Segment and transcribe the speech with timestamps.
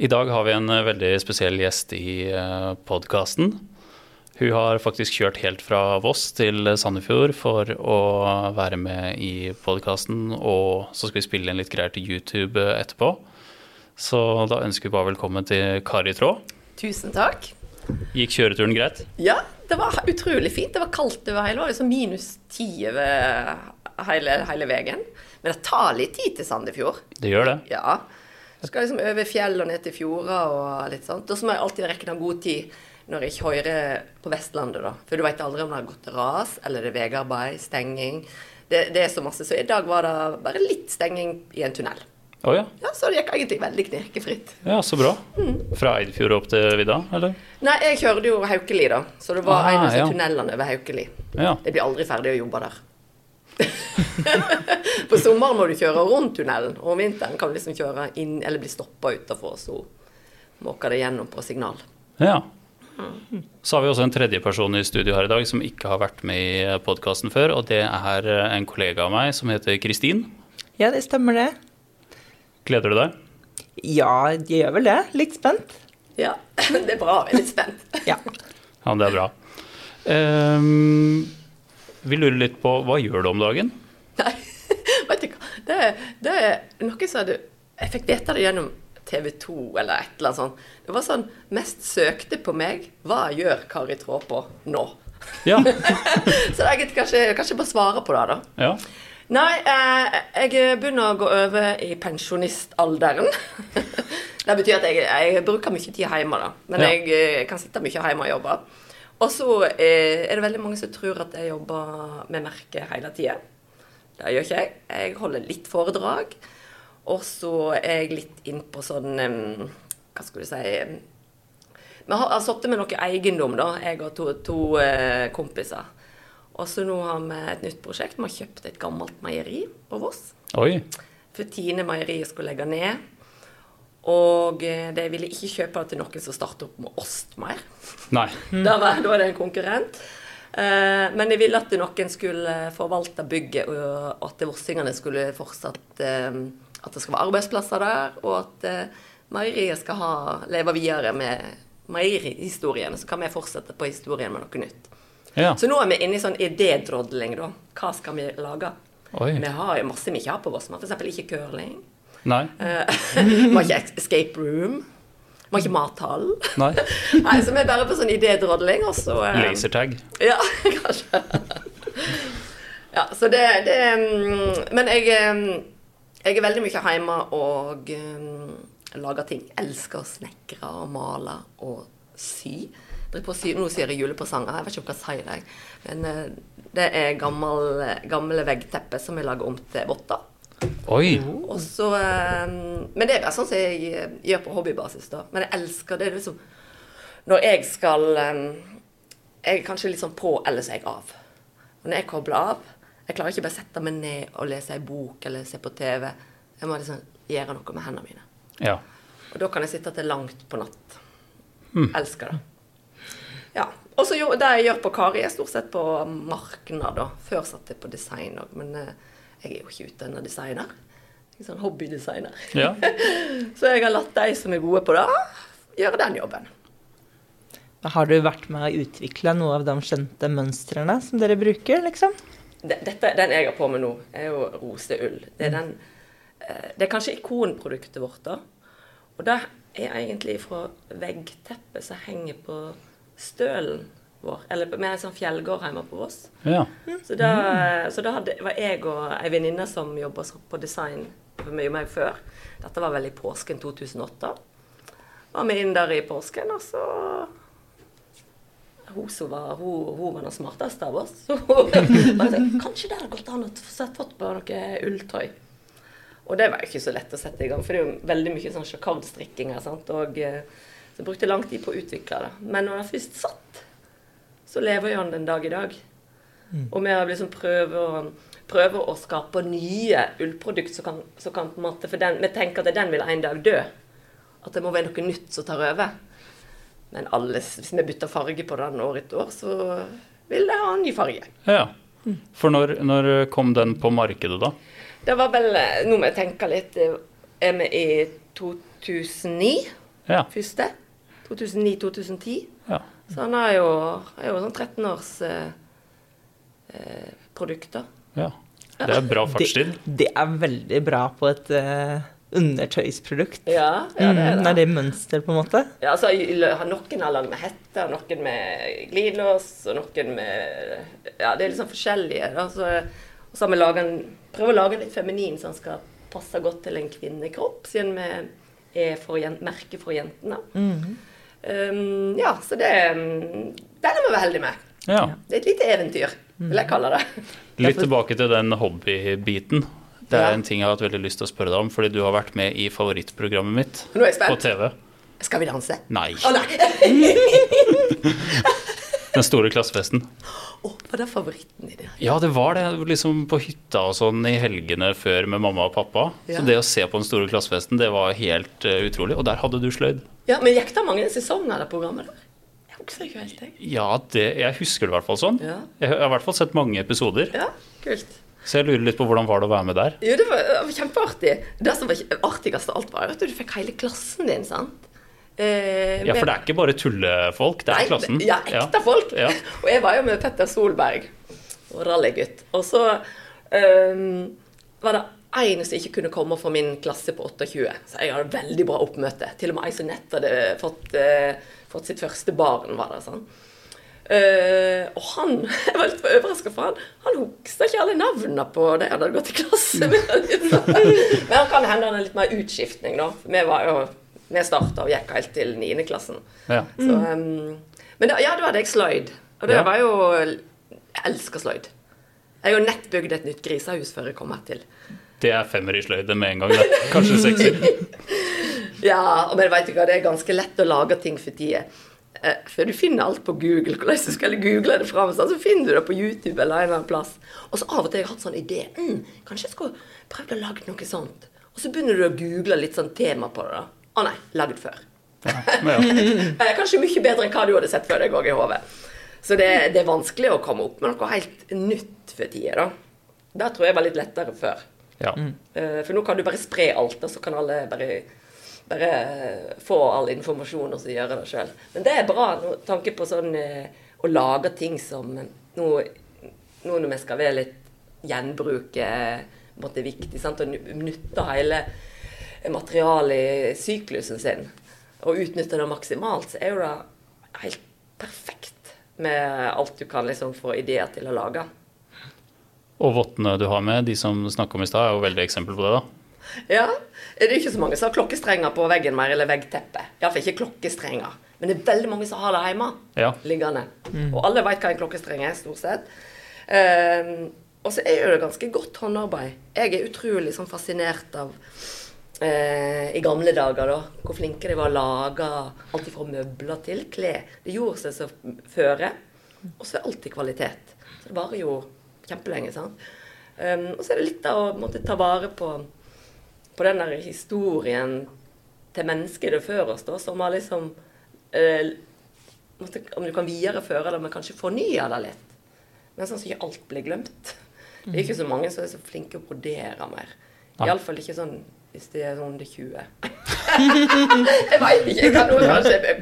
[0.00, 2.32] I dag har vi en eh, veldig spesiell gjest i
[2.88, 3.50] podkasten.
[4.38, 7.96] Hun har faktisk kjørt helt fra Voss til Sandefjord for å
[8.56, 13.10] være med i podkasten, og så skal vi spille inn litt greier til YouTube etterpå.
[14.00, 16.38] Så da ønsker vi bare velkommen til Kari Traa.
[16.80, 17.50] Tusen takk.
[18.16, 19.02] Gikk kjøreturen greit?
[19.20, 19.36] Ja,
[19.68, 20.72] det var utrolig fint.
[20.72, 23.52] Det var kaldt over hele, det var liksom minus ti over
[24.08, 25.04] hele, hele veien.
[25.44, 27.04] Men det tar litt tid til Sandefjord.
[27.20, 27.58] Det gjør det?
[27.74, 27.98] Ja.
[28.60, 31.30] Du skal liksom over fjell og ned til fjorder og litt sånt.
[31.30, 32.78] Og så må jeg alltid rekke den god tid
[33.10, 34.92] når jeg kjører på Vestlandet, da.
[35.08, 38.20] For du veit aldri om det har gått ras, eller det er veiarbeid, stenging.
[38.70, 39.46] Det, det, er så masse.
[39.48, 42.04] Så i dag var det bare litt stenging i en tunnel.
[42.42, 42.62] Oh, ja.
[42.80, 44.52] ja, Så det gikk egentlig veldig knirkefritt.
[44.64, 45.10] Ja, Så bra.
[45.36, 45.74] Mm.
[45.76, 47.34] Fra Eidfjord opp til vidda, eller?
[47.66, 49.02] Nei, jeg kjørte jo Haukeli, da.
[49.20, 50.06] Så det var ah, en av ja.
[50.08, 51.08] tunnelene over Haukeli.
[51.34, 51.56] Ja.
[51.66, 52.78] Jeg blir aldri ferdig å jobbe der.
[55.10, 58.38] på sommeren må du kjøre rundt tunnelen, og om vinteren kan du liksom kjøre inn
[58.42, 59.80] eller bli stoppa utafor, så
[60.66, 61.78] måker det gjennom på signal.
[62.20, 62.40] Ja.
[63.62, 66.02] Så har vi også en tredje person i studio her i dag som ikke har
[66.02, 70.26] vært med i podkasten før, og det er en kollega av meg som heter Kristin.
[70.80, 71.48] Ja, det stemmer det.
[72.68, 73.16] Gleder du deg?
[73.84, 74.98] Ja, jeg gjør vel det.
[75.16, 75.76] Litt spent.
[76.20, 76.34] Ja,
[76.74, 77.22] det er bra.
[77.28, 77.84] Jeg er litt spent.
[78.08, 78.16] ja.
[78.20, 79.28] ja, det er bra.
[80.04, 81.28] Um,
[82.02, 83.72] vi lurer litt på hva gjør du om dagen?
[84.20, 84.34] Nei,
[85.08, 85.50] vet du hva.
[85.66, 85.80] Det,
[86.24, 86.54] det er
[86.86, 88.70] noe som du Jeg fikk vite det gjennom
[89.10, 90.64] TV 2 eller et eller annet sånt.
[90.86, 91.26] Det var sånn
[91.56, 94.84] Mest søkte på meg Hva gjør Kari Tråpå nå?
[95.44, 95.60] Ja.
[96.56, 98.36] så jeg kanskje, kanskje bare svare på det, da.
[98.60, 98.74] Ja.
[99.30, 100.16] Nei, eh,
[100.48, 103.28] jeg begynner å gå over i pensjonistalderen.
[104.46, 106.48] det betyr at jeg, jeg, bruker mye tid hjemme, da.
[106.72, 106.88] Men ja.
[106.90, 108.56] jeg, jeg, eh, kan sitte mye hjemme og jobbe.
[109.20, 113.12] Og så eh, er det veldig mange som tror at jeg jobber med merket hele
[113.16, 113.36] tida.
[114.16, 114.72] Det gjør ikke jeg.
[114.88, 116.34] Jeg holder litt foredrag.
[117.10, 122.80] Og så er jeg litt innpå sånn Hva skal du si Vi har, sittet med
[122.82, 125.88] noe eiendom, da, jeg og to, to uh, kompiser.
[126.60, 128.18] Og så nå har vi et nytt prosjekt.
[128.18, 130.34] Vi har kjøpt et gammelt meieri på Voss.
[130.60, 130.82] Oi.
[131.36, 133.19] For Tine meieri skulle legge ned.
[134.08, 137.60] Og eh, de ville ikke kjøpe til noen som starter opp med ost mer.
[138.16, 138.28] Nei.
[138.66, 140.00] Da, var, da var det en konkurrent.
[140.50, 146.38] Uh, men jeg ville at noen skulle forvalte bygget, og at vossingene skulle fortsatt uh,
[146.80, 149.04] At det skal være arbeidsplasser der, og at uh,
[149.36, 150.14] meieriet skal ha,
[150.50, 151.44] leve videre med
[151.90, 152.96] meierihistorien.
[152.98, 154.90] Så kan vi fortsette på historien med noe nytt.
[155.34, 155.54] Ja.
[155.56, 157.52] Så nå er vi inne i sånn idédrodling, da.
[157.78, 158.72] Hva skal vi lage?
[159.22, 159.32] Oi.
[159.42, 160.70] Vi har jo masse vi ikke har på Voss.
[160.70, 160.94] F.eks.
[161.12, 161.78] ikke curling.
[162.28, 162.46] Nei.
[163.16, 164.80] Vi har ikke escape room.
[165.50, 166.26] Vi har ikke mathall.
[166.62, 166.70] Nei.
[167.26, 169.96] Nei, så vi er bare på sånn idédrodling, og så um, Lasertag.
[170.22, 170.36] Ja,
[170.76, 171.22] kanskje.
[172.94, 174.44] ja, så det, det um,
[174.78, 175.08] Men jeg,
[176.20, 178.54] jeg er veldig mye hjemme og um,
[179.02, 179.42] lager ting.
[179.58, 181.82] Elsker å snekre og male og
[182.14, 182.68] sy.
[182.70, 183.56] Sy.
[183.58, 184.54] Nå syr jeg julepresanger.
[184.54, 185.26] Jeg vet ikke om jeg sier.
[185.26, 185.40] Det.
[185.88, 190.29] Men uh, det er gamle, gamle veggteppe som jeg lager om til votter.
[190.90, 191.20] Oi.
[191.48, 195.08] Og så, ehm, men det er bare sånn som jeg eh, gjør på hobbybasis.
[195.12, 195.24] da.
[195.32, 196.38] Men jeg elsker det liksom
[197.30, 198.44] Når jeg skal ehm,
[199.44, 201.12] Jeg er kanskje litt sånn på, eller så er jeg av.
[201.80, 202.64] Og når jeg kobler av
[203.06, 206.08] Jeg klarer ikke bare sette meg ned og lese ei bok eller se på TV.
[206.60, 207.00] Jeg må liksom
[207.30, 208.26] gjøre noe med hendene mine.
[208.60, 208.76] Ja.
[209.32, 210.98] Og da kan jeg sitte til langt på natt.
[211.72, 211.88] Mm.
[211.96, 212.38] Elsker det.
[213.54, 213.66] Ja.
[213.96, 216.94] Og så det jeg gjør på Kari, er stort sett på marknad.
[216.96, 217.08] da.
[217.26, 219.09] Før satt jeg på design òg, men uh,
[219.40, 220.72] jeg er jo ikke utdanna designer.
[221.34, 222.40] Jeg er sånn hobbydesigner.
[222.56, 222.74] Ja.
[223.58, 225.04] så jeg har latt de som er gode på det,
[225.80, 226.48] gjøre den jobben.
[227.80, 232.12] Har du vært med å utvikle noe av de kjente mønstrene som dere bruker, liksom?
[232.60, 235.22] Dette, den jeg har på meg nå, er jo roseull.
[235.38, 235.70] Det er, den,
[236.44, 238.36] eh, det er kanskje ikonproduktet vårt, da.
[239.16, 239.38] Og det
[239.80, 242.58] er egentlig fra veggteppet som henger på
[243.20, 243.86] stølen
[244.20, 244.44] vår.
[244.48, 246.28] Eller med en sånn fjellgård hjemme på Voss.
[246.42, 246.66] Ja.
[247.06, 247.32] Så da,
[247.92, 251.06] så da hadde, var jeg og ei venninne som jobba på design
[251.40, 252.18] for mye meg før.
[252.60, 254.32] Dette var vel i påsken 2008.
[255.32, 256.84] Var vi inn der i påsken, og så
[258.90, 261.12] hun som var, hun, hun var den smarteste av oss.
[261.26, 261.36] Så
[262.18, 263.50] bare, Kanskje det hadde gått an å
[263.94, 265.28] fått på noe ulltøy.
[266.30, 268.10] Og det var jo ikke så lett å sette i gang, for det er jo
[268.10, 269.66] veldig mye sånn sjokardstrikkinger.
[269.70, 270.42] Og, eh,
[270.94, 272.30] så jeg brukte lang tid på å utvikle det.
[272.42, 273.62] Men når det først satt,
[274.50, 275.74] så lever jo han den dag i dag.
[276.50, 276.66] Mm.
[276.72, 278.10] Og vi liksom prøver,
[278.50, 282.32] prøver, å skape nye ullprodukt som kan, som kan på en måte, For den, vi
[282.34, 283.58] tenker at den vil en dag dø.
[284.42, 285.92] At det må være noe nytt som tar over.
[286.90, 289.54] Men alles, hvis vi bytter farge på den år etter år, så
[290.30, 291.30] vil det ha en ny farge.
[291.46, 291.68] Ja.
[292.34, 294.50] For når, når kom den på markedet, da?
[295.04, 295.52] Det var vel
[295.86, 296.74] Nå må jeg tenke litt.
[297.40, 297.86] Er vi i
[298.36, 299.52] 2009?
[300.10, 300.24] Ja.
[300.32, 300.66] første.
[301.30, 302.40] 2009-2010.
[303.10, 303.66] Så han er jo,
[304.20, 305.50] er jo sånn 13 års eh,
[306.74, 307.84] eh, produkt, da.
[308.18, 308.30] ja.
[308.80, 309.74] Det er bra fartstid.
[309.84, 311.98] Det, det er veldig bra på et uh,
[312.32, 313.42] undertøysprodukt.
[313.50, 313.66] Ja,
[313.98, 314.22] ja det er det.
[314.24, 314.48] Mm, det.
[314.48, 315.60] er det mønster, på en måte?
[315.82, 321.34] Ja, altså, har noen har lagd med hette, noen med glidelås, og noen med Ja,
[321.34, 322.32] det er liksom forskjellige.
[322.38, 322.46] Da.
[322.54, 322.70] Så,
[323.26, 323.92] og så har vi laget en,
[324.32, 327.92] prøvd å lage en litt feminin, så den skal passe godt til en kvinnekropp, siden
[327.98, 328.08] vi
[328.88, 330.40] er for jen- merke for jentene.
[330.56, 330.96] Mhm.
[331.40, 333.54] Um, ja, så det Den
[333.84, 334.54] er vi heldige med.
[334.86, 335.06] Ja.
[335.28, 336.08] Det er et lite eventyr,
[336.40, 337.00] vil jeg kalle det.
[337.64, 339.64] Litt tilbake til den hobbybiten.
[340.10, 340.34] Det er Ja.
[340.34, 342.12] en ting jeg har hatt veldig lyst til å spørre deg om, fordi du har
[342.16, 344.36] vært med i favorittprogrammet mitt Nå er på.
[344.42, 344.70] TV.
[345.20, 345.76] Skal vi danse?
[345.92, 346.14] Nei.
[346.24, 346.46] Å nei!
[349.14, 350.04] Den store klassefesten.
[350.62, 351.88] Oh, var det favoritten i det?
[351.98, 352.64] Ja, det var det.
[352.86, 356.10] Liksom på hytta og sånn i helgene før med mamma og pappa.
[356.30, 356.38] Ja.
[356.38, 359.16] Så det å se på den store klassefesten, det var helt uh, utrolig.
[359.18, 360.02] Og der hadde du sløyd.
[360.30, 362.26] Ja, men gikk det mange sesonger av det programmet der?
[362.70, 363.54] Jeg husker ikke helt, jeg.
[363.74, 365.40] Ja, det, jeg husker det i hvert fall sånn.
[365.44, 365.58] Ja.
[365.82, 367.32] Jeg har i hvert fall sett mange episoder.
[367.34, 367.50] Ja,
[367.84, 368.20] kult.
[368.44, 369.96] Så jeg lurer litt på hvordan var det å være med der.
[370.04, 371.34] Jo, det var, det var kjempeartig.
[371.60, 374.88] Det som var artigst av alt, var at du fikk hele klassen din, sant?
[375.40, 378.20] Eh, Ja, for det er ikke bare tullefolk, det er Nei, klassen.
[378.26, 379.14] Ja, ekte folk.
[379.16, 379.30] Ja.
[379.62, 381.06] Og jeg var jo med Petter Solberg,
[381.74, 382.44] og rallygutt.
[382.58, 384.04] Og så eh,
[384.84, 385.02] var det
[385.40, 387.76] en som ikke kunne komme fra min klasse på 28.
[387.92, 389.28] Så jeg hadde veldig bra oppmøte.
[389.38, 391.38] Til og med ei som nett hadde fått, eh,
[391.70, 393.22] fått sitt første barn, var det sånn.
[394.10, 395.36] Og han
[395.68, 399.14] jeg var litt overraska, for han Han huska ikke alle navnene på de han hadde
[399.14, 400.10] gått i klasse med.
[401.28, 403.12] Men han kan hende han er litt mer utskiftning, da.
[403.22, 403.76] Vi var jo
[404.30, 405.84] Vi starta og gikk helt til 9.
[405.88, 406.20] klassen.
[406.48, 406.62] Ja.
[406.78, 407.58] Så, um,
[407.98, 409.10] men da, ja, da hadde jeg sløyd.
[409.42, 409.62] Og det Ja.
[409.66, 409.90] var jo
[410.20, 411.68] Jeg elsker sløyd.
[412.42, 414.60] Jeg har jo nett bygd et nytt grisehus før jeg kom her til.
[415.20, 416.50] Det er femmer i sløyde med en gang.
[416.56, 416.64] Da.
[416.92, 417.58] Kanskje sekser.
[418.82, 421.64] Ja, men vet du hva, det er ganske lett å lage ting for tida.
[422.22, 423.76] Eh, For du finner alt på Google.
[423.76, 426.78] Hvordan du skal google det fram, så finner du det på YouTube eller en eller
[426.78, 427.18] annen plass.
[427.52, 428.62] Og så av og til har jeg hatt sånn idé.
[428.78, 429.76] Mm, kanskje jeg skulle
[430.12, 431.28] prøvd å lage noe sånt.
[431.52, 433.60] Og så begynner du å google litt sånn tema på det.
[433.60, 433.66] da.
[433.98, 434.78] Å nei, lagd før.
[435.66, 435.80] Men ja.
[436.46, 438.60] Eh, Kanskje mye bedre enn hva du hadde sett før deg òg i hodet.
[439.20, 442.70] Så det, det er vanskelig å komme opp med noe helt nytt for tida, da.
[443.40, 444.62] Det tror jeg var litt lettere før.
[445.02, 445.12] ja.
[445.54, 447.90] Eh, For nå kan du bare spre alt, og så kan alle bare,
[448.70, 448.90] bare
[449.62, 451.52] få all informasjon og så gjøre det sjøl.
[451.74, 453.68] Men det er bra med tanke på sånn eh,
[454.00, 455.28] å lage ting som eh,
[455.58, 455.66] Nå,
[456.62, 457.56] nå når vi skal være litt
[458.06, 459.24] gjenbruk eh,
[459.60, 460.40] er viktig, sant?
[460.40, 461.58] og nytte hele
[462.48, 464.46] materialet i syklusen sin,
[465.04, 467.64] og utnytte det maksimalt, så er jo det helt
[468.00, 471.44] perfekt med alt du kan liksom få ideer til å lage.
[472.80, 475.56] Og vottene du har med, de som snakka om i stad, er jo veldig eksempel
[475.56, 475.72] på det.
[475.76, 475.82] da.
[476.48, 476.66] Ja,
[477.18, 479.82] det er ikke så mange som har klokkestrenger på veggen mer, eller veggteppe.
[480.00, 481.18] Iallfall ikke klokkestrenger.
[481.40, 482.70] Men det er veldig mange som har det hjemme.
[483.00, 483.12] Ja.
[483.28, 483.66] Liggende.
[484.12, 485.92] Og alle veit hva en klokkestreng er, stort sett.
[486.50, 487.30] Um,
[487.64, 489.36] og så er jo det ganske godt håndarbeid.
[489.56, 491.32] Jeg er utrolig sånn fascinert av
[492.20, 495.28] eh, i gamle dager, da, hvor flinke de var å lage
[495.76, 497.26] alt fra møbler til klær.
[497.44, 498.08] Det gjorde seg så
[498.52, 498.92] føre.
[499.56, 500.74] Og så er alltid kvalitet.
[501.00, 501.58] Så det varer jo
[502.08, 502.52] kjempelenge.
[502.52, 502.88] sant?
[503.40, 505.48] Um, og så er det litt av å måtte ta vare på,
[506.56, 508.02] på den der historien
[508.76, 510.68] til mennesket det før oss, da, som har liksom
[511.34, 511.72] eh,
[512.60, 515.32] måtte, Om du kan videreføre det, men kanskje fornye det litt.
[515.96, 517.32] Men sånn at ikke alt blir glemt.
[517.86, 520.12] Det er ikke så mange som er så flinke å brodere mer.
[520.60, 521.38] Iallfall ikke sånn
[521.72, 522.84] hvis de er sånn under 20.
[524.50, 525.04] jeg veit ikke.
[525.04, 525.94] Jeg kan kanskje,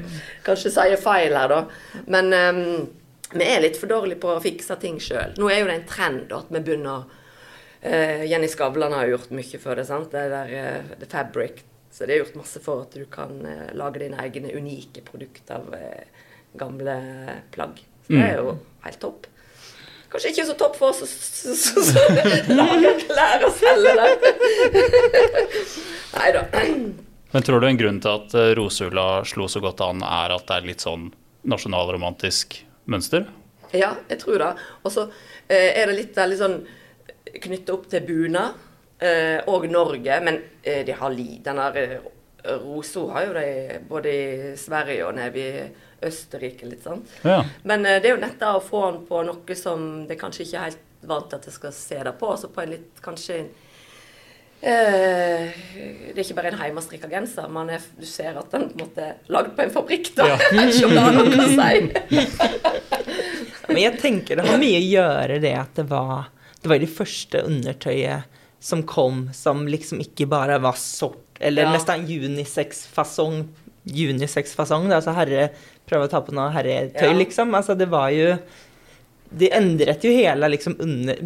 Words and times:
kanskje 0.46 0.72
si 0.74 0.98
feil 1.02 1.36
her, 1.36 1.52
da. 1.52 1.60
Men 2.08 2.32
um, 2.32 2.60
vi 3.34 3.48
er 3.48 3.64
litt 3.64 3.78
for 3.80 3.90
dårlige 3.90 4.20
på 4.22 4.32
å 4.34 4.42
fikse 4.44 4.78
ting 4.80 4.98
sjøl. 5.02 5.36
Nå 5.38 5.50
er 5.52 5.62
jo 5.62 5.70
det 5.70 5.78
en 5.80 5.88
trend 5.90 6.34
at 6.36 6.52
vi 6.54 6.62
begynner 6.64 7.08
uh, 7.08 8.22
Jenny 8.24 8.48
Skavlan 8.48 8.96
har 8.96 9.10
gjort 9.12 9.34
mye 9.36 9.60
for 9.62 9.80
det. 9.80 9.88
sant? 9.88 10.12
Det 10.14 10.28
der 10.32 10.54
uh, 10.54 10.94
The 10.96 11.10
Fabric. 11.10 11.64
Så 11.92 12.06
det 12.06 12.14
er 12.14 12.22
gjort 12.22 12.38
masse 12.40 12.60
for 12.64 12.84
at 12.86 12.96
du 12.96 13.04
kan 13.12 13.36
uh, 13.44 13.68
lage 13.76 14.04
dine 14.04 14.20
egne 14.24 14.52
unike 14.56 15.04
produkter 15.04 15.60
av 15.60 15.74
gamle 16.58 17.00
plagg. 17.52 17.82
Så 18.06 18.16
det 18.16 18.24
er 18.24 18.40
jo 18.40 18.56
helt 18.86 19.02
topp. 19.04 19.28
Kanskje 20.08 20.30
ikke 20.32 20.46
så 20.48 20.54
topp 20.56 20.76
for 20.80 20.94
oss 20.94 21.02
å 21.04 21.82
lager 22.56 22.96
klær 23.02 23.44
og 23.44 23.52
selger 23.58 23.98
det. 24.00 24.30
Nei 26.14 26.30
da. 26.32 26.44
Men 27.34 27.44
tror 27.44 27.60
du 27.60 27.68
en 27.68 27.80
grunn 27.80 27.98
til 28.00 28.14
at 28.14 28.36
eh, 28.40 28.62
slo 29.28 29.48
så 29.52 29.60
godt 29.60 29.82
an, 29.84 30.00
er 30.00 30.32
at 30.32 30.46
det 30.48 30.56
er 30.56 30.68
litt 30.70 30.84
sånn 30.84 31.10
nasjonalromantisk 31.48 32.56
mønster? 32.88 33.26
Ja, 33.76 33.92
jeg 34.08 34.22
tror 34.22 34.40
det. 34.40 34.52
Og 34.80 34.94
så 34.94 35.10
eh, 35.44 35.76
er 35.76 35.90
det 35.90 35.98
litt, 35.98 36.16
litt 36.16 36.40
sånn 36.40 36.62
knytta 37.44 37.76
opp 37.76 37.90
til 37.92 38.06
bunad 38.08 38.56
eh, 39.04 39.44
og 39.52 39.68
Norge, 39.68 40.22
men 40.24 40.40
de 40.64 40.96
har 40.96 41.12
li. 41.12 41.36
Den 41.44 41.60
der 41.60 42.00
Roso 42.62 43.10
har 43.12 43.28
jo 43.28 43.36
de 43.36 43.78
både 43.88 44.08
i 44.14 44.56
Sverige 44.56 45.04
og 45.04 45.16
nede 45.18 45.44
i 45.44 45.68
Østerrike, 46.02 46.66
litt 46.70 46.84
sånn. 46.86 47.00
Ja. 47.26 47.40
Men 47.66 47.86
eh, 47.86 47.98
det 48.02 48.10
er 48.10 48.14
jo 48.16 48.20
nett 48.22 48.38
da 48.40 48.52
å 48.56 48.62
få 48.62 48.84
den 48.92 49.00
på 49.08 49.22
noe 49.26 49.56
som 49.58 50.06
det 50.06 50.18
kanskje 50.20 50.44
ikke 50.46 50.58
er 50.60 50.68
helt 50.70 50.84
vant 51.08 51.32
at 51.34 51.44
jeg 51.46 51.54
skal 51.54 51.72
se 51.74 51.98
det 52.06 52.12
på. 52.20 52.30
Så 52.38 52.48
på 52.54 52.62
en 52.62 52.70
litt 52.76 53.00
kanskje 53.02 53.38
eh, 54.60 55.50
Det 55.50 56.16
er 56.16 56.22
ikke 56.24 56.36
bare 56.38 56.52
en 56.52 56.58
hjemmestrikka 56.62 57.10
genser, 57.12 57.48
men 57.52 57.70
jeg, 57.74 57.84
du 57.98 58.06
ser 58.08 58.38
at 58.40 58.50
den 58.54 58.68
på 58.70 58.78
en 58.78 58.84
måte 58.86 59.04
er 59.10 59.14
lagd 59.34 59.54
på 59.58 59.66
en 59.66 59.74
fabrikk. 59.74 60.12
da. 60.18 60.26
Ja. 60.32 60.38
Jeg 60.58 60.74
ikke 60.74 60.88
om 60.88 60.96
det 60.96 61.04
har 61.06 61.18
noe 61.18 61.44
å 61.44 61.48
si. 61.54 61.74
Men 63.68 63.82
jeg 63.82 63.98
tenker 64.00 64.38
det 64.40 64.46
har 64.48 64.56
mye 64.62 64.78
å 64.80 64.84
gjøre 64.88 65.34
det 65.44 65.50
at 65.60 65.74
det 65.76 65.84
var 65.90 66.30
det 66.62 66.70
var 66.72 66.80
det 66.80 66.88
første 66.90 67.42
undertøyet 67.44 68.38
som 68.64 68.80
kom 68.88 69.26
som 69.36 69.60
liksom 69.70 70.00
ikke 70.02 70.24
bare 70.26 70.56
var 70.64 70.74
sort, 70.80 71.36
eller 71.38 71.68
Ja. 71.68 71.72
nesten 71.76 72.06
unisex-fasong 72.08 73.42
unisex-fasong. 73.88 74.90
Altså 74.92 75.14
herre 75.16 75.50
prøve 75.88 76.08
å 76.08 76.12
ta 76.12 76.20
på 76.24 76.34
noe 76.36 76.50
herretøy, 76.54 77.10
Ja. 77.10 77.16
liksom. 77.16 77.54
Altså 77.54 77.76
det 77.78 77.88
var 77.90 78.10
jo 78.14 78.38
De 79.30 79.50
endret 79.52 80.00
jo 80.04 80.08
hele 80.10 80.48
liksom 80.48 80.78
under 80.80 81.18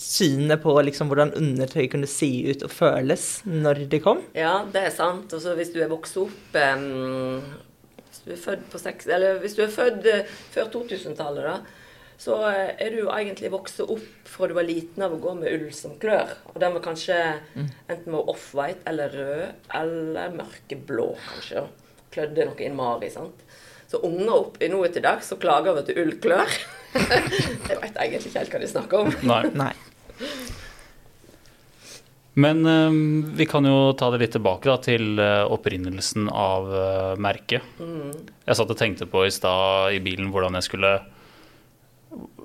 synet 0.00 0.62
på 0.64 0.72
liksom 0.82 1.10
hvordan 1.10 1.30
undertøy 1.36 1.84
kunne 1.92 2.08
se 2.10 2.26
ut 2.50 2.62
og 2.66 2.72
føles 2.72 3.42
når 3.46 3.84
det 3.92 4.00
kom. 4.02 4.22
Ja, 4.34 4.64
det 4.72 4.82
er 4.88 4.90
sant. 4.90 5.32
Og 5.36 5.42
så 5.44 5.52
hvis 5.54 5.70
du 5.74 5.78
er 5.84 5.92
vokst 5.92 6.16
opp 6.18 6.56
um, 6.56 7.44
Hvis 8.08 8.22
du 8.24 8.32
er 8.32 8.40
født 8.40 8.64
på 8.72 8.80
seks 8.82 9.06
Eller 9.06 9.38
hvis 9.38 9.54
du 9.54 9.62
er 9.62 9.70
født 9.70 10.08
uh, 10.10 10.24
før 10.54 10.72
2000-tallet, 10.72 11.44
da. 11.44 11.58
Så 12.20 12.36
eh, 12.50 12.74
er 12.76 12.92
du 12.92 12.98
jo 13.00 13.12
egentlig 13.14 13.52
vokst 13.52 13.80
opp 13.80 14.28
fra 14.28 14.48
du 14.50 14.54
var 14.56 14.68
liten 14.68 15.04
av 15.06 15.14
å 15.16 15.20
gå 15.22 15.32
med 15.38 15.54
ull 15.54 15.70
som 15.72 15.94
klør. 16.00 16.34
Og 16.52 16.58
den 16.60 16.74
var 16.76 16.84
kanskje 16.84 17.16
enten 17.56 18.12
var 18.12 18.28
off-white 18.32 18.84
eller 18.90 19.14
rød 19.16 19.70
eller 19.80 20.34
mørkeblå, 20.36 21.08
kanskje. 21.30 21.64
Klødde 22.12 22.48
noe 22.50 22.66
innmari, 22.66 23.08
sant. 23.14 23.46
Så 23.90 24.02
unger 24.06 24.34
opp 24.36 24.60
i 24.62 24.68
noe 24.70 24.90
til 24.92 25.02
dags 25.02 25.30
så 25.32 25.38
klager 25.40 25.72
over 25.72 25.86
at 25.86 25.96
ull 25.96 26.12
klør. 26.22 26.58
jeg 27.70 27.78
veit 27.80 27.96
egentlig 27.96 28.28
ikke 28.28 28.42
helt 28.42 28.52
hva 28.54 28.60
de 28.62 28.68
snakker 28.70 29.06
om. 29.06 29.14
Nei. 29.26 29.44
Nei. 29.56 29.72
Men 32.40 32.60
um, 32.62 33.00
vi 33.36 33.46
kan 33.50 33.66
jo 33.66 33.90
ta 33.98 34.10
det 34.12 34.20
litt 34.22 34.34
tilbake 34.36 34.68
da, 34.68 34.76
til 34.84 35.18
uh, 35.18 35.48
opprinnelsen 35.50 36.28
av 36.30 36.68
uh, 36.70 37.16
merket. 37.20 37.64
Jeg 37.80 38.58
satt 38.60 38.70
og 38.70 38.78
tenkte 38.78 39.08
på 39.10 39.24
i 39.26 39.32
stad 39.34 39.96
i 39.96 40.02
bilen 40.04 40.30
hvordan 40.30 40.60
jeg 40.60 40.68
skulle 40.68 40.92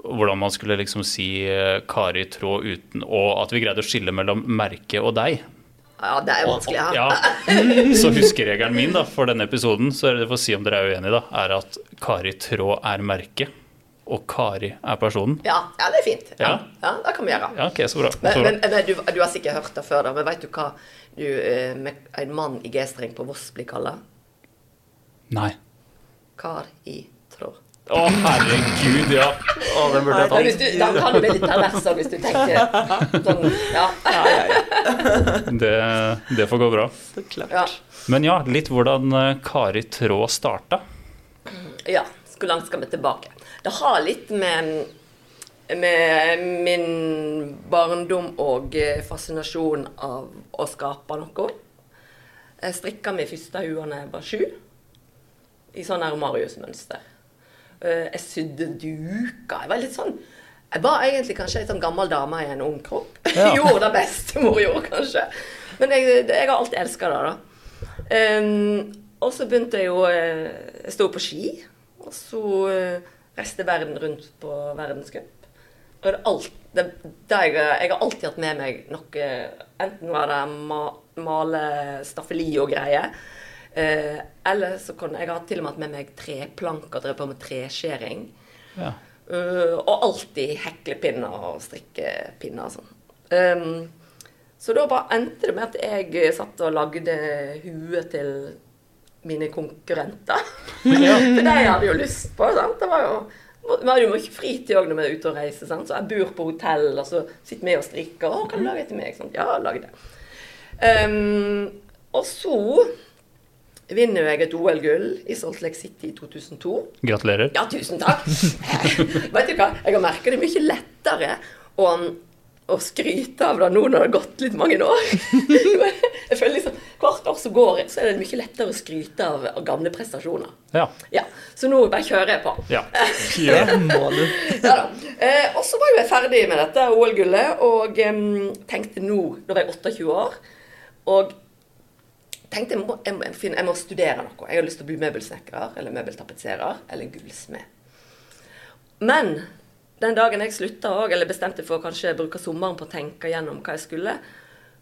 hvordan 0.06 0.38
man 0.38 0.52
skulle 0.54 0.76
liksom 0.78 1.04
si 1.08 1.28
eh, 1.50 1.80
Kari 1.90 2.26
Tråd 2.30 2.66
uten 2.70 3.02
Og 3.08 3.30
at 3.42 3.54
vi 3.56 3.64
greide 3.64 3.82
å 3.82 3.86
skille 3.88 4.14
mellom 4.14 4.44
merke 4.46 5.02
og 5.02 5.16
deg. 5.18 5.40
Ja, 5.98 6.20
det 6.22 6.36
er 6.36 6.46
vanskelig. 6.50 6.78
Ja. 6.78 7.08
Ja. 7.10 7.56
Så 8.02 8.12
huskeregelen 8.14 8.76
min 8.76 8.94
da, 8.94 9.02
for 9.10 9.26
denne 9.32 9.48
episoden, 9.48 9.90
så 9.96 10.12
er 10.12 10.20
det 10.20 10.28
for 10.30 10.38
å 10.38 10.42
si 10.44 10.54
om 10.54 10.66
dere 10.68 10.82
er 10.84 10.92
uenige, 10.94 11.14
da, 11.16 11.22
er 11.42 11.54
at 11.56 11.78
Kari 12.04 12.34
Tråd 12.44 12.84
er 12.86 13.02
merket, 13.02 13.54
og 14.06 14.26
Kari 14.30 14.70
er 14.76 15.00
personen. 15.02 15.40
Ja, 15.48 15.56
ja, 15.80 15.88
det 15.96 16.02
er 16.04 16.06
fint. 16.06 16.34
Ja, 16.38 16.52
Ja. 16.84 16.92
det 17.08 17.16
kan 17.16 17.26
vi 17.26 17.32
gjøre. 17.34 17.50
Ja, 17.58 17.70
okay, 17.72 17.88
så 17.90 18.04
bra. 18.04 18.12
Men, 18.22 18.34
Så 18.36 18.44
bra. 18.44 18.52
men, 18.52 18.60
men 18.76 18.86
du, 18.86 18.94
du 19.16 19.22
har 19.24 19.32
sikkert 19.34 19.58
hørt 19.58 19.74
det 19.80 19.86
før, 19.88 20.04
da, 20.06 20.14
men 20.20 20.28
vet 20.28 20.44
du 20.46 20.50
hva 20.52 20.68
du, 21.16 21.26
eh, 21.26 21.94
en 22.22 22.36
mann 22.38 22.60
i 22.68 22.70
G-streng 22.76 23.16
på 23.18 23.26
Voss 23.26 23.48
blir 23.56 23.66
kalla? 23.72 23.96
Nei. 25.34 25.54
Kar 26.38 26.68
i 26.86 27.00
tråd. 27.34 27.56
Å, 27.86 28.00
herregud, 28.10 29.12
ja. 29.14 29.28
Oh, 29.78 29.92
den 29.94 30.06
burde 30.08 30.24
jeg 30.24 30.30
tatt. 30.32 30.46
hvis 30.48 30.56
du, 30.58 30.66
da 30.82 30.88
kan 30.96 31.14
du 31.14 31.20
bli 31.22 31.30
litt 31.36 31.44
pervers 31.46 31.86
hvis 32.00 32.08
du 32.10 32.16
tenker 32.24 32.58
sånn 33.28 33.46
Ja. 33.76 33.86
Det, 35.62 35.74
det 36.40 36.48
får 36.50 36.62
gå 36.64 36.70
bra. 36.74 36.88
Ja. 37.52 37.66
Men 38.10 38.26
ja, 38.26 38.40
litt 38.50 38.72
hvordan 38.74 39.14
eh, 39.14 39.32
Kari 39.46 39.84
Trå 39.94 40.24
starta. 40.30 40.82
ja. 41.86 42.06
Hvor 42.36 42.50
langt 42.52 42.66
skal 42.68 42.82
vi 42.82 42.88
tilbake? 42.92 43.30
Det 43.64 43.72
har 43.78 44.02
litt 44.04 44.30
med, 44.36 44.90
med 45.80 46.42
min 46.66 47.56
barndom 47.72 48.34
og 48.44 48.76
eh, 48.76 49.00
fascinasjon 49.08 49.86
av 50.04 50.28
å 50.52 50.68
skape 50.68 51.16
noe. 51.22 51.48
Jeg 52.60 52.76
strikka 52.76 53.14
min 53.16 53.30
første 53.30 53.64
hue 53.64 53.88
da 53.88 54.02
jeg 54.02 54.12
var 54.12 54.26
sju, 54.28 54.44
i 55.80 55.86
sånn 55.88 56.04
her 56.04 56.20
Marius-mønster. 56.20 57.00
Eh, 57.82 58.08
Jeg 58.14 58.22
sydde 58.24 58.70
duker. 58.82 59.62
Jeg 59.66 59.70
var 59.72 59.82
litt 59.82 59.96
sånn 59.96 60.16
Jeg 60.74 60.84
var 60.84 61.04
egentlig 61.06 61.36
kanskje 61.38 61.62
en 61.62 61.68
sånn 61.74 61.82
gammel 61.84 62.10
dame 62.12 62.42
i 62.44 62.50
en 62.52 62.64
ung 62.66 62.80
kropp. 62.84 63.20
Ja. 63.36 63.52
gjorde 63.56 63.86
det 63.86 63.92
bestemor 64.00 64.60
gjorde, 64.62 64.88
kanskje. 64.90 65.24
Men 65.80 65.92
jeg, 65.92 66.26
jeg 66.30 66.48
har 66.48 66.56
alltid 66.56 66.80
elska 66.80 67.10
det, 67.12 67.22
da. 67.26 67.36
Um, 68.06 68.92
og 69.24 69.32
så 69.34 69.48
begynte 69.50 69.80
jeg 69.80 69.88
jo 69.90 70.04
eh, 70.08 70.50
Jeg 70.86 70.94
sto 70.96 71.08
på 71.12 71.20
ski, 71.24 71.50
og 72.04 72.12
så 72.16 72.42
uh, 72.70 73.14
reiste 73.36 73.66
verden 73.68 73.98
rundt 74.00 74.28
på 74.40 74.52
verdenscup. 74.78 75.32
Og 76.06 76.12
det, 76.12 76.20
alt, 76.30 76.52
det, 76.78 76.84
det 77.32 77.40
jeg, 77.48 77.56
jeg 77.58 77.92
har 77.92 78.04
alltid 78.06 78.28
hatt 78.30 78.42
med 78.44 78.60
meg 78.62 78.84
noe 78.94 79.30
Enten 79.82 80.12
var 80.14 80.30
det 80.30 80.42
ma, 80.70 80.82
male 81.18 81.64
staffeli 82.06 82.52
og 82.62 82.70
greier. 82.72 83.10
Eh, 83.76 84.20
eller 84.48 84.78
så 84.80 84.94
kunne 84.96 85.20
jeg 85.20 85.28
har 85.28 85.44
til 85.48 85.60
og 85.60 85.66
med 85.66 85.74
hatt 85.74 85.82
med 85.84 85.94
meg 85.98 86.12
treplanker, 86.16 87.02
drevet 87.04 87.20
på 87.20 87.28
med 87.28 87.42
treskjæring. 87.44 88.26
Ja. 88.80 88.94
Uh, 89.26 89.80
og 89.80 90.04
alltid 90.06 90.52
heklepinner 90.62 91.34
og 91.34 91.62
strikkepinner 91.64 92.68
og 92.68 92.76
sånn. 92.76 92.92
Um, 93.34 93.88
så 94.62 94.76
da 94.78 94.84
bare 94.86 95.18
endte 95.18 95.50
det 95.50 95.56
med 95.58 95.66
at 95.66 96.12
jeg 96.14 96.36
satt 96.38 96.62
og 96.62 96.76
lagde 96.76 97.16
hue 97.64 98.04
til 98.12 98.30
mine 99.26 99.50
konkurrenter. 99.50 100.46
For 100.84 101.42
de 101.42 101.56
hadde 101.56 101.90
jo 101.90 101.98
lyst 101.98 102.36
på 102.38 102.52
sant? 102.54 102.78
Det 102.80 102.92
var 102.92 103.08
jo 103.08 103.18
vi 103.66 103.90
har 103.90 103.98
jo 103.98 104.12
mye 104.12 104.30
fritid 104.30 104.76
òg 104.78 104.92
når 104.92 105.00
vi 105.00 105.06
er 105.08 105.16
ute 105.18 105.30
og 105.32 105.40
reiser. 105.40 105.66
Sant? 105.66 105.90
Så 105.90 105.98
jeg 105.98 106.10
bor 106.12 106.36
på 106.38 106.46
hotell, 106.52 106.92
og 106.94 107.08
så 107.10 107.24
sitter 107.42 107.66
vi 107.66 107.74
og 107.80 107.88
strikker. 107.88 108.30
'Å, 108.30 108.44
kan 108.52 108.62
du 108.62 108.68
lage 108.70 108.86
til 108.92 109.00
meg?' 109.00 109.18
Sånn. 109.18 109.34
Ja, 109.34 109.58
lag 109.58 109.80
det. 109.82 109.90
Um, 110.86 111.72
og 112.14 112.28
så 112.30 112.60
vinner 113.94 114.24
jo 114.24 114.30
jeg 114.32 114.42
et 114.48 114.54
OL-gull 114.58 115.08
i 115.30 115.36
Salt 115.38 115.60
Lake 115.62 115.78
City 115.78 116.10
i 116.10 116.16
2002. 116.18 116.76
Gratulerer. 117.06 117.52
Ja, 117.54 117.68
tusen 117.70 118.00
takk. 118.02 118.24
Vet 119.36 119.52
du 119.52 119.58
hva, 119.60 119.68
jeg 119.86 119.94
har 119.94 120.02
merka 120.02 120.32
det 120.32 120.40
er 120.40 120.42
mye 120.42 120.64
lettere 120.66 121.36
å, 121.78 121.92
å 122.74 122.78
skryte 122.82 123.46
av 123.46 123.60
det 123.62 123.70
nå 123.76 123.84
når 123.86 123.94
det 123.94 124.02
har 124.08 124.14
gått 124.16 124.42
litt 124.42 124.58
mange 124.58 124.80
år. 124.82 125.04
Jeg 126.26 126.40
føler 126.40 126.56
liksom, 126.58 126.78
Hvert 126.98 127.28
år 127.30 127.36
som 127.38 127.54
går, 127.54 127.80
så 127.92 128.00
er 128.02 128.08
det 128.10 128.22
mye 128.24 128.38
lettere 128.40 128.72
å 128.72 128.74
skryte 128.74 129.26
av, 129.30 129.44
av 129.52 129.62
gamle 129.68 129.92
prestasjoner. 129.94 130.50
Ja. 130.74 130.88
Ja, 131.14 131.22
Så 131.54 131.70
nå 131.70 131.84
bare 131.92 132.02
kjører 132.08 132.32
jeg 132.34 132.42
på. 132.42 132.54
ja. 132.72 132.82
Det 133.36 133.76
må 133.84 134.08
du. 134.16 134.24
Ja 134.64 134.72
da. 134.80 134.88
Eh, 135.20 135.52
og 135.54 135.62
så 135.68 135.78
var 135.78 135.92
jo 135.92 136.00
jeg 136.00 136.10
ferdig 136.10 136.42
med 136.50 136.58
dette 136.64 136.88
OL-gullet, 136.96 137.62
og 137.68 138.00
eh, 138.02 138.18
tenkte 138.72 139.04
nå 139.06 139.20
Da 139.46 139.54
var 139.54 139.62
jeg 139.68 139.76
28 139.76 140.10
år. 140.16 140.40
Og 141.14 141.36
tenkte 142.52 142.76
jeg 142.76 142.82
må, 142.84 142.98
jeg, 143.06 143.16
må 143.18 143.28
finne, 143.38 143.60
jeg 143.60 143.68
må 143.68 143.76
studere 143.78 144.24
noe. 144.24 144.48
Jeg 144.50 144.60
har 144.60 144.66
lyst 144.66 144.82
til 144.82 144.88
å 144.88 144.90
bli 144.90 145.02
møbelsnekrer 145.02 145.78
eller 145.80 145.96
møbeltapetserer 145.96 146.82
eller 146.92 147.12
gullsmed. 147.14 147.72
Men 149.06 149.36
den 150.04 150.16
dagen 150.18 150.44
jeg 150.44 150.56
slutta 150.56 150.92
òg, 150.92 151.14
eller 151.16 151.30
bestemte 151.30 151.64
for 151.68 151.80
å 151.80 151.84
kanskje 151.84 152.16
bruke 152.20 152.40
sommeren 152.42 152.78
på 152.80 152.88
å 152.88 152.92
tenke 152.92 153.32
gjennom 153.32 153.62
hva 153.64 153.76
jeg 153.78 153.86
skulle, 153.86 154.18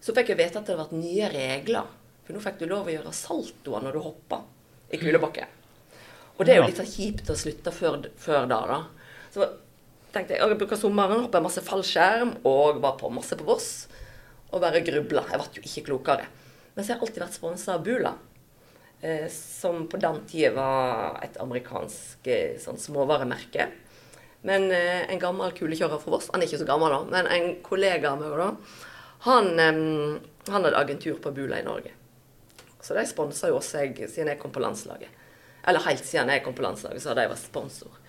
så 0.03 0.15
fikk 0.15 0.33
jeg 0.33 0.39
vite 0.39 0.59
at 0.59 0.65
det 0.65 0.73
hadde 0.73 0.83
vært 0.83 0.97
nye 0.97 1.29
regler. 1.31 1.91
For 2.23 2.35
nå 2.35 2.41
fikk 2.43 2.61
du 2.61 2.65
lov 2.69 2.89
å 2.89 2.93
gjøre 2.93 3.13
saltoer 3.15 3.85
når 3.85 3.95
du 3.95 4.01
hoppa 4.03 4.41
i 4.93 4.99
kulebakken. 5.01 5.59
Og 6.33 6.45
det 6.45 6.55
er 6.55 6.61
jo 6.61 6.69
litt 6.69 6.79
sånn 6.81 6.89
kjipt 6.89 7.29
å 7.29 7.37
slutte 7.37 7.73
før, 7.75 8.07
før 8.19 8.47
da, 8.49 8.59
da. 8.69 8.79
Så 9.33 9.45
tenkte 10.13 10.35
jeg 10.35 10.41
jeg 10.41 10.59
bruker 10.61 10.79
sommeren, 10.79 11.27
hoppa 11.27 11.41
masse 11.43 11.61
fallskjerm 11.65 12.39
og 12.49 12.81
var 12.83 12.97
på 12.99 13.11
masse 13.13 13.37
på 13.37 13.45
Voss. 13.47 13.69
Og 14.53 14.61
bare 14.61 14.83
grubla. 14.85 15.25
Jeg 15.29 15.39
ble 15.39 15.61
jo 15.61 15.65
ikke 15.69 15.85
klokere. 15.91 16.25
Men 16.73 16.83
så 16.83 16.91
har 16.91 16.97
jeg 16.97 17.07
alltid 17.07 17.23
vært 17.23 17.37
sponsa 17.37 17.75
av 17.77 17.83
Bula. 17.85 18.13
Eh, 19.03 19.27
som 19.29 19.87
på 19.87 19.97
den 19.97 20.21
tida 20.25 20.51
var 20.55 21.17
et 21.25 21.35
amerikansk 21.43 22.27
eh, 22.31 22.53
sånn 22.59 22.77
småvaremerke. 22.79 23.65
Men 24.47 24.69
eh, 24.71 25.01
en 25.11 25.19
gammel 25.19 25.51
kulekjører 25.57 25.99
fra 25.99 26.13
Voss, 26.13 26.29
han 26.31 26.39
er 26.39 26.47
ikke 26.47 26.61
så 26.61 26.67
gammel 26.69 26.93
da, 26.93 27.01
men 27.11 27.27
en 27.27 27.49
kollega 27.65 28.13
av 28.13 28.21
meg 28.21 28.37
da, 28.39 28.45
han, 29.25 29.49
han 29.59 30.55
hadde 30.55 30.79
agentur 30.79 31.17
på 31.23 31.33
Bula 31.35 31.59
i 31.59 31.65
Norge. 31.67 31.91
Så 32.83 32.95
de 32.95 33.03
sponsa 33.07 33.51
jo 33.51 33.57
også 33.59 33.83
jeg, 33.83 34.07
siden 34.07 34.31
jeg 34.31 34.39
kom 34.39 34.55
på 34.55 34.63
landslaget. 34.63 35.11
Eller 35.67 35.83
helt 35.83 36.07
siden 36.07 36.31
jeg 36.31 36.43
kom 36.47 36.55
på 36.55 36.63
landslaget, 36.63 37.03
så 37.03 37.11
hadde 37.11 37.25
jeg 37.27 37.31
vært 37.33 37.43
sponsor. 37.43 37.99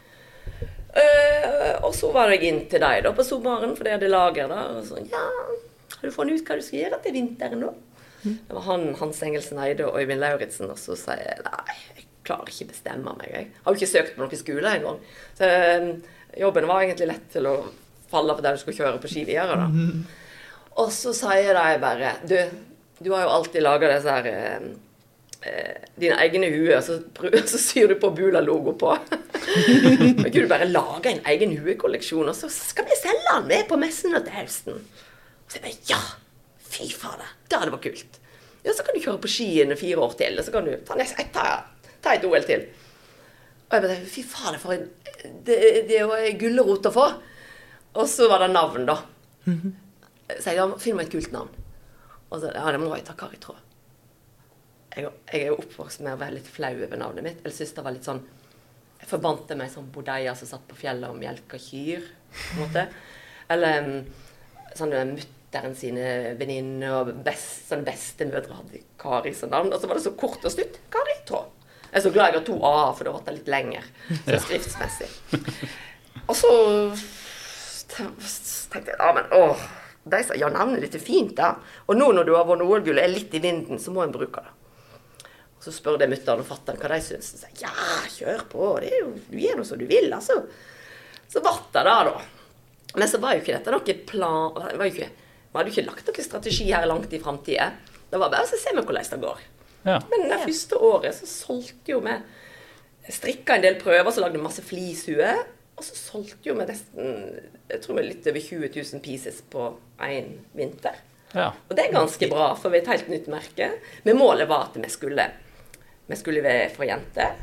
Og 1.86 1.94
så 1.94 2.10
var 2.14 2.30
jeg 2.34 2.48
inn 2.50 2.60
til 2.70 2.82
deg 2.82 3.02
da 3.06 3.14
på 3.14 3.26
sommeren, 3.26 3.74
for 3.74 3.86
de 3.86 3.94
hadde 3.94 4.10
lager 4.10 4.50
der. 4.50 4.78
Og 4.78 4.86
sånn, 4.86 5.06
ja, 5.10 5.22
har 5.94 6.06
du 6.06 6.14
funnet 6.14 6.38
ut 6.38 6.50
hva 6.50 6.58
du 6.58 6.66
skal 6.66 6.80
gjøre 6.80 7.02
til 7.02 7.14
vinteren 7.18 7.62
nå? 7.62 7.70
Det 8.24 8.56
var 8.56 8.66
han, 8.70 8.88
Hans 8.98 9.22
Engelsen 9.26 9.60
Eide 9.60 9.86
og 9.88 10.00
Øyvind 10.00 10.22
Lauritzen, 10.22 10.70
og 10.72 10.78
så 10.80 10.96
sier 10.98 11.20
jeg 11.20 11.44
nei, 11.44 11.78
jeg 11.98 12.06
klarer 12.24 12.50
ikke 12.50 12.70
bestemme 12.72 13.14
meg. 13.18 13.30
Jeg 13.30 13.48
har 13.64 13.74
jo 13.74 13.80
ikke 13.80 13.90
søkt 13.90 14.14
på 14.16 14.22
noen 14.24 14.40
skole 14.40 14.74
engang. 14.78 15.00
Så 15.36 15.48
eh, 15.48 15.88
jobben 16.40 16.68
var 16.70 16.84
egentlig 16.84 17.10
lett 17.12 17.26
til 17.34 17.48
å 17.50 17.56
falle 18.10 18.36
på 18.36 18.44
der 18.44 18.56
du 18.56 18.62
skulle 18.62 18.78
kjøre 18.78 19.02
på 19.02 19.10
ski 19.12 19.26
videre, 19.28 19.58
da. 19.60 19.68
Og 20.80 20.88
så 20.90 21.12
sier 21.14 21.54
de 21.54 21.76
bare 21.82 22.16
Du, 22.26 22.34
du 22.98 23.12
har 23.12 23.26
jo 23.26 23.34
alltid 23.36 23.62
laga 23.62 23.92
disse 23.92 24.16
her 24.16 24.26
eh, 24.30 24.66
eh, 25.46 25.84
dine 26.00 26.18
egne 26.24 26.50
huer, 26.54 26.80
så, 26.82 26.98
så 27.52 27.60
syr 27.60 27.92
du 27.92 27.98
på 28.00 28.10
Bula-logo 28.16 28.74
på. 28.80 28.96
Kan 29.44 30.26
ikke 30.26 30.42
du 30.42 30.50
bare 30.50 30.70
lage 30.70 31.12
en 31.12 31.24
egen 31.34 31.56
huekolleksjon, 31.60 32.28
og 32.30 32.36
så 32.38 32.50
skal 32.50 32.88
vi 32.88 32.98
selge 33.02 33.24
den 33.30 33.48
med 33.52 33.68
på 33.70 33.78
messen 33.80 34.16
til 34.16 34.36
høsten? 34.40 34.84
Så 35.48 35.60
jeg 35.60 35.66
bare 35.68 35.80
Ja! 35.92 36.02
Fy 36.64 36.88
fader, 36.90 37.28
det 37.48 37.60
hadde 37.60 37.74
vært 37.74 37.88
kult. 37.90 38.20
Ja, 38.64 38.72
så 38.72 38.84
kan 38.86 38.96
du 38.96 39.02
kjøre 39.04 39.20
på 39.20 39.30
skiene 39.30 39.76
fire 39.76 40.00
år 40.00 40.14
til, 40.18 40.38
og 40.40 40.46
så 40.46 40.52
kan 40.54 40.64
du 40.66 40.72
ta, 40.88 40.96
neste, 40.98 41.26
ta, 41.34 41.44
ta 42.02 42.14
et 42.16 42.24
OL 42.24 42.46
til. 42.48 42.64
Og 43.68 43.76
jeg 43.76 43.84
bare 43.84 43.98
Fy 44.08 44.24
fader, 44.28 44.60
for 44.62 44.76
en 44.76 44.88
Det, 45.24 45.56
det 45.88 45.96
er 45.96 46.02
jo 46.04 46.12
en 46.16 46.38
gulrot 46.40 46.88
å 46.90 46.92
få. 46.92 47.04
Og 47.94 48.08
så 48.10 48.26
var 48.28 48.42
det 48.44 48.50
navn, 48.52 48.84
da. 48.88 48.98
Så 50.40 50.50
jeg 50.50 50.58
sa 50.58 50.66
finn 50.80 50.96
meg 50.98 51.06
et 51.06 51.14
kult 51.14 51.32
navn. 51.32 51.52
Og 52.30 52.40
så 52.42 52.50
ja, 52.52 52.64
det 52.72 52.80
må 52.82 52.90
jeg 52.96 53.06
ta 53.06 53.14
Kari 53.16 53.38
Tråd. 53.40 53.60
jeg, 54.96 55.08
jeg 55.32 55.40
er 55.40 55.46
jo 55.52 55.58
oppvokst 55.60 56.02
med 56.04 56.14
å 56.14 56.20
være 56.20 56.36
litt 56.38 56.48
flau 56.50 56.72
over 56.74 57.00
navnet 57.00 57.24
mitt. 57.26 57.40
Eller 57.42 57.54
syntes 57.54 57.74
det 57.76 57.84
var 57.86 57.94
litt 57.96 58.08
sånn 58.08 58.22
Jeg 59.00 59.08
forbandt 59.10 59.48
det 59.48 59.56
med 59.58 59.68
ei 59.68 59.74
sånn 59.74 59.90
bodeia 59.92 60.34
som 60.38 60.48
satt 60.48 60.66
på 60.68 60.78
fjellet 60.80 61.10
og 61.10 61.18
melka 61.20 61.60
kyr. 61.60 62.04
på 62.32 62.56
en 62.56 62.62
måte. 62.64 62.84
Eller 63.52 63.84
um, 63.84 63.96
mutter'n 65.54 65.76
sine 65.78 66.34
venninner 66.38 66.96
og 67.00 67.12
best, 67.24 67.68
sånn 67.68 67.84
bestemødre 67.86 68.56
hadde 68.56 68.82
Kari 68.98 69.34
som 69.34 69.50
navn. 69.50 69.72
Og 69.72 69.80
så 69.80 69.86
var 69.86 69.98
det 69.98 70.04
så 70.04 70.14
kort 70.18 70.44
og 70.44 70.52
slutt. 70.52 70.80
Kari, 70.90 71.14
tror 71.26 71.44
jeg. 71.44 71.70
Er 71.94 72.02
så 72.02 72.10
glad 72.10 72.32
jeg 72.32 72.40
har 72.40 72.46
to 72.46 72.56
a-er, 72.58 72.92
for 72.96 73.06
da 73.06 73.12
ble 73.14 73.22
det 73.24 73.36
litt 73.36 73.52
lenger. 73.54 73.86
Så 74.26 74.40
skriftsmessig. 74.48 75.08
Og 76.26 76.34
så 76.34 76.50
tenkte 77.94 78.90
jeg 78.90 78.98
ja, 78.98 79.12
men 79.14 79.30
åh, 79.36 79.64
de 80.10 80.20
sa 80.26 80.34
ja, 80.38 80.50
navnet 80.50 80.82
ditt 80.82 80.98
er 80.98 81.04
fint, 81.04 81.36
da. 81.38 81.54
Og 81.86 81.96
nå 81.96 82.10
når 82.16 82.26
du 82.26 82.34
har 82.34 82.48
vunnet 82.48 82.66
OL-gull 82.66 82.98
og 82.98 83.04
er 83.04 83.12
litt 83.12 83.34
i 83.34 83.42
vinden, 83.44 83.78
så 83.78 83.94
må 83.94 84.02
en 84.02 84.14
bruke 84.14 84.42
det. 84.42 84.54
Og 85.54 85.68
så 85.68 85.72
spør 85.72 86.02
jeg 86.02 86.10
mutter'n 86.10 86.42
og 86.42 86.48
fatter'n 86.48 86.80
hva 86.82 86.90
de 86.96 87.00
syns. 87.04 87.30
Og 87.36 87.44
sier 87.44 87.62
ja, 87.62 87.74
kjør 88.16 88.46
på, 88.50 88.70
det 88.82 88.90
er 88.90 89.04
jo, 89.04 89.12
du 89.30 89.38
gjør 89.38 89.60
noe 89.60 89.68
som 89.68 89.78
du 89.78 89.86
vil, 89.88 90.10
altså. 90.16 90.40
Så 91.30 91.42
ble 91.44 91.54
det 91.76 91.84
det, 91.86 91.98
da. 92.10 92.16
Men 92.94 93.10
så 93.10 93.18
var 93.22 93.36
jo 93.36 93.42
ikke 93.42 93.54
dette 93.56 93.72
noe 93.74 93.94
plan 94.06 94.58
det 94.58 94.76
var 94.78 94.88
jo 94.88 94.92
ikke, 94.92 95.23
Vi 95.54 95.58
hadde 95.60 95.70
jo 95.70 95.74
ikke 95.76 95.86
lagt 95.86 96.08
noen 96.10 96.24
strategi 96.26 96.64
her 96.74 96.86
langt 96.90 97.12
i 97.14 97.20
framtida. 97.22 97.68
Det 98.10 98.18
var 98.18 98.30
bare 98.32 98.42
å 98.42 98.58
se 98.58 98.72
med 98.74 98.84
hvordan 98.88 99.06
det 99.12 99.20
går. 99.22 99.42
Ja. 99.86 99.98
Men 100.10 100.24
det 100.32 100.40
første 100.42 100.78
året 100.82 101.14
så 101.14 101.28
solgte 101.30 101.92
jo 101.94 102.00
vi 102.02 102.16
Strikka 103.04 103.58
en 103.58 103.62
del 103.62 103.74
prøver, 103.76 104.08
så 104.10 104.22
lagde 104.24 104.38
vi 104.38 104.42
masse 104.42 104.62
flishue. 104.64 105.30
Og 105.76 105.84
så 105.84 105.94
solgte 105.98 106.48
jo 106.48 106.54
vi 106.56 106.64
nesten 106.66 107.10
jeg 107.68 107.80
tror 107.84 107.98
vi 107.98 108.04
litt 108.06 108.26
over 108.30 108.40
20 108.40 108.70
000 108.72 109.02
pieces 109.04 109.42
på 109.52 109.66
én 110.06 110.30
vinter. 110.56 110.96
ja. 111.34 111.50
Og 111.68 111.76
det 111.76 111.84
er 111.86 111.92
ganske 111.94 112.28
bra, 112.30 112.54
for 112.56 112.70
vi 112.72 112.78
er 112.78 112.82
et 112.86 112.92
helt 112.94 113.08
nytt 113.12 113.28
merke. 113.32 113.70
Men 114.04 114.16
målet 114.18 114.48
var 114.48 114.70
at 114.70 114.76
vi 114.80 114.88
skulle 114.90 115.30
Vi 116.08 116.16
skulle 116.20 116.42
være 116.44 116.70
for 116.74 116.84
jenter. 116.84 117.36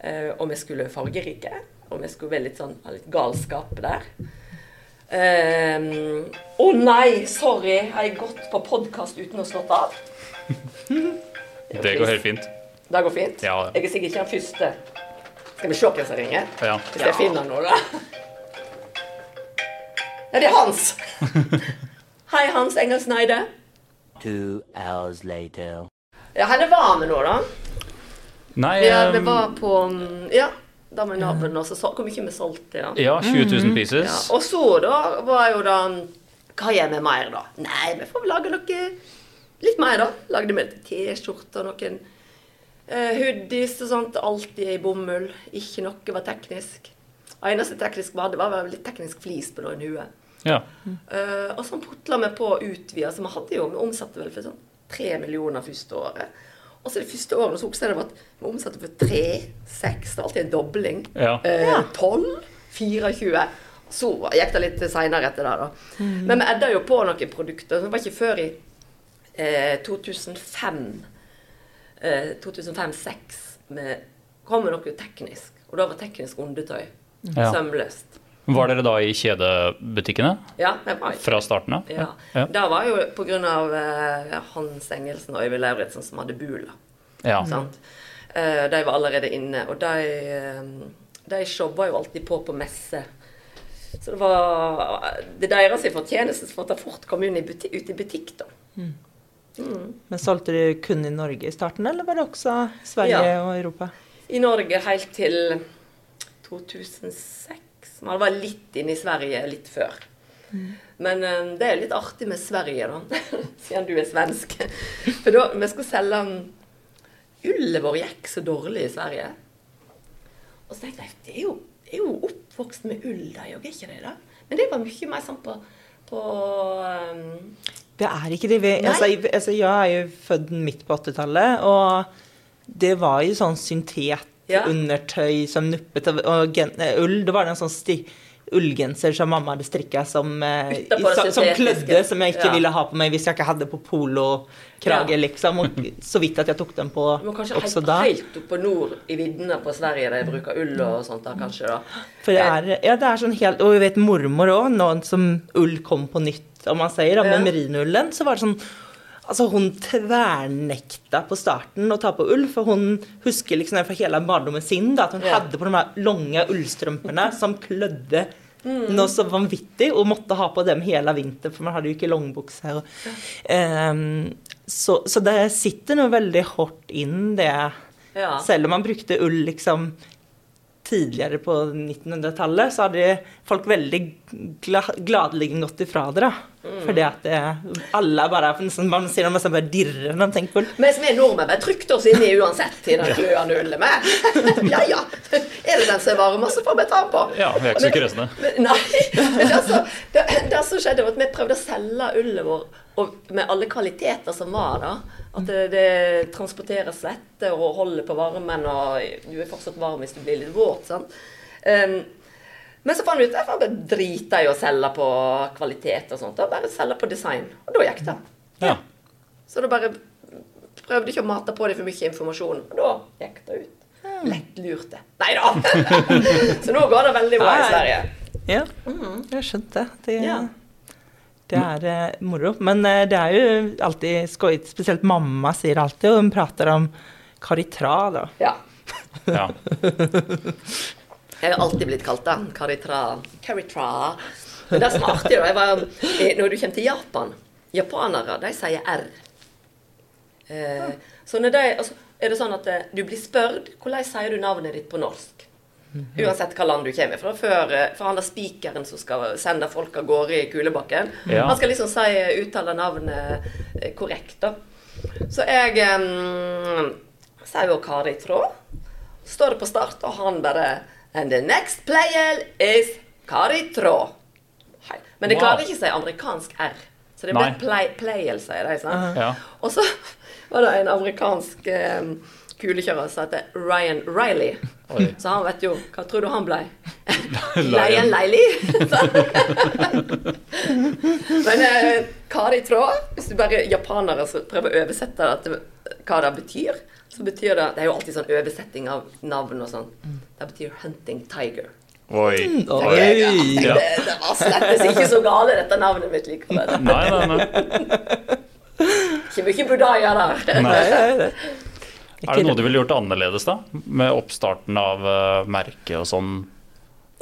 eh, 0.00 0.30
Og 0.38 0.48
vi 0.50 0.56
skulle 0.56 0.88
fargerike. 0.88 1.52
Og 1.90 2.00
vi 2.02 2.08
skulle 2.08 2.30
være 2.30 2.46
litt 2.48 2.56
sånn 2.58 2.76
ha 2.84 2.90
litt 2.92 3.06
galskap 3.10 3.74
der. 3.80 4.02
Å 5.08 6.68
nei, 6.76 7.24
sorry. 7.30 7.74
Jeg 7.78 7.92
har 7.94 8.08
gått 8.18 8.40
på 8.52 8.60
podkast 8.66 9.18
uten 9.18 9.40
å 9.40 9.46
slått 9.48 9.70
av. 9.72 9.96
Det 11.68 11.98
går 11.98 12.06
helt 12.06 12.22
fint. 12.22 12.48
Det 12.88 13.02
går 13.04 13.12
fint? 13.12 13.42
Ja. 13.44 13.56
Jeg 13.74 13.84
er 13.84 13.90
sikkert 13.92 14.08
ikke 14.08 14.22
den 14.22 14.30
første. 14.30 14.70
Skal 15.58 15.72
vi 15.72 15.76
se 15.76 15.90
hvem 15.90 16.06
som 16.08 16.16
ringer? 16.16 16.46
Ja. 16.64 16.78
Hvis 16.94 17.04
jeg 17.04 17.16
finner 17.18 17.44
noe, 17.44 17.60
da. 17.66 17.76
Ja, 20.32 20.40
det 20.40 20.48
er 20.48 20.56
Hans. 20.56 20.94
Hei, 22.32 22.46
Hans. 22.54 22.76
Two 24.22 24.62
hours 24.74 25.24
later. 25.24 25.88
Ja, 26.36 26.46
han 26.46 26.60
er 26.60 26.70
varm 26.72 27.04
nå, 27.08 27.20
da. 27.24 27.40
Nei 28.58 28.78
Ja, 28.84 29.10
vi 29.12 29.18
ehm, 29.20 29.26
var 29.28 29.52
på 29.58 29.74
mm, 29.92 30.28
Ja, 30.34 30.48
da 30.98 31.06
med 31.08 31.22
naboen 31.22 31.56
og 31.60 31.66
så 31.68 31.76
så 31.78 31.92
Hvor 31.94 32.06
mye 32.06 32.26
vi 32.26 32.34
solgte, 32.34 32.82
ja. 32.82 32.90
Ja, 32.98 33.16
20 33.24 33.46
000 33.54 33.74
pieces. 33.76 34.04
ja. 34.06 34.18
Og 34.34 34.42
så, 34.44 34.62
da, 34.84 34.98
var 35.26 35.52
jo 35.54 35.62
da 35.66 35.78
Hva 36.58 36.74
gjør 36.74 36.92
vi 36.96 37.00
mer, 37.06 37.30
da? 37.34 37.44
Nei, 37.62 37.94
vi 38.00 38.10
får 38.10 38.28
lage 38.28 38.52
noe 38.52 38.84
litt 39.64 39.80
mer, 39.82 39.98
da. 39.98 40.12
Lagde 40.34 40.54
vi 40.54 40.64
T-skjorter, 40.86 41.66
noen 41.66 41.98
uh, 42.90 43.14
hoodies 43.18 43.78
og 43.82 43.90
sånt. 43.90 44.18
Alltid 44.22 44.74
i 44.74 44.78
bomull. 44.82 45.28
Ikke 45.56 45.84
noe 45.86 46.14
var 46.14 46.26
teknisk. 46.26 46.90
Det 47.32 47.52
eneste 47.52 47.78
teknisk 47.78 48.14
vi 48.14 48.24
hadde, 48.24 48.40
var 48.40 48.54
vel 48.54 48.72
litt 48.74 48.84
teknisk 48.86 49.22
flis 49.24 49.50
på 49.54 49.64
noen 49.66 49.82
huer. 49.82 50.10
Ja. 50.46 50.60
Uh, 50.86 51.56
og 51.56 51.64
sånn 51.66 51.82
putla 51.82 52.20
vi 52.22 52.32
på 52.38 52.52
å 52.54 52.60
utvide. 52.62 53.10
Så 53.14 53.24
vi 53.24 53.34
hadde 53.34 53.58
jo, 53.58 53.68
vi 53.74 53.82
omsatte 53.82 54.22
vel 54.22 54.32
for 54.34 54.46
sånn 54.46 54.58
tre 54.88 55.14
millioner 55.22 55.64
første 55.64 55.98
året. 55.98 56.44
Og 56.82 56.92
så 56.92 57.00
det 57.02 57.08
første 57.10 57.36
året 57.36 57.60
så 57.60 57.68
husker 57.68 57.88
jeg 57.88 57.96
det 57.96 58.00
var 58.00 58.08
at 58.08 58.20
vi 58.38 58.48
omsatte 58.48 58.80
for 58.80 58.94
tre, 59.00 59.24
seks, 59.66 60.14
det 60.14 60.22
var 60.22 60.28
alltid 60.28 60.44
en 60.44 60.52
dobling. 60.52 61.02
Ja. 61.18 61.34
Eh, 61.44 61.80
12, 61.96 62.28
24. 62.78 63.44
Så 63.90 64.12
gikk 64.36 64.54
det 64.54 64.62
litt 64.62 64.82
seinere 64.92 65.30
etter 65.30 65.48
det, 65.48 65.54
da. 65.62 65.68
Men 66.28 66.42
vi 66.42 66.48
edda 66.52 66.70
jo 66.72 66.84
på 66.86 67.00
noen 67.08 67.32
produkter. 67.32 67.82
Det 67.82 67.92
var 67.92 68.02
ikke 68.02 68.18
før 68.18 68.42
i 68.42 68.48
eh, 69.34 69.76
2005 69.86 70.82
eh, 72.00 72.34
2005-2006 72.44 73.44
vi 73.68 73.94
kom 74.48 74.64
med 74.64 74.72
noe 74.72 74.94
teknisk. 74.96 75.52
Og 75.68 75.76
da 75.80 75.88
var 75.90 75.98
teknisk 76.00 76.38
undertøy. 76.40 76.86
Ja. 77.34 77.50
Sømløst. 77.52 78.20
Var 78.48 78.68
dere 78.70 78.82
da 78.82 78.94
i 79.04 79.10
kjedebutikkene 79.12 80.30
Ja, 80.56 80.70
det 80.86 80.94
var 81.00 81.12
ikke 81.12 81.20
fra 81.26 81.40
starten 81.44 81.74
av? 81.76 81.90
ja. 81.92 82.06
Ja. 82.34 82.46
Da 82.48 82.62
var 82.72 82.86
jo 82.88 82.96
pga. 83.16 83.38
Eh, 83.76 84.38
Hans 84.54 84.90
Engelsen 84.96 85.36
og 85.36 85.42
Øyvind 85.44 85.60
Lauritzen 85.60 86.02
som 86.02 86.18
hadde 86.22 86.34
Bula. 86.38 86.72
Ja. 87.24 87.42
Sant? 87.46 87.76
Eh, 88.34 88.64
de 88.72 88.80
var 88.86 88.94
allerede 88.96 89.28
inne, 89.34 89.66
og 89.68 89.78
de, 89.80 89.92
eh, 90.08 90.62
de 91.28 91.44
showa 91.44 91.88
jo 91.90 91.96
alltid 92.00 92.24
på 92.26 92.38
på 92.46 92.54
messe. 92.56 93.04
Så 94.00 94.12
det 94.12 94.18
var 94.20 95.14
det 95.40 95.48
er 95.50 95.68
deres 95.68 95.84
fortjeneste 95.92 96.46
for 96.48 96.62
at 96.64 96.68
de 96.76 96.82
fort 96.82 97.06
kom 97.08 97.22
inn 97.24 97.36
i 97.36 97.42
buti 97.42 97.68
ut 97.72 97.88
i 97.90 97.94
butikk, 97.96 98.36
da. 98.38 98.44
Men 98.78 100.18
solgte 100.22 100.52
de 100.54 100.74
kun 100.80 101.04
i 101.04 101.10
Norge 101.10 101.48
i 101.48 101.50
starten, 101.50 101.86
eller 101.90 102.04
var 102.06 102.14
det 102.14 102.24
også 102.28 102.70
Sverige 102.84 103.10
Ja. 103.26 103.42
og 103.42 103.56
Europa? 103.56 103.90
I 104.30 104.38
Norge 104.38 104.78
helt 104.84 105.12
til 105.12 105.60
2006. 106.48 107.58
Men 108.02 108.12
hadde 108.14 108.22
var 108.24 108.36
litt 108.44 108.76
inn 108.78 108.90
i 108.92 108.96
Sverige 108.98 109.40
litt 109.50 109.68
før. 109.72 109.96
Men 110.98 111.24
eh, 111.26 111.50
det 111.60 111.66
er 111.68 111.80
litt 111.82 111.92
artig 111.96 112.28
med 112.30 112.40
Sverige, 112.40 112.86
da, 112.88 113.22
siden 113.66 113.86
du 113.88 113.94
er 114.00 114.06
svensk. 114.08 114.54
For 115.22 115.34
da 115.34 115.48
vi 115.54 115.68
skulle 115.72 115.88
selge 115.90 116.22
en 116.24 116.36
Ullet 117.48 117.82
vår 117.84 117.96
gikk 118.00 118.26
så 118.32 118.40
dårlig 118.42 118.88
i 118.88 118.90
Sverige. 118.90 119.28
Og 120.68 120.72
så 120.74 120.80
tenkte 120.82 121.04
jeg 121.04 121.12
det 121.28 121.34
er 121.36 121.42
er 121.88 122.00
jo 122.02 122.08
oppvokst 122.26 122.84
med 122.90 123.04
ull, 123.08 123.20
de 123.32 123.44
òg, 123.56 123.62
er 123.64 123.70
ikke 123.70 123.86
det? 123.88 124.00
da? 124.02 124.10
Men 124.50 124.58
det 124.58 124.66
var 124.72 124.82
mye 124.82 125.06
mer 125.08 125.22
sånn 125.24 125.38
på, 125.44 125.54
på 126.10 126.18
um, 126.82 127.22
Det 128.00 128.08
er 128.08 128.34
ikke 128.34 128.50
det. 128.52 128.58
Altså, 128.90 129.06
jeg- 129.08 129.30
altså, 129.32 129.54
jeg 129.56 129.70
er 129.70 129.94
jo 130.02 130.10
født 130.26 130.50
midt 130.66 130.82
på 130.88 130.98
80-tallet, 130.98 131.62
og 131.64 132.74
det 132.84 132.92
var 133.00 133.22
jo 133.24 133.38
sånn 133.38 133.56
syntet 133.56 134.26
Ja. 134.48 134.62
undertøy 134.64 135.46
som 135.48 135.70
nuppet 135.70 136.08
og 136.24 136.54
gen, 136.56 136.70
eh, 136.80 136.96
ull. 137.02 137.22
Det 137.24 137.34
var 137.34 137.46
en 137.46 137.56
sånn 137.58 137.70
sti, 137.72 138.04
ullgenser 138.50 139.12
som 139.12 139.28
mamma 139.28 139.52
hadde 139.52 139.64
strikka 139.66 140.06
som, 140.08 140.42
eh, 140.42 140.86
som, 140.88 141.30
som 141.36 141.44
klødde, 141.52 141.98
som 142.08 142.18
jeg 142.24 142.32
ikke 142.34 142.46
Ja. 142.46 142.52
ville 142.54 142.70
ha 142.72 142.84
på 142.88 142.96
meg 142.96 143.12
hvis 143.12 143.26
jeg 143.28 143.36
ikke 143.36 143.44
hadde 143.44 143.66
på 143.68 143.76
polokrage, 143.84 145.10
Ja. 145.10 145.16
liksom. 145.20 145.58
Og 145.60 145.68
så 146.00 146.18
vidt 146.18 146.38
at 146.38 146.46
jeg 146.46 146.56
tok 146.56 146.74
den 146.74 146.88
på 146.88 147.02
også 147.04 147.18
da. 147.18 147.24
Men 147.26 147.34
kanskje 147.36 147.56
også 147.60 147.74
helt, 147.82 147.86
da. 147.86 147.98
helt 148.02 148.36
opp 148.40 148.48
på 148.48 148.62
nord 148.62 148.90
i 149.08 149.16
viddene 149.16 149.60
på 149.62 149.74
Sverige 149.76 150.10
de 150.10 150.30
bruker 150.30 150.56
ull 150.62 150.80
og 150.80 151.04
sånt 151.04 151.24
da, 151.24 151.34
kanskje. 151.34 151.66
da. 151.66 151.78
For 152.22 152.32
det 152.32 152.40
er, 152.40 152.78
ja, 152.82 152.96
det 152.96 153.02
er 153.10 153.16
sånn 153.20 153.36
helt 153.38 153.60
Og 153.60 153.72
jeg 153.76 153.80
vet 153.84 153.96
mormor 153.96 154.48
òg, 154.48 154.72
nå 154.74 155.04
som 155.04 155.42
ull 155.54 155.78
kom 155.84 156.08
på 156.08 156.22
nytt, 156.24 156.66
om 156.66 156.78
man 156.78 156.88
sier, 156.90 157.16
da, 157.16 157.24
med 157.24 157.44
merinullen, 157.44 158.12
så 158.16 158.24
var 158.24 158.36
det 158.36 158.44
sånn 158.48 158.60
Altså, 159.28 159.44
hun 159.52 159.70
tvernekta 159.76 161.20
på 161.28 161.36
starten 161.36 161.90
å 161.92 161.98
ta 162.00 162.14
på 162.16 162.24
ull, 162.32 162.46
for 162.48 162.64
hun 162.64 162.98
husker 163.26 163.60
liksom 163.60 163.82
fra 163.84 163.96
hele 163.98 164.20
barndommen 164.24 164.62
sin 164.64 164.94
da, 164.96 165.04
at 165.04 165.12
hun 165.18 165.20
Ja. 165.26 165.38
hadde 165.38 165.58
på 165.60 165.64
de 165.68 165.74
her 165.74 165.90
lange 165.96 166.46
ullstrømpene 166.48 167.32
som 167.36 167.54
klødde 167.60 168.26
Mm. 168.64 168.88
noe 168.96 169.06
så 169.06 169.22
vanvittig, 169.28 169.92
og 169.94 170.04
måtte 170.10 170.34
ha 170.34 170.48
på 170.52 170.64
dem 170.66 170.80
hele 170.82 171.12
vinteren, 171.14 171.52
for 171.54 171.62
man 171.62 171.74
hadde 171.74 171.88
jo 171.92 171.94
ikke 171.94 172.08
langbukser. 172.10 172.82
Ja. 173.48 173.90
Um, 173.90 174.34
så, 174.66 175.04
så 175.06 175.22
det 175.22 175.52
sitter 175.54 175.94
noe 175.94 176.10
veldig 176.10 176.42
hardt 176.56 176.90
inn, 176.90 177.36
det. 177.36 177.72
Ja. 178.16 178.38
Selv 178.42 178.64
om 178.64 178.70
man 178.70 178.82
brukte 178.82 179.20
ull 179.22 179.44
liksom 179.46 179.92
tidligere 180.88 181.38
på 181.38 181.54
1900-tallet, 181.74 182.72
så 182.72 182.88
hadde 182.88 183.20
folk 183.46 183.66
veldig 183.68 184.00
gla 184.64 184.82
gladelig 185.04 185.52
gått 185.60 185.82
ifra 185.86 186.06
det. 186.12 186.20
da. 186.26 186.32
Mm. 186.58 186.78
Fordi 186.88 187.02
at 187.06 187.22
det, 187.22 187.36
alle 187.94 188.24
bare 188.32 188.48
Man 188.90 189.04
sier 189.08 189.28
noe 189.30 189.38
som 189.40 189.52
bare 189.54 189.68
dirrer 189.70 190.16
når 190.18 190.26
de 190.32 190.34
tenker 190.34 190.52
på 190.56 190.62
ull. 190.64 190.70
Vi 190.82 190.88
som 190.96 191.04
er 191.06 191.14
nordmenn, 191.14 191.46
bare 191.52 191.60
trykte 191.62 191.94
oss 191.94 192.08
inni 192.10 192.32
uansett 192.40 192.88
i 192.90 192.96
den 192.98 193.12
kløende 193.14 193.78
med. 193.78 194.08
Ja 194.72 194.80
ja. 194.90 194.98
Er 195.30 195.78
det 195.78 195.86
den 195.86 196.00
som 196.02 196.12
er 196.16 196.18
varm, 196.18 196.44
så 196.50 196.64
får 196.66 196.80
vi 196.80 196.88
ta 196.90 197.04
den 197.04 197.12
på. 197.14 197.22
Ja, 197.38 197.52
vi 197.60 197.70
er 197.70 197.78
ikke 197.78 197.86
så 197.86 197.92
kresne. 197.94 198.26
Nei. 198.58 198.76
Men 199.14 199.38
det, 199.52 199.62
som- 199.68 199.88
det, 200.16 200.26
det 200.50 200.64
som 200.66 200.82
skjedde, 200.82 201.06
var 201.06 201.14
at 201.14 201.22
vi 201.22 201.30
prøvde 201.38 201.54
å 201.56 201.62
selge 201.62 202.10
ullet 202.24 202.46
vår 202.50 202.66
og 202.98 203.30
med 203.30 203.46
alle 203.46 203.68
kvaliteter 203.70 204.34
som 204.34 204.50
var. 204.52 204.80
da. 204.82 204.92
At 205.38 205.44
det, 205.46 205.64
det 205.70 205.88
transporterer 206.34 206.90
svette 206.96 207.52
og 207.54 207.76
holder 207.78 208.02
på 208.08 208.16
varmen, 208.18 208.64
og 208.66 209.28
du 209.30 209.36
er 209.38 209.46
fortsatt 209.46 209.78
varm 209.78 210.02
hvis 210.02 210.16
du 210.16 210.24
blir 210.26 210.40
litt 210.42 210.50
våt. 210.56 210.88
sant? 210.90 211.14
Um, 211.68 212.00
men 212.82 212.96
så 212.96 213.04
fant 213.06 213.20
vi 213.20 213.26
ut 213.28 213.34
at 213.34 213.42
jeg 213.42 213.48
bare 213.48 213.70
drite 213.90 214.42
i 214.44 214.50
å 214.50 214.54
selge 214.56 214.90
på 214.96 215.08
kvalitet 215.56 216.12
og 216.14 216.20
sånt. 216.20 216.38
og 216.40 216.52
Bare 216.52 216.70
selge 216.72 216.98
på 217.00 217.08
design. 217.10 217.48
Og 217.66 217.74
da 217.74 217.88
gikk 217.88 218.04
det. 218.06 218.14
Ja. 218.62 218.76
Så 219.48 219.64
da 219.64 219.70
bare 219.72 219.90
prøvde 220.86 221.12
ikke 221.12 221.24
å 221.24 221.28
mate 221.28 221.54
på 221.56 221.68
dem 221.68 221.78
for 221.78 221.88
mye 221.88 222.08
informasjon. 222.10 222.62
Og 222.70 222.78
da 222.78 222.92
gikk 223.24 223.42
det 223.48 223.58
ut. 223.64 223.74
Lett 224.28 224.60
lurte. 224.62 225.02
Nei 225.20 225.34
da! 225.36 225.50
så 226.64 226.74
nå 226.74 226.84
går 226.90 227.08
det 227.10 227.16
veldig 227.18 227.40
bra 227.42 227.56
i 227.58 227.66
Sverige. 227.66 227.98
Ja, 228.48 228.62
jeg 229.34 229.44
skjønte 229.44 229.84
det. 230.06 230.16
Ja. 230.24 230.38
Det 231.48 231.58
er 231.60 231.84
eh, 231.88 232.16
moro. 232.24 232.54
Men 232.64 232.84
eh, 232.88 233.04
det 233.08 233.18
er 233.18 233.34
jo 233.36 233.44
alltid 233.84 234.30
skøyt. 234.32 234.68
Spesielt 234.68 235.04
mamma 235.06 235.52
sier 235.56 235.80
alltid, 235.80 236.10
og 236.12 236.22
hun 236.22 236.32
prater 236.32 236.72
om 236.72 236.88
Caritra, 237.44 237.98
da. 238.14 238.24
Ja. 238.42 238.54
Ja. 239.28 239.48
Jeg 241.40 241.54
har 241.54 241.60
alltid 241.62 241.86
blitt 241.86 242.04
kalt 242.06 242.24
det. 242.26 242.38
Karitra. 242.54 243.02
Karitra. 243.44 243.90
Men 244.68 244.82
det 244.82 244.88
er 244.88 244.98
smart, 244.98 245.28
da 245.30 245.52
var, 245.56 245.84
eh, 246.18 246.34
når 246.36 246.50
du 246.50 246.56
kommer 246.58 246.74
til 246.76 246.84
Japan 246.84 247.36
Japanere, 247.72 248.38
de 248.40 248.52
sier 248.56 248.84
R. 248.88 249.04
Eh, 250.48 250.92
så 251.24 251.40
når 251.40 251.52
de, 251.52 251.64
altså, 251.82 251.96
er 252.18 252.32
det 252.32 252.38
sånn 252.40 252.54
at 252.56 252.68
eh, 252.72 252.86
du 252.96 253.02
blir 253.04 253.20
spurt 253.20 253.74
hvordan 253.82 254.06
sier 254.06 254.32
du 254.32 254.40
navnet 254.40 254.76
ditt 254.76 254.88
på 254.90 255.00
norsk. 255.00 255.44
Uansett 256.20 256.52
hva 256.56 256.66
land 256.68 256.84
du 256.84 256.92
kommer 256.92 257.20
fra. 257.20 257.34
Før, 257.36 257.74
eh, 257.76 257.90
for 257.96 258.08
han 258.08 258.18
der 258.18 258.26
spikeren 258.26 258.86
som 258.88 259.00
skal 259.00 259.36
sende 259.40 259.68
folk 259.72 259.96
av 260.00 260.08
gårde 260.08 260.36
i 260.36 260.48
kulebakken. 260.52 261.12
Ja. 261.28 261.46
Han 261.48 261.56
skal 261.56 261.72
liksom 261.72 261.90
si, 261.92 262.08
uttale 262.42 262.76
navnet 262.76 263.94
korrekt, 263.96 264.40
da. 264.44 264.54
Så 265.30 265.44
jeg 265.46 265.78
um, 265.94 266.88
sier 267.46 267.70
jo 267.70 267.78
Kari 267.84 268.16
Tråd. 268.18 268.56
Står 269.28 269.54
det 269.54 269.60
på 269.60 269.68
start, 269.68 270.00
og 270.08 270.16
han 270.18 270.40
bare 270.42 270.66
And 271.14 271.30
the 271.32 271.40
next 271.40 271.84
player 271.86 272.42
is 272.60 272.96
Kari 273.26 273.70
Trå. 273.74 274.12
Men 275.18 275.30
de 275.30 275.34
Wow. 275.34 275.40
klarer 275.42 275.64
ikke 275.64 275.74
å 275.74 275.80
si 275.80 275.86
amerikansk 275.90 276.52
R. 276.60 276.74
Så 277.16 277.26
det 277.26 277.34
blir 277.34 277.54
play, 277.58 277.88
playel, 277.98 278.38
sier 278.40 278.62
de. 278.68 278.76
Sant? 278.78 279.16
ja. 279.18 279.32
Og 279.60 279.72
så 279.74 279.82
var 280.52 280.62
det 280.62 280.74
en 280.80 280.88
amerikansk 280.92 281.66
um, 281.98 282.12
kulekjører 282.60 283.08
som 283.10 283.24
heter 283.26 283.48
Ryan 283.58 284.04
Riley. 284.06 284.56
Oi. 284.88 285.14
Så 285.20 285.28
han 285.28 285.44
vet 285.44 285.62
jo 285.66 285.74
Hva 285.94 286.04
tror 286.08 286.24
du 286.24 286.28
han 286.32 286.46
ble? 286.48 286.58
Leie 287.74 287.98
en 288.00 288.10
Leili. 288.12 288.44
Men 291.46 291.64
eh, 291.66 292.04
de 292.50 292.60
Tråd 292.68 292.94
Hvis 293.16 293.28
du 293.30 293.34
bare 293.38 293.64
japanere 293.68 294.24
prøver 294.48 294.70
å 294.78 294.84
oversette 294.86 295.32
det 295.44 295.58
hva 296.08 296.18
det 296.20 296.30
betyr, 296.36 296.76
så 297.08 297.24
betyr 297.24 297.54
det 297.56 297.66
Det 297.76 297.82
er 297.82 297.86
jo 297.88 297.94
alltid 297.96 298.16
sånn 298.16 298.30
oversetting 298.32 298.88
av 298.92 299.06
navn 299.24 299.62
og 299.64 299.68
sånn. 299.70 299.86
Det 300.38 300.48
betyr 300.50 300.70
'hunting 300.82 301.22
tiger'. 301.32 301.70
Oi. 302.08 302.64
Oi. 302.64 302.96
Ja, 302.96 303.30
Ja. 303.60 303.74
det, 303.76 303.86
det 304.04 304.16
var 304.20 304.34
slettes 304.36 304.84
ikke 304.88 305.06
så 305.08 305.20
gale, 305.24 305.56
dette 305.56 305.76
navnet 305.80 306.12
mitt 306.12 306.28
likevel. 306.28 306.68
Nei, 306.80 307.10
nei, 307.10 307.26
nei. 307.28 308.38
Ikke 309.28 309.44
mye 309.48 309.64
budaya 309.68 310.14
der. 310.20 310.62
Nei, 310.62 310.84
nei, 310.92 311.16
nei. 311.22 311.30
Er 312.26 312.40
det 312.40 312.46
noe 312.48 312.58
du 312.58 312.64
ville 312.64 312.80
gjort 312.80 312.96
annerledes, 312.96 313.44
da? 313.46 313.60
Med 313.70 314.10
oppstarten 314.10 314.78
av 314.80 315.04
uh, 315.06 315.48
merket 315.50 316.00
og 316.00 316.06
sånn? 316.08 316.38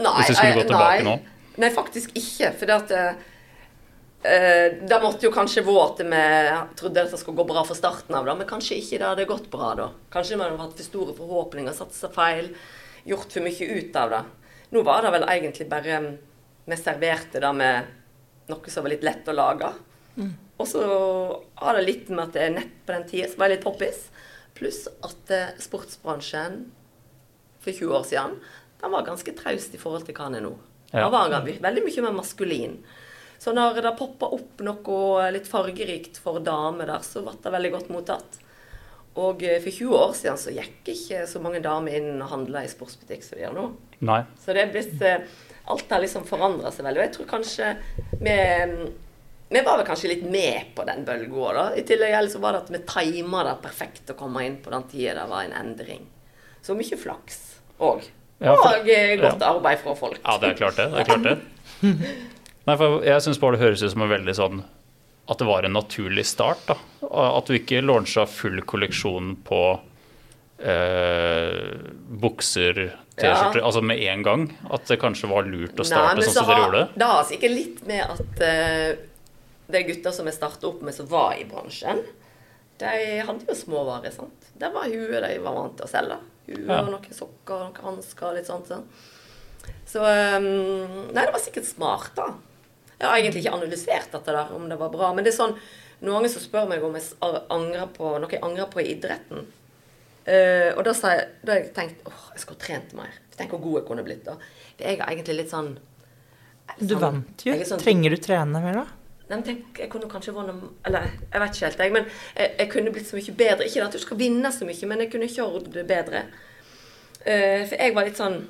Nei, 0.00 0.12
Hvis 0.20 0.32
du 0.32 0.38
skulle 0.38 0.60
gå 0.60 0.68
tilbake 0.68 1.02
nei. 1.04 1.08
nå? 1.08 1.16
Nei, 1.60 1.72
faktisk 1.72 2.12
ikke. 2.16 2.52
For 2.56 2.68
det 2.68 2.76
at 2.76 2.94
eh, 2.96 4.74
Det 4.84 4.98
måtte 5.00 5.24
jo 5.24 5.32
kanskje 5.32 5.64
våte 5.64 6.04
med 6.04 6.50
jeg 6.50 6.78
trodde 6.80 7.04
at 7.06 7.14
det 7.14 7.20
skulle 7.20 7.40
gå 7.40 7.46
bra 7.48 7.62
fra 7.64 7.76
starten 7.78 8.16
av, 8.16 8.28
da, 8.28 8.34
men 8.36 8.48
kanskje 8.48 8.76
ikke 8.80 9.00
det 9.00 9.08
hadde 9.08 9.28
gått 9.28 9.48
bra 9.52 9.70
da. 9.78 9.86
Kanskje 10.12 10.36
man 10.36 10.50
hadde 10.50 10.66
hatt 10.66 10.76
for 10.80 10.88
store 10.88 11.16
forhåpninger, 11.16 11.76
satsa 11.76 12.10
feil, 12.12 12.50
gjort 13.08 13.32
for 13.32 13.46
mye 13.46 13.70
ut 13.72 13.96
av 14.00 14.12
det. 14.12 14.22
Nå 14.76 14.82
var 14.84 15.06
det 15.06 15.14
vel 15.14 15.28
egentlig 15.30 15.68
bare 15.70 16.00
mm, 16.02 16.14
Vi 16.66 16.76
serverte 16.76 17.40
det 17.40 17.52
med 17.54 17.92
noe 18.50 18.72
som 18.72 18.84
var 18.84 18.92
litt 18.92 19.04
lett 19.06 19.28
å 19.30 19.36
lage. 19.36 19.72
Og 20.56 20.68
så 20.68 20.82
har 21.60 21.76
det 21.76 21.84
litt 21.86 22.08
med 22.10 22.24
at 22.24 22.36
det 22.36 22.44
er 22.46 22.54
nett 22.56 22.78
på 22.86 22.94
den 22.94 23.04
tida 23.08 23.28
som 23.30 23.42
var 23.42 23.52
litt 23.52 23.64
poppis. 23.64 24.06
Pluss 24.56 24.86
at 24.88 25.32
eh, 25.34 25.56
sportsbransjen 25.62 26.62
for 27.60 27.72
20 27.72 27.98
år 27.98 28.06
siden, 28.08 28.38
den 28.80 28.92
var 28.92 29.06
ganske 29.06 29.34
traust 29.36 29.74
i 29.74 29.80
forhold 29.80 30.06
til 30.06 30.16
hva 30.16 30.30
den 30.30 30.40
er 30.40 30.46
nå. 30.46 30.54
Den 30.92 31.12
var 31.12 31.32
veldig 31.34 31.82
mye 31.84 32.04
mer 32.04 32.14
maskulin. 32.16 32.78
Så 33.38 33.52
når 33.52 33.82
det 33.84 33.96
poppa 33.98 34.30
opp 34.32 34.62
noe 34.64 35.28
litt 35.34 35.48
fargerikt 35.50 36.20
for 36.22 36.40
damer 36.44 36.88
der, 36.88 37.04
så 37.04 37.24
ble 37.24 37.34
det 37.42 37.52
veldig 37.52 37.72
godt 37.74 37.90
mottatt. 37.92 38.38
Og 39.16 39.42
eh, 39.44 39.58
for 39.64 39.72
20 39.72 39.96
år 39.96 40.14
siden 40.16 40.40
så 40.40 40.54
gikk 40.54 40.92
ikke 40.92 41.24
så 41.28 41.40
mange 41.42 41.62
damer 41.64 41.96
inn 41.98 42.20
og 42.20 42.30
handla 42.32 42.64
i 42.64 42.70
sportsbutikk 42.70 43.24
som 43.24 43.38
de 43.38 43.46
gjør 43.46 43.56
nå. 43.56 43.66
Nei. 44.08 44.22
Så 44.42 44.56
det 44.56 44.66
er 44.66 44.72
blitt 44.72 45.04
eh, 45.04 45.28
Alt 45.66 45.90
har 45.90 45.98
liksom 45.98 46.22
forandra 46.28 46.70
seg 46.70 46.86
veldig. 46.86 47.00
Og 47.00 47.06
jeg 47.08 47.14
tror 47.16 47.28
kanskje 47.32 47.70
vi 48.20 48.34
Vi 49.48 49.60
var 49.62 49.78
vel 49.78 49.86
kanskje 49.86 50.08
litt 50.10 50.24
med 50.26 50.72
på 50.74 50.84
den 50.88 51.04
bølga 51.06 51.52
da. 51.54 51.64
I 51.78 51.84
tillegg 51.86 52.30
så 52.32 52.40
var 52.42 52.56
det 52.56 52.64
at 52.64 52.70
vi 52.74 52.80
tima 52.90 53.44
det 53.46 53.56
perfekt 53.62 54.10
å 54.10 54.16
komme 54.18 54.42
inn 54.46 54.56
på 54.62 54.72
den 54.74 54.86
tida 54.90 55.14
det 55.20 55.26
var 55.30 55.44
en 55.46 55.54
endring. 55.54 56.02
Så 56.66 56.74
mye 56.74 56.98
flaks 56.98 57.38
òg. 57.78 58.02
Ja, 58.42 58.52
og 58.52 58.64
godt 58.88 59.20
godt 59.22 59.44
arbeid 59.46 59.78
fra 59.84 59.94
folk. 59.96 60.18
Ja, 60.24 60.34
det 60.42 60.50
er 60.50 60.58
klart 60.58 60.76
det. 60.76 60.88
det, 60.92 61.00
er 61.00 61.04
klart 61.08 61.28
det. 61.28 61.36
Nei, 62.66 62.74
for 62.76 62.98
jeg 63.06 63.22
syns 63.22 63.38
bare 63.40 63.54
det 63.56 63.62
høres 63.62 63.84
ut 63.86 63.92
som 63.94 64.02
en 64.02 64.10
veldig 64.10 64.34
sånn 64.36 64.58
At 65.30 65.38
det 65.40 65.46
var 65.48 65.64
en 65.64 65.72
naturlig 65.78 66.26
start. 66.26 66.66
da. 66.66 66.76
At 67.06 67.46
du 67.46 67.54
ikke 67.56 67.80
launcha 67.86 68.26
full 68.28 68.60
kolleksjon 68.66 69.36
på 69.46 69.60
eh, 70.58 71.74
bukser, 72.22 72.82
T-skjorter, 73.16 73.62
altså 73.64 73.80
med 73.82 74.02
en 74.04 74.22
gang. 74.26 74.46
At 74.70 74.86
det 74.90 74.98
kanskje 75.02 75.30
var 75.30 75.46
lurt 75.48 75.78
å 75.80 75.86
starte 75.86 76.18
Nei, 76.20 76.26
sånn 76.26 76.34
så 76.34 76.42
som 76.42 76.50
dere 76.50 76.56
har- 76.58 76.66
gjorde. 76.66 76.88
Det 76.94 77.10
har 77.12 77.24
sikkert 77.30 77.54
litt 77.56 77.86
med 77.86 78.02
at 78.16 78.42
eh, 78.44 78.96
de 79.68 79.82
gutta 79.88 80.12
som 80.12 80.26
jeg 80.26 80.34
starta 80.36 80.68
opp 80.68 80.82
med, 80.82 80.94
som 80.94 81.06
var 81.10 81.34
i 81.38 81.44
bransjen, 81.48 82.02
de 82.78 83.20
hadde 83.26 83.46
jo 83.48 83.54
småvarer. 83.56 84.12
sant? 84.12 84.50
Det 84.58 84.68
var 84.72 84.84
huet 84.84 85.22
de 85.24 85.38
var 85.42 85.54
vant 85.54 85.76
til 85.78 85.86
å 85.86 85.90
selge. 85.90 86.18
Hue 86.46 86.66
Ja. 86.68 86.80
og 86.82 86.90
noen 86.92 87.12
sokker 87.12 87.54
og 87.54 87.72
noen 87.74 87.84
hansker 87.96 88.34
litt 88.36 88.46
sånt. 88.46 88.68
sånn. 88.68 88.84
Så 89.86 89.98
um, 89.98 91.08
Nei, 91.12 91.24
det 91.24 91.32
var 91.32 91.40
sikkert 91.42 91.66
smart, 91.66 92.12
da. 92.14 92.28
Jeg 93.00 93.08
har 93.08 93.16
egentlig 93.18 93.42
ikke 93.44 93.56
analysert 93.56 94.12
dette 94.12 94.32
der, 94.32 94.52
om 94.54 94.68
det 94.68 94.78
var 94.78 94.88
bra. 94.90 95.12
Men 95.14 95.24
det 95.24 95.32
er 95.34 95.36
sånn 95.40 95.56
noen 96.06 96.28
som 96.28 96.40
spør 96.44 96.68
meg 96.68 96.84
om 96.84 96.94
jeg 96.94 97.02
angrer 97.50 97.88
på 97.96 98.12
noe 98.20 98.30
jeg 98.30 98.42
angrer 98.44 98.68
på 98.70 98.80
i 98.84 98.92
idretten. 98.94 99.46
Uh, 100.26 100.70
og 100.76 100.84
da 100.84 100.92
sa 100.94 101.12
jeg, 101.16 101.26
da 101.46 101.52
har 101.54 101.60
jeg 101.62 101.74
tenkt 101.74 102.06
åh, 102.06 102.22
jeg 102.34 102.40
skulle 102.44 102.58
trent 102.62 102.94
mer. 102.98 103.12
Tenk 103.36 103.50
hvor 103.54 103.60
god 103.62 103.80
jeg 103.80 103.88
kunne 103.88 104.04
blitt 104.06 104.24
da. 104.26 104.36
For 104.76 104.84
jeg 104.84 104.98
er 105.00 105.06
egentlig 105.12 105.36
litt 105.42 105.50
sånn 105.52 105.74
Du 106.80 106.94
sånn- 106.94 107.00
vant 107.00 107.44
jo. 107.46 107.52
sånn- 107.64 107.82
Trenger 107.82 108.10
du 108.10 108.16
trene 108.16 108.62
mer, 108.62 108.74
da? 108.74 108.86
Nei, 109.26 109.34
men 109.34 109.46
tenk, 109.46 109.80
jeg 109.80 109.90
kunne 109.90 110.06
kanskje 110.06 110.34
vunnet 110.36 110.86
Eller 110.86 111.08
jeg 111.08 111.40
vet 111.42 111.56
ikke 111.56 111.66
helt, 111.66 111.80
jeg. 111.82 111.94
Men 111.96 112.04
jeg, 112.36 112.50
jeg 112.60 112.70
kunne 112.70 112.92
blitt 112.94 113.08
så 113.08 113.18
mye 113.18 113.36
bedre. 113.40 113.66
Ikke 113.66 113.86
at 113.86 113.96
du 113.96 114.02
skal 114.02 114.20
vinne 114.20 114.52
så 114.54 114.68
mye, 114.68 114.90
men 114.90 115.02
jeg 115.02 115.10
kunne 115.14 115.30
kjørt 115.32 115.70
bedre. 115.88 116.22
Uh, 117.26 117.62
for 117.66 117.74
jeg 117.74 117.94
var 117.96 118.06
litt 118.06 118.20
sånn 118.20 118.44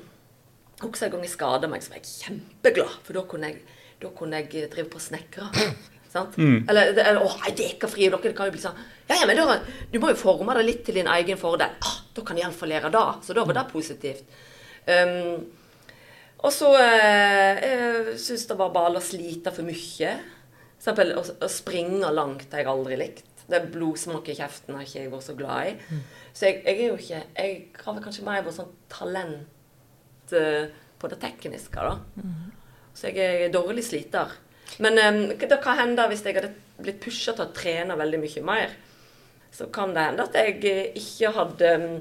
Husker 0.77 1.07
en 1.07 1.13
gang 1.15 1.23
jeg 1.25 1.33
skada 1.33 1.65
meg, 1.71 1.81
så 1.81 1.89
var 1.89 1.97
jeg 2.03 2.11
kjempeglad. 2.11 2.97
For 3.07 3.17
da 3.17 3.23
kunne 3.25 3.49
jeg, 3.49 3.77
da 4.03 4.11
kunne 4.13 4.41
jeg 4.43 4.67
drive 4.69 4.89
på 4.91 4.99
og 5.01 5.07
snekre. 5.09 5.51
Mm. 6.17 6.63
Eller, 6.65 6.95
eller 6.97 7.19
'Å, 7.21 7.27
jeg 7.45 7.53
deker 7.59 7.91
fri', 7.91 8.07
og 8.09 8.23
dere 8.23 8.33
kan 8.33 8.47
jo 8.47 8.53
bli 8.55 8.61
sånn 8.63 8.77
Ja, 9.05 9.19
ja, 9.19 9.25
men 9.29 9.37
da, 9.37 9.59
du 9.91 9.99
må 10.01 10.09
jo 10.09 10.17
forme 10.17 10.55
det 10.57 10.63
litt 10.65 10.79
til 10.87 10.97
din 10.97 11.09
egen 11.13 11.37
fordel. 11.37 11.75
Ah, 11.77 11.99
da 12.15 12.23
kan 12.25 12.39
jeg 12.39 12.47
iallfall 12.47 12.71
lære 12.73 12.89
det. 12.89 13.03
Så 13.27 13.35
da 13.37 13.43
var 13.45 13.53
det 13.53 13.65
positivt. 13.69 14.23
Um, 14.87 15.45
og 16.41 16.53
så 16.53 16.71
eh, 16.79 18.09
syns 18.17 18.47
det 18.49 18.57
var 18.57 18.73
bare 18.73 18.97
å 18.97 19.03
slite 19.03 19.53
for 19.53 19.67
mye. 19.67 20.11
Eksempel 20.77 21.15
å, 21.17 21.23
å 21.23 21.49
springe 21.51 22.09
langt 22.13 22.53
har 22.53 22.63
jeg 22.63 22.71
aldri 22.71 22.99
likt. 22.99 23.25
Det 23.47 23.61
blodsmak 23.71 24.27
i 24.29 24.35
kjeften 24.37 24.75
har 24.75 24.83
ikke 24.83 24.99
jeg 24.99 25.11
vært 25.11 25.27
så 25.27 25.35
glad 25.37 25.69
i. 25.71 26.01
Så 26.35 26.49
jeg, 26.49 26.59
jeg 26.65 26.81
er 26.81 26.89
jo 26.89 26.97
ikke 26.99 27.21
Jeg 27.37 27.53
har 27.85 28.01
kanskje 28.03 28.25
mer 28.27 28.43
vært 28.45 28.57
sånn 28.59 28.73
talent 28.91 30.35
uh, 30.35 30.67
på 30.99 31.09
det 31.13 31.19
tekniske, 31.21 31.87
da. 31.87 31.95
Så 32.97 33.13
jeg 33.13 33.47
er 33.47 33.53
dårlig 33.53 33.85
sliter. 33.87 34.35
Men 34.83 34.99
um, 34.99 35.21
det 35.39 35.59
kan 35.63 35.79
hende 35.79 36.07
hvis 36.11 36.25
jeg 36.25 36.35
hadde 36.37 36.53
blitt 36.77 37.01
pusha 37.01 37.33
til 37.33 37.47
å 37.47 37.53
trene 37.55 37.97
veldig 37.97 38.19
mye 38.21 38.43
mer, 38.45 38.75
så 39.51 39.69
kan 39.73 39.95
det 39.95 40.03
hende 40.09 40.25
at 40.27 40.35
jeg 40.37 40.59
eh, 40.67 40.97
ikke 40.99 41.31
hadde 41.33 41.71
mm, 41.81 41.93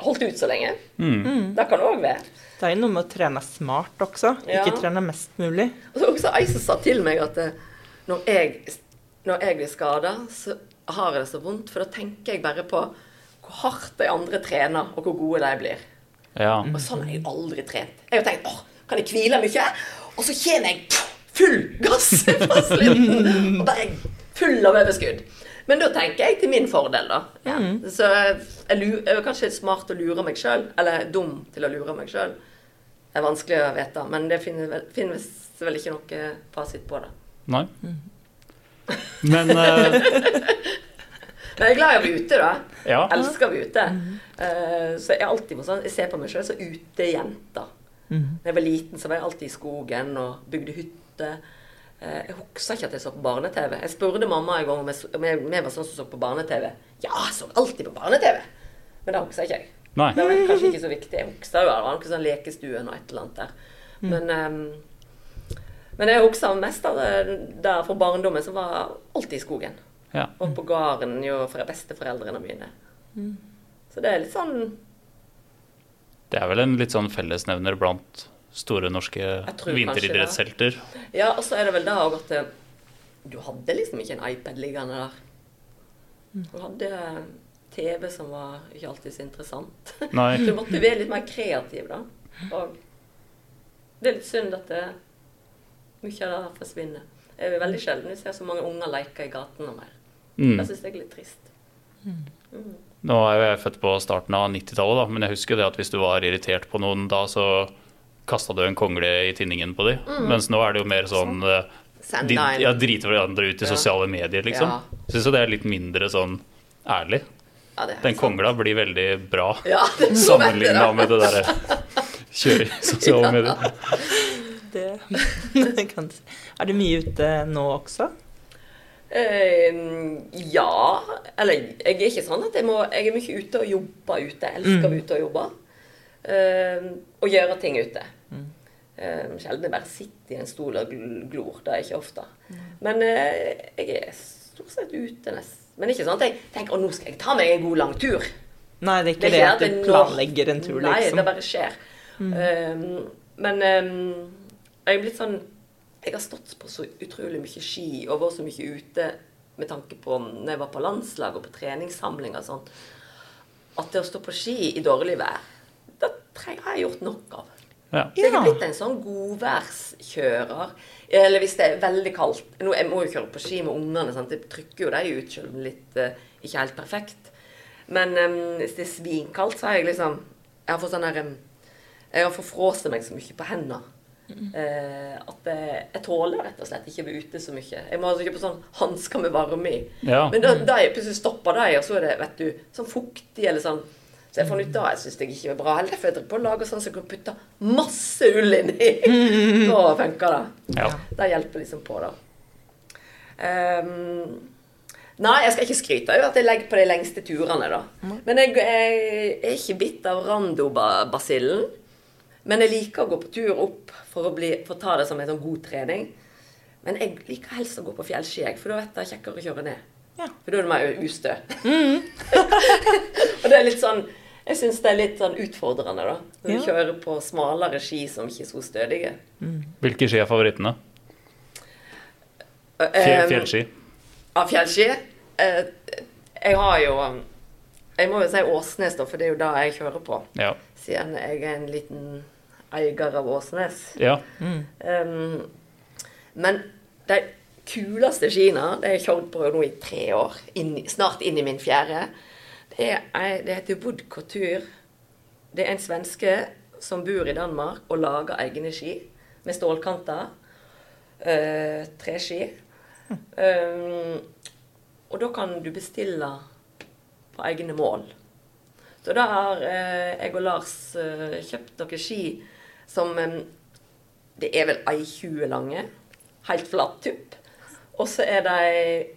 holdt 0.00 0.22
ut 0.22 0.38
så 0.38 0.48
lenge. 0.50 0.72
Det 0.96 1.66
kan 1.68 1.84
òg 1.84 2.00
være. 2.02 2.24
Det 2.58 2.68
er 2.68 2.74
jo 2.76 2.80
noe 2.84 2.94
med 2.94 3.04
å 3.04 3.10
trene 3.10 3.42
smart 3.42 4.02
også. 4.04 4.36
Ja. 4.46 4.62
Ikke 4.62 4.78
trene 4.80 5.02
mest 5.04 5.32
mulig. 5.42 5.68
Og 5.92 6.00
så 6.00 6.10
også 6.12 6.32
ei 6.38 6.44
som 6.46 6.62
sa 6.62 6.76
til 6.84 7.02
meg 7.02 7.18
at 7.22 7.40
eh, 7.42 7.56
når 8.06 8.28
jeg, 8.30 8.76
når 9.26 9.46
jeg 9.48 9.58
blir 9.58 9.70
skada, 9.70 10.12
så 10.30 10.54
har 10.92 11.16
jeg 11.16 11.24
det 11.24 11.30
så 11.32 11.40
vondt. 11.42 11.72
For 11.72 11.82
da 11.82 11.88
tenker 11.90 12.36
jeg 12.36 12.44
bare 12.44 12.64
på 12.68 12.84
hvor 13.42 13.56
hardt 13.64 13.96
de 13.98 14.06
andre 14.06 14.38
trener, 14.44 14.92
og 14.94 15.08
hvor 15.08 15.16
gode 15.18 15.42
de 15.42 15.58
blir. 15.58 15.82
Ja. 16.38 16.60
Og 16.62 16.78
sånn 16.80 17.02
har 17.02 17.16
jeg 17.16 17.24
aldri 17.28 17.64
trent. 17.66 18.04
Jeg 18.08 18.22
har 18.22 18.28
tenkt 18.28 18.46
åh, 18.48 18.60
kan 18.88 19.00
jeg 19.02 19.10
hvile 19.10 19.42
mye? 19.42 19.66
Og 20.14 20.24
så 20.28 20.36
kommer 20.38 20.70
jeg 20.70 21.02
full 21.32 21.58
gass 21.82 22.10
på 22.28 22.62
slutten. 22.70 23.58
Og 23.60 23.66
bare 23.66 23.88
full 24.38 24.62
av 24.68 24.78
overskudd. 24.84 25.24
Men 25.68 25.82
da 25.82 25.88
tenker 25.94 26.24
jeg 26.26 26.40
til 26.40 26.50
min 26.52 26.68
fordel, 26.70 27.08
da. 27.10 27.20
Ja. 27.46 27.58
Så 27.90 28.08
jeg, 28.10 28.38
jeg 28.68 29.02
er 29.12 29.22
kanskje 29.24 29.52
smart 29.54 29.90
å 29.92 29.96
lure 29.98 30.24
meg 30.26 30.38
sjøl. 30.40 30.68
Eller 30.80 31.06
dum 31.14 31.42
til 31.54 31.66
å 31.66 31.70
lure 31.72 31.94
meg 31.96 32.10
sjøl. 32.10 32.34
Det 33.12 33.20
er 33.20 33.26
vanskelig 33.26 33.58
å 33.60 33.72
vite, 33.76 34.04
men 34.08 34.28
det 34.30 34.40
finnes 34.40 34.70
vel, 34.72 34.86
finnes 34.96 35.28
vel 35.60 35.76
ikke 35.78 35.92
noe 35.94 36.22
fasit 36.54 36.86
på 36.88 37.02
det. 37.02 37.10
Nei. 37.52 37.66
Men 39.28 39.52
uh... 39.52 39.98
Men 41.52 41.68
jeg 41.68 41.74
er 41.74 41.78
glad 41.78 41.92
i 41.92 41.98
å 41.98 42.02
bli 42.02 42.12
ute, 42.16 42.38
da. 42.40 42.78
ja. 42.88 43.00
Jeg 43.04 43.18
elsker 43.18 43.44
å 43.44 43.52
bli 43.52 43.58
ute. 43.68 43.82
Eh, 44.40 44.94
så 44.98 45.12
jeg 45.12 45.26
alltid 45.28 45.58
må 45.58 45.66
sånn, 45.66 45.82
jeg 45.84 45.92
ser 45.94 46.08
på 46.10 46.18
meg 46.18 46.32
sjøl 46.32 46.46
som 46.48 46.58
utejente. 46.58 47.66
Da 48.12 48.44
jeg 48.44 48.56
var 48.56 48.64
liten, 48.64 49.00
så 49.00 49.08
var 49.08 49.18
jeg 49.18 49.26
alltid 49.28 49.46
i 49.46 49.52
skogen 49.52 50.16
og 50.20 50.48
bygde 50.52 50.76
hytte. 50.76 51.30
Eh, 52.02 52.22
Jeg 52.28 52.34
husker 52.38 52.74
ikke 52.78 52.88
at 52.88 52.96
jeg 52.96 53.04
så 53.04 53.12
på 53.14 53.22
barne-TV. 53.22 53.76
Jeg 53.84 53.92
spurte 53.92 54.28
mamma 54.28 54.58
en 54.58 54.66
gang 54.66 54.80
om 54.82 54.88
jeg, 54.90 55.10
om 55.14 55.26
jeg, 55.28 55.38
om 55.44 55.54
jeg 55.54 55.66
var 55.66 55.74
sånn 55.74 55.86
som 55.86 56.00
så 56.00 56.06
på 56.10 56.18
barne-TV. 56.22 56.70
Ja, 57.04 57.12
jeg 57.28 57.36
så 57.36 57.48
alltid 57.54 57.86
på 57.88 57.94
barne-TV! 57.98 58.40
Men 59.04 59.14
det 59.14 59.22
husker 59.26 59.46
ikke 59.46 59.58
jeg. 59.60 59.68
Nei. 60.00 60.08
Det 60.16 60.24
var 60.24 60.42
kanskje 60.48 60.70
ikke 60.70 60.82
så 60.82 60.90
viktig. 60.90 61.18
Jeg 61.20 61.28
husker 61.28 61.62
jo 61.62 61.68
det 61.68 61.76
var 61.84 61.98
noe 61.98 62.10
sånn 62.10 62.24
lekestuen 62.24 62.88
og 62.88 62.96
et 62.96 63.12
eller 63.12 63.22
annet 63.26 63.40
der. 63.42 63.54
Men, 64.02 64.30
um, 64.30 65.58
men 65.98 66.10
jeg 66.10 66.22
husker 66.24 66.58
mest 66.58 66.86
av 66.88 66.96
det 66.98 67.36
der 67.62 67.82
fra 67.86 67.94
barndommen, 68.00 68.42
som 68.42 68.56
var 68.56 68.96
alltid 69.14 69.36
i 69.38 69.42
skogen. 69.42 69.76
Ja. 70.14 70.26
Og 70.42 70.56
på 70.56 70.64
gården 70.66 71.20
jo 71.24 71.42
fra 71.52 71.66
besteforeldrene 71.68 72.40
mine. 72.42 72.70
Så 73.92 74.00
det 74.00 74.10
er 74.10 74.22
litt 74.24 74.32
sånn 74.32 74.72
Det 76.32 76.40
er 76.40 76.48
vel 76.48 76.62
en 76.62 76.78
litt 76.80 76.94
sånn 76.94 77.10
fellesnevner 77.12 77.76
blant 77.76 78.26
store 78.52 78.90
norske 78.92 79.28
vinteridrettshelter. 79.64 80.76
Ja, 81.16 81.32
og 81.36 81.44
så 81.46 81.58
er 81.58 81.68
det 81.68 81.76
vel 81.78 81.86
det 81.88 81.94
òg 81.96 82.18
at 82.18 82.34
eh, 82.36 82.50
du 83.22 83.38
hadde 83.42 83.76
liksom 83.78 84.02
ikke 84.02 84.18
en 84.18 84.26
iPad 84.28 84.58
liggende 84.60 84.98
der. 85.04 85.20
Du 86.32 86.58
hadde 86.60 86.90
TV 87.72 88.08
som 88.12 88.32
var 88.32 88.60
ikke 88.74 88.90
alltid 88.90 89.14
så 89.14 89.24
interessant. 89.24 89.94
Nei. 90.12 90.36
Du 90.46 90.52
måtte 90.56 90.80
være 90.82 91.02
litt 91.02 91.12
mer 91.12 91.24
kreativ, 91.28 91.88
da. 91.88 92.02
Og 92.52 92.76
det 94.02 94.10
er 94.10 94.18
litt 94.18 94.28
synd 94.28 94.54
at 94.56 94.68
det, 94.68 94.84
mye 96.02 96.28
av 96.28 96.34
det 96.34 96.60
forsvinner. 96.60 97.08
Det 97.36 97.48
er 97.48 97.60
veldig 97.62 97.80
sjelden 97.80 98.12
vi 98.12 98.18
ser 98.20 98.34
så 98.36 98.46
mange 98.46 98.64
unger 98.66 98.90
leke 98.92 99.26
i 99.26 99.32
gatene 99.32 99.74
mer. 99.76 99.92
Mm. 100.36 100.56
Jeg 100.58 100.68
syns 100.68 100.82
det 100.82 100.90
er 100.90 100.98
litt 100.98 101.14
trist. 101.14 101.52
Nå 103.02 103.18
er 103.26 103.36
jo 103.38 103.46
jeg 103.46 103.60
født 103.64 103.78
på 103.82 103.92
starten 104.02 104.36
av 104.36 104.48
90-tallet, 104.52 104.98
da, 104.98 105.06
men 105.10 105.26
jeg 105.26 105.34
husker 105.36 105.58
det 105.58 105.66
at 105.66 105.78
hvis 105.78 105.90
du 105.92 105.98
var 106.02 106.24
irritert 106.26 106.68
på 106.70 106.80
noen 106.82 107.08
da, 107.10 107.24
så 107.30 107.44
kasta 108.28 108.54
du 108.54 108.62
en 108.66 108.74
kongle 108.78 109.08
i 109.28 109.32
tinningen 109.36 109.74
på 109.74 109.86
dem. 109.88 109.98
Mens 110.30 110.48
nå 110.52 110.60
er 110.66 110.72
det 110.76 110.82
jo 110.84 110.88
mer 110.90 111.08
sånn 111.10 111.42
eh, 111.42 111.64
Send 112.02 112.28
de, 112.32 112.34
ja, 112.58 112.72
drite 112.74 113.06
hverandre 113.06 113.52
ut 113.52 113.62
i 113.62 113.64
Ja. 113.66 113.70
sosiale 113.76 114.08
medier, 114.10 114.42
liksom. 114.42 114.68
Ja. 114.68 115.02
Syns 115.12 115.26
jo 115.28 115.32
det 115.34 115.42
er 115.44 115.52
litt 115.52 115.64
mindre 115.68 116.08
sånn 116.10 116.40
ærlig. 116.86 117.22
Ja, 117.76 117.86
det 117.86 117.94
er 117.96 118.02
Den 118.02 118.16
kongla 118.18 118.50
blir 118.58 118.74
veldig 118.76 119.06
bra 119.32 119.52
Ja, 119.64 119.84
sammenligna 120.18 120.90
med 120.92 121.08
det 121.08 121.20
derre 121.22 121.44
kjøre 122.32 122.66
i 122.66 122.70
sosiale 122.90 123.30
medier. 123.32 123.70
Det, 124.72 124.88
det 125.78 125.86
kan 125.94 126.08
du 126.10 126.16
si. 126.16 126.22
Er 126.60 126.68
du 126.68 126.74
mye 126.76 127.00
ute 127.06 127.30
nå 127.48 127.64
også? 127.78 128.10
Uh, 129.12 130.22
ja 130.48 131.02
Eller 131.36 131.58
jeg 131.84 131.98
er 131.98 132.06
ikke 132.06 132.22
sånn 132.24 132.46
at 132.46 132.54
jeg 132.56 132.64
må 132.64 132.78
Jeg 132.88 133.10
er 133.10 133.16
mye 133.18 133.34
ute 133.42 133.60
og 133.60 133.66
jobber 133.68 134.22
ute. 134.24 134.48
Jeg 134.48 134.62
elsker 134.62 134.86
å 134.86 134.88
være 134.92 135.02
ute 135.02 135.16
og 135.18 135.24
jobbe. 135.26 135.42
Eh, 136.22 136.90
og 137.20 137.32
gjøre 137.32 137.58
ting 137.62 137.78
ute. 137.80 138.04
Eh, 139.02 139.32
sjelden 139.40 139.66
jeg 139.66 139.72
bare 139.72 139.88
sitter 139.88 140.36
i 140.36 140.40
en 140.42 140.50
stol 140.50 140.76
og 140.78 140.92
glor. 141.32 141.62
Det 141.64 141.74
er 141.74 141.84
ikke 141.84 141.98
ofte. 141.98 142.26
Men 142.84 143.02
eh, 143.06 143.72
jeg 143.80 143.98
er 144.02 144.14
stort 144.16 144.72
sett 144.74 144.92
ute 144.92 145.34
nesten. 145.34 145.58
Men 145.80 145.90
ikke 145.90 146.04
sånn 146.04 146.20
at 146.20 146.26
jeg 146.26 146.38
tenker 146.52 146.76
å 146.76 146.80
nå 146.82 146.90
skal 146.92 147.14
jeg 147.14 147.18
ta 147.20 147.34
meg 147.34 147.54
en 147.54 147.64
god 147.64 147.80
lang 147.80 147.94
tur. 147.98 148.26
Nei, 148.82 148.98
det 149.02 149.12
er 149.12 149.16
ikke 149.16 149.30
Det 149.30 149.38
det, 149.38 149.48
at 149.48 149.62
du 149.62 149.82
planlegger 149.86 150.50
en 150.52 150.60
tur, 150.62 150.78
Nei, 150.82 150.98
liksom. 151.00 151.18
det 151.18 151.24
bare 151.26 151.44
skjer. 151.46 151.76
Um, 152.22 152.82
men 153.42 153.62
um, 153.62 153.92
jeg 154.84 154.98
er 154.98 155.00
blitt 155.00 155.16
sånn 155.16 155.38
Jeg 156.04 156.12
har 156.12 156.20
stått 156.22 156.52
på 156.60 156.68
så 156.70 156.84
utrolig 156.84 157.40
mye 157.40 157.62
ski 157.64 158.04
og 158.04 158.20
vært 158.20 158.36
så 158.36 158.44
mye 158.44 158.66
ute 158.76 159.06
med 159.56 159.70
tanke 159.70 159.96
på 160.02 160.18
når 160.20 160.50
jeg 160.52 160.60
var 160.60 160.70
på 160.74 160.82
landslag 160.82 161.38
og 161.38 161.46
på 161.46 161.54
treningssamling 161.56 162.36
og 162.38 162.44
sånn, 162.46 162.62
at 163.78 163.90
det 163.94 164.02
å 164.02 164.06
stå 164.06 164.20
på 164.24 164.34
ski 164.34 164.56
i 164.76 164.82
dårlig 164.84 165.16
vær, 165.20 165.40
det 166.02 166.12
trenger 166.36 166.66
har 166.66 166.76
jeg 166.76 166.86
gjort 166.86 167.04
nok 167.06 167.36
av. 167.40 167.52
Ja. 167.92 168.06
Så 168.16 168.24
jeg 168.24 168.32
er 168.32 168.44
blitt 168.46 168.62
en 168.64 168.76
sånn 168.76 168.98
godværskjører. 169.04 170.70
Eller 171.12 171.42
hvis 171.42 171.58
det 171.58 171.66
er 171.66 171.80
veldig 171.82 172.12
kaldt. 172.16 172.54
Nå, 172.64 172.72
jeg 172.72 172.88
må 172.88 173.02
jo 173.04 173.12
kjøre 173.12 173.32
på 173.34 173.42
ski 173.44 173.60
med 173.66 173.74
ungene. 173.74 174.14
Sant? 174.16 174.32
Jeg 174.32 174.48
trykker 174.52 174.86
jo 174.86 174.92
dem 174.94 175.18
ut, 175.18 175.32
selv 175.34 175.50
om 175.50 175.58
det 175.58 175.66
litt 175.66 176.00
eh, 176.00 176.20
ikke 176.40 176.62
helt 176.62 176.78
perfekt. 176.78 177.32
Men 177.92 178.16
um, 178.16 178.38
hvis 178.62 178.78
det 178.78 178.86
er 178.86 178.92
svinkaldt, 178.94 179.58
så 179.60 179.68
har 179.68 179.80
jeg 179.80 179.90
liksom 179.90 180.20
Jeg 180.62 180.70
har 180.70 180.78
fått 180.80 180.92
sånn 180.94 181.04
her 181.04 181.18
em, 181.18 181.32
Jeg 182.12 182.24
har 182.24 182.32
forfrosset 182.32 182.92
meg 182.92 183.04
så 183.04 183.16
mye 183.18 183.36
på 183.36 183.48
hendene. 183.50 183.82
Uh, 184.32 185.18
at 185.28 185.48
jeg, 185.50 185.80
jeg 185.92 186.02
tåler 186.06 186.40
rett 186.46 186.60
og 186.62 186.68
slett 186.70 186.86
ikke 186.88 187.02
å 187.02 187.08
være 187.10 187.24
ute 187.26 187.40
så 187.42 187.52
mye. 187.52 187.82
Jeg 187.90 188.00
må 188.00 188.08
altså 188.08 188.24
kjøpe 188.24 188.40
sånn 188.40 188.62
hansker 188.78 189.20
med 189.20 189.34
varme 189.34 189.68
i. 189.68 189.80
Ja. 190.08 190.22
Men 190.32 190.40
da, 190.44 190.54
da 190.64 190.78
jeg 190.80 190.94
plutselig 190.94 191.18
stopper 191.18 191.58
de, 191.58 191.66
og 191.76 191.84
så 191.84 191.98
er 191.98 192.06
det 192.06 192.14
vet 192.22 192.40
du, 192.40 192.62
sånn 192.72 192.88
fuktig 192.88 193.44
eller 193.44 193.60
sånn 193.60 193.82
Så 194.32 194.40
jeg 194.40 194.48
fant 194.48 194.64
ut 194.64 194.72
da 194.72 194.86
jeg 194.88 195.00
syns 195.02 195.18
jeg 195.20 195.34
ikke 195.34 195.50
er 195.52 195.58
bra. 195.58 195.74
heller, 195.76 195.98
for 195.98 196.08
jeg 196.08 196.16
driver 196.16 196.28
på 196.30 196.38
å 196.38 196.44
lage 196.46 196.68
sånn 196.68 196.80
så 196.80 196.88
jeg 196.88 196.94
kan 196.94 197.08
putte 197.10 197.34
masse 197.68 198.30
ull 198.32 198.56
inni. 198.56 198.92
Da 199.68 199.82
funker 200.00 200.36
det. 200.36 200.78
Ja. 200.78 200.86
Det 201.18 201.28
hjelper 201.34 201.60
liksom 201.60 201.82
på, 201.84 201.98
da. 202.00 202.12
Um, 203.42 204.38
nei, 205.20 205.36
jeg 205.44 205.52
skal 205.52 205.66
ikke 205.66 205.76
skryte 205.82 206.16
av 206.16 206.24
at 206.30 206.38
jeg 206.40 206.46
legger 206.46 206.70
på 206.70 206.80
de 206.80 206.86
lengste 206.88 207.24
turene, 207.28 207.68
da. 207.74 207.82
Men 208.24 208.40
jeg, 208.40 208.54
jeg 208.56 209.36
er 209.36 209.58
ikke 209.58 209.78
bitt 209.84 210.08
av 210.08 210.24
randobasillen. 210.30 211.66
Men 212.48 212.64
jeg 212.64 212.72
liker 212.72 213.04
å 213.04 213.12
gå 213.12 213.20
på 213.22 213.30
tur 213.36 213.60
opp 213.66 213.92
for 214.10 214.30
å, 214.30 214.32
bli, 214.34 214.54
for 214.66 214.74
å 214.78 214.80
ta 214.80 214.96
det 214.98 215.06
som 215.10 215.20
en 215.20 215.28
sånn 215.28 215.44
god 215.44 215.60
trening. 215.68 216.08
Men 216.88 216.96
jeg 216.98 217.20
liker 217.28 217.60
helst 217.60 217.78
å 217.78 217.84
gå 217.86 217.92
på 218.00 218.08
fjellski, 218.08 218.48
for 218.58 218.72
da 218.72 218.80
vet 218.80 218.96
jeg 219.04 219.12
kjekkere 219.12 219.38
å 219.38 219.44
kjøre 219.44 219.66
ned. 219.68 219.84
Ja. 220.18 220.26
For 220.40 220.52
da 220.52 220.58
er 220.58 220.64
det 220.64 220.72
mer 220.72 221.04
ustø. 221.04 221.36
og 223.42 223.46
det 223.46 223.56
er 223.60 223.68
litt 223.68 223.80
sånn 223.80 224.02
Jeg 224.46 224.56
syns 224.58 224.80
det 224.82 224.90
er 224.90 224.96
litt 224.98 225.18
sånn 225.20 225.36
utfordrende, 225.38 226.02
da. 226.02 226.16
Når 226.42 226.48
du 226.48 226.52
Ja. 226.56 226.60
kjører 226.66 227.00
på 227.00 227.20
smalere 227.22 227.78
ski 227.80 228.06
som 228.08 228.26
ikke 228.28 228.40
er 228.42 228.50
så 228.50 228.62
stødige. 228.62 229.12
Hvilke 229.80 230.08
ski 230.08 230.18
er 230.18 230.26
favorittene? 230.26 230.74
Fjell, 232.78 232.90
Ehm, 233.22 233.28
fjellski? 233.28 233.66
Ja, 234.34 234.44
fjellski? 234.46 234.88
Eh, 235.38 235.64
jeg 236.42 236.56
har 236.56 236.78
jo 236.80 237.20
Jeg 237.98 238.08
må 238.08 238.22
jo 238.22 238.28
si 238.28 238.38
Åsnes, 238.42 238.96
da, 238.96 239.04
for 239.04 239.18
det 239.18 239.26
er 239.26 239.32
jo 239.34 239.38
det 239.38 239.48
jeg 239.62 239.74
kjører 239.74 240.00
på. 240.02 240.22
Ja. 240.40 240.54
Siden 240.80 241.12
jeg 241.14 241.42
er 241.42 241.54
en 241.56 241.66
liten 241.66 242.24
eier 242.72 243.14
av 243.14 243.26
Åsnes. 243.28 243.96
ja. 244.00 244.16
Um, 244.40 245.50
men 246.34 246.62
de 247.06 247.18
kuleste 247.66 248.30
skiene 248.32 248.80
det 248.80 248.88
har 248.88 248.96
jeg 248.96 249.04
kjørt 249.06 249.30
på 249.30 249.52
nå 249.52 249.62
i 249.62 249.68
tre 249.78 250.06
år. 250.16 250.32
Inn, 250.54 250.74
snart 250.88 251.20
inn 251.20 251.36
i 251.38 251.42
min 251.42 251.58
fjerde. 251.58 252.08
Det, 252.76 252.88
er, 252.88 253.42
det 253.44 253.54
heter 253.54 253.80
Wood 253.84 254.06
Couture. 254.08 254.62
Det 255.52 255.66
er 255.66 255.74
en 255.74 255.82
svenske 255.82 256.36
som 256.80 257.04
bor 257.04 257.28
i 257.28 257.34
Danmark 257.36 257.84
og 257.92 258.00
lager 258.00 258.40
egne 258.40 258.72
ski 258.72 258.94
med 259.44 259.56
stålkanter. 259.56 260.30
Uh, 261.22 261.84
treski. 262.00 262.48
Um, 263.12 264.16
og 265.12 265.20
da 265.20 265.28
kan 265.36 265.58
du 265.62 265.70
bestille 265.70 266.30
på 267.36 267.44
egne 267.44 267.76
mål. 267.76 268.06
Så 269.04 269.12
da 269.14 269.26
har 269.28 269.60
uh, 269.60 270.08
jeg 270.16 270.32
og 270.34 270.42
Lars 270.42 270.74
uh, 270.96 271.36
kjøpt 271.44 271.84
noen 271.84 272.00
ski 272.00 272.22
som 272.88 273.12
um, 273.18 273.42
Det 274.40 274.48
er 274.56 274.66
vel 274.66 274.80
ei 274.88 275.04
20 275.04 275.46
lange. 275.52 275.84
Helt 276.48 276.66
flat 276.66 276.98
tupp. 277.04 277.36
Og 278.02 278.08
så 278.10 278.24
er 278.26 278.42
de 278.42 278.54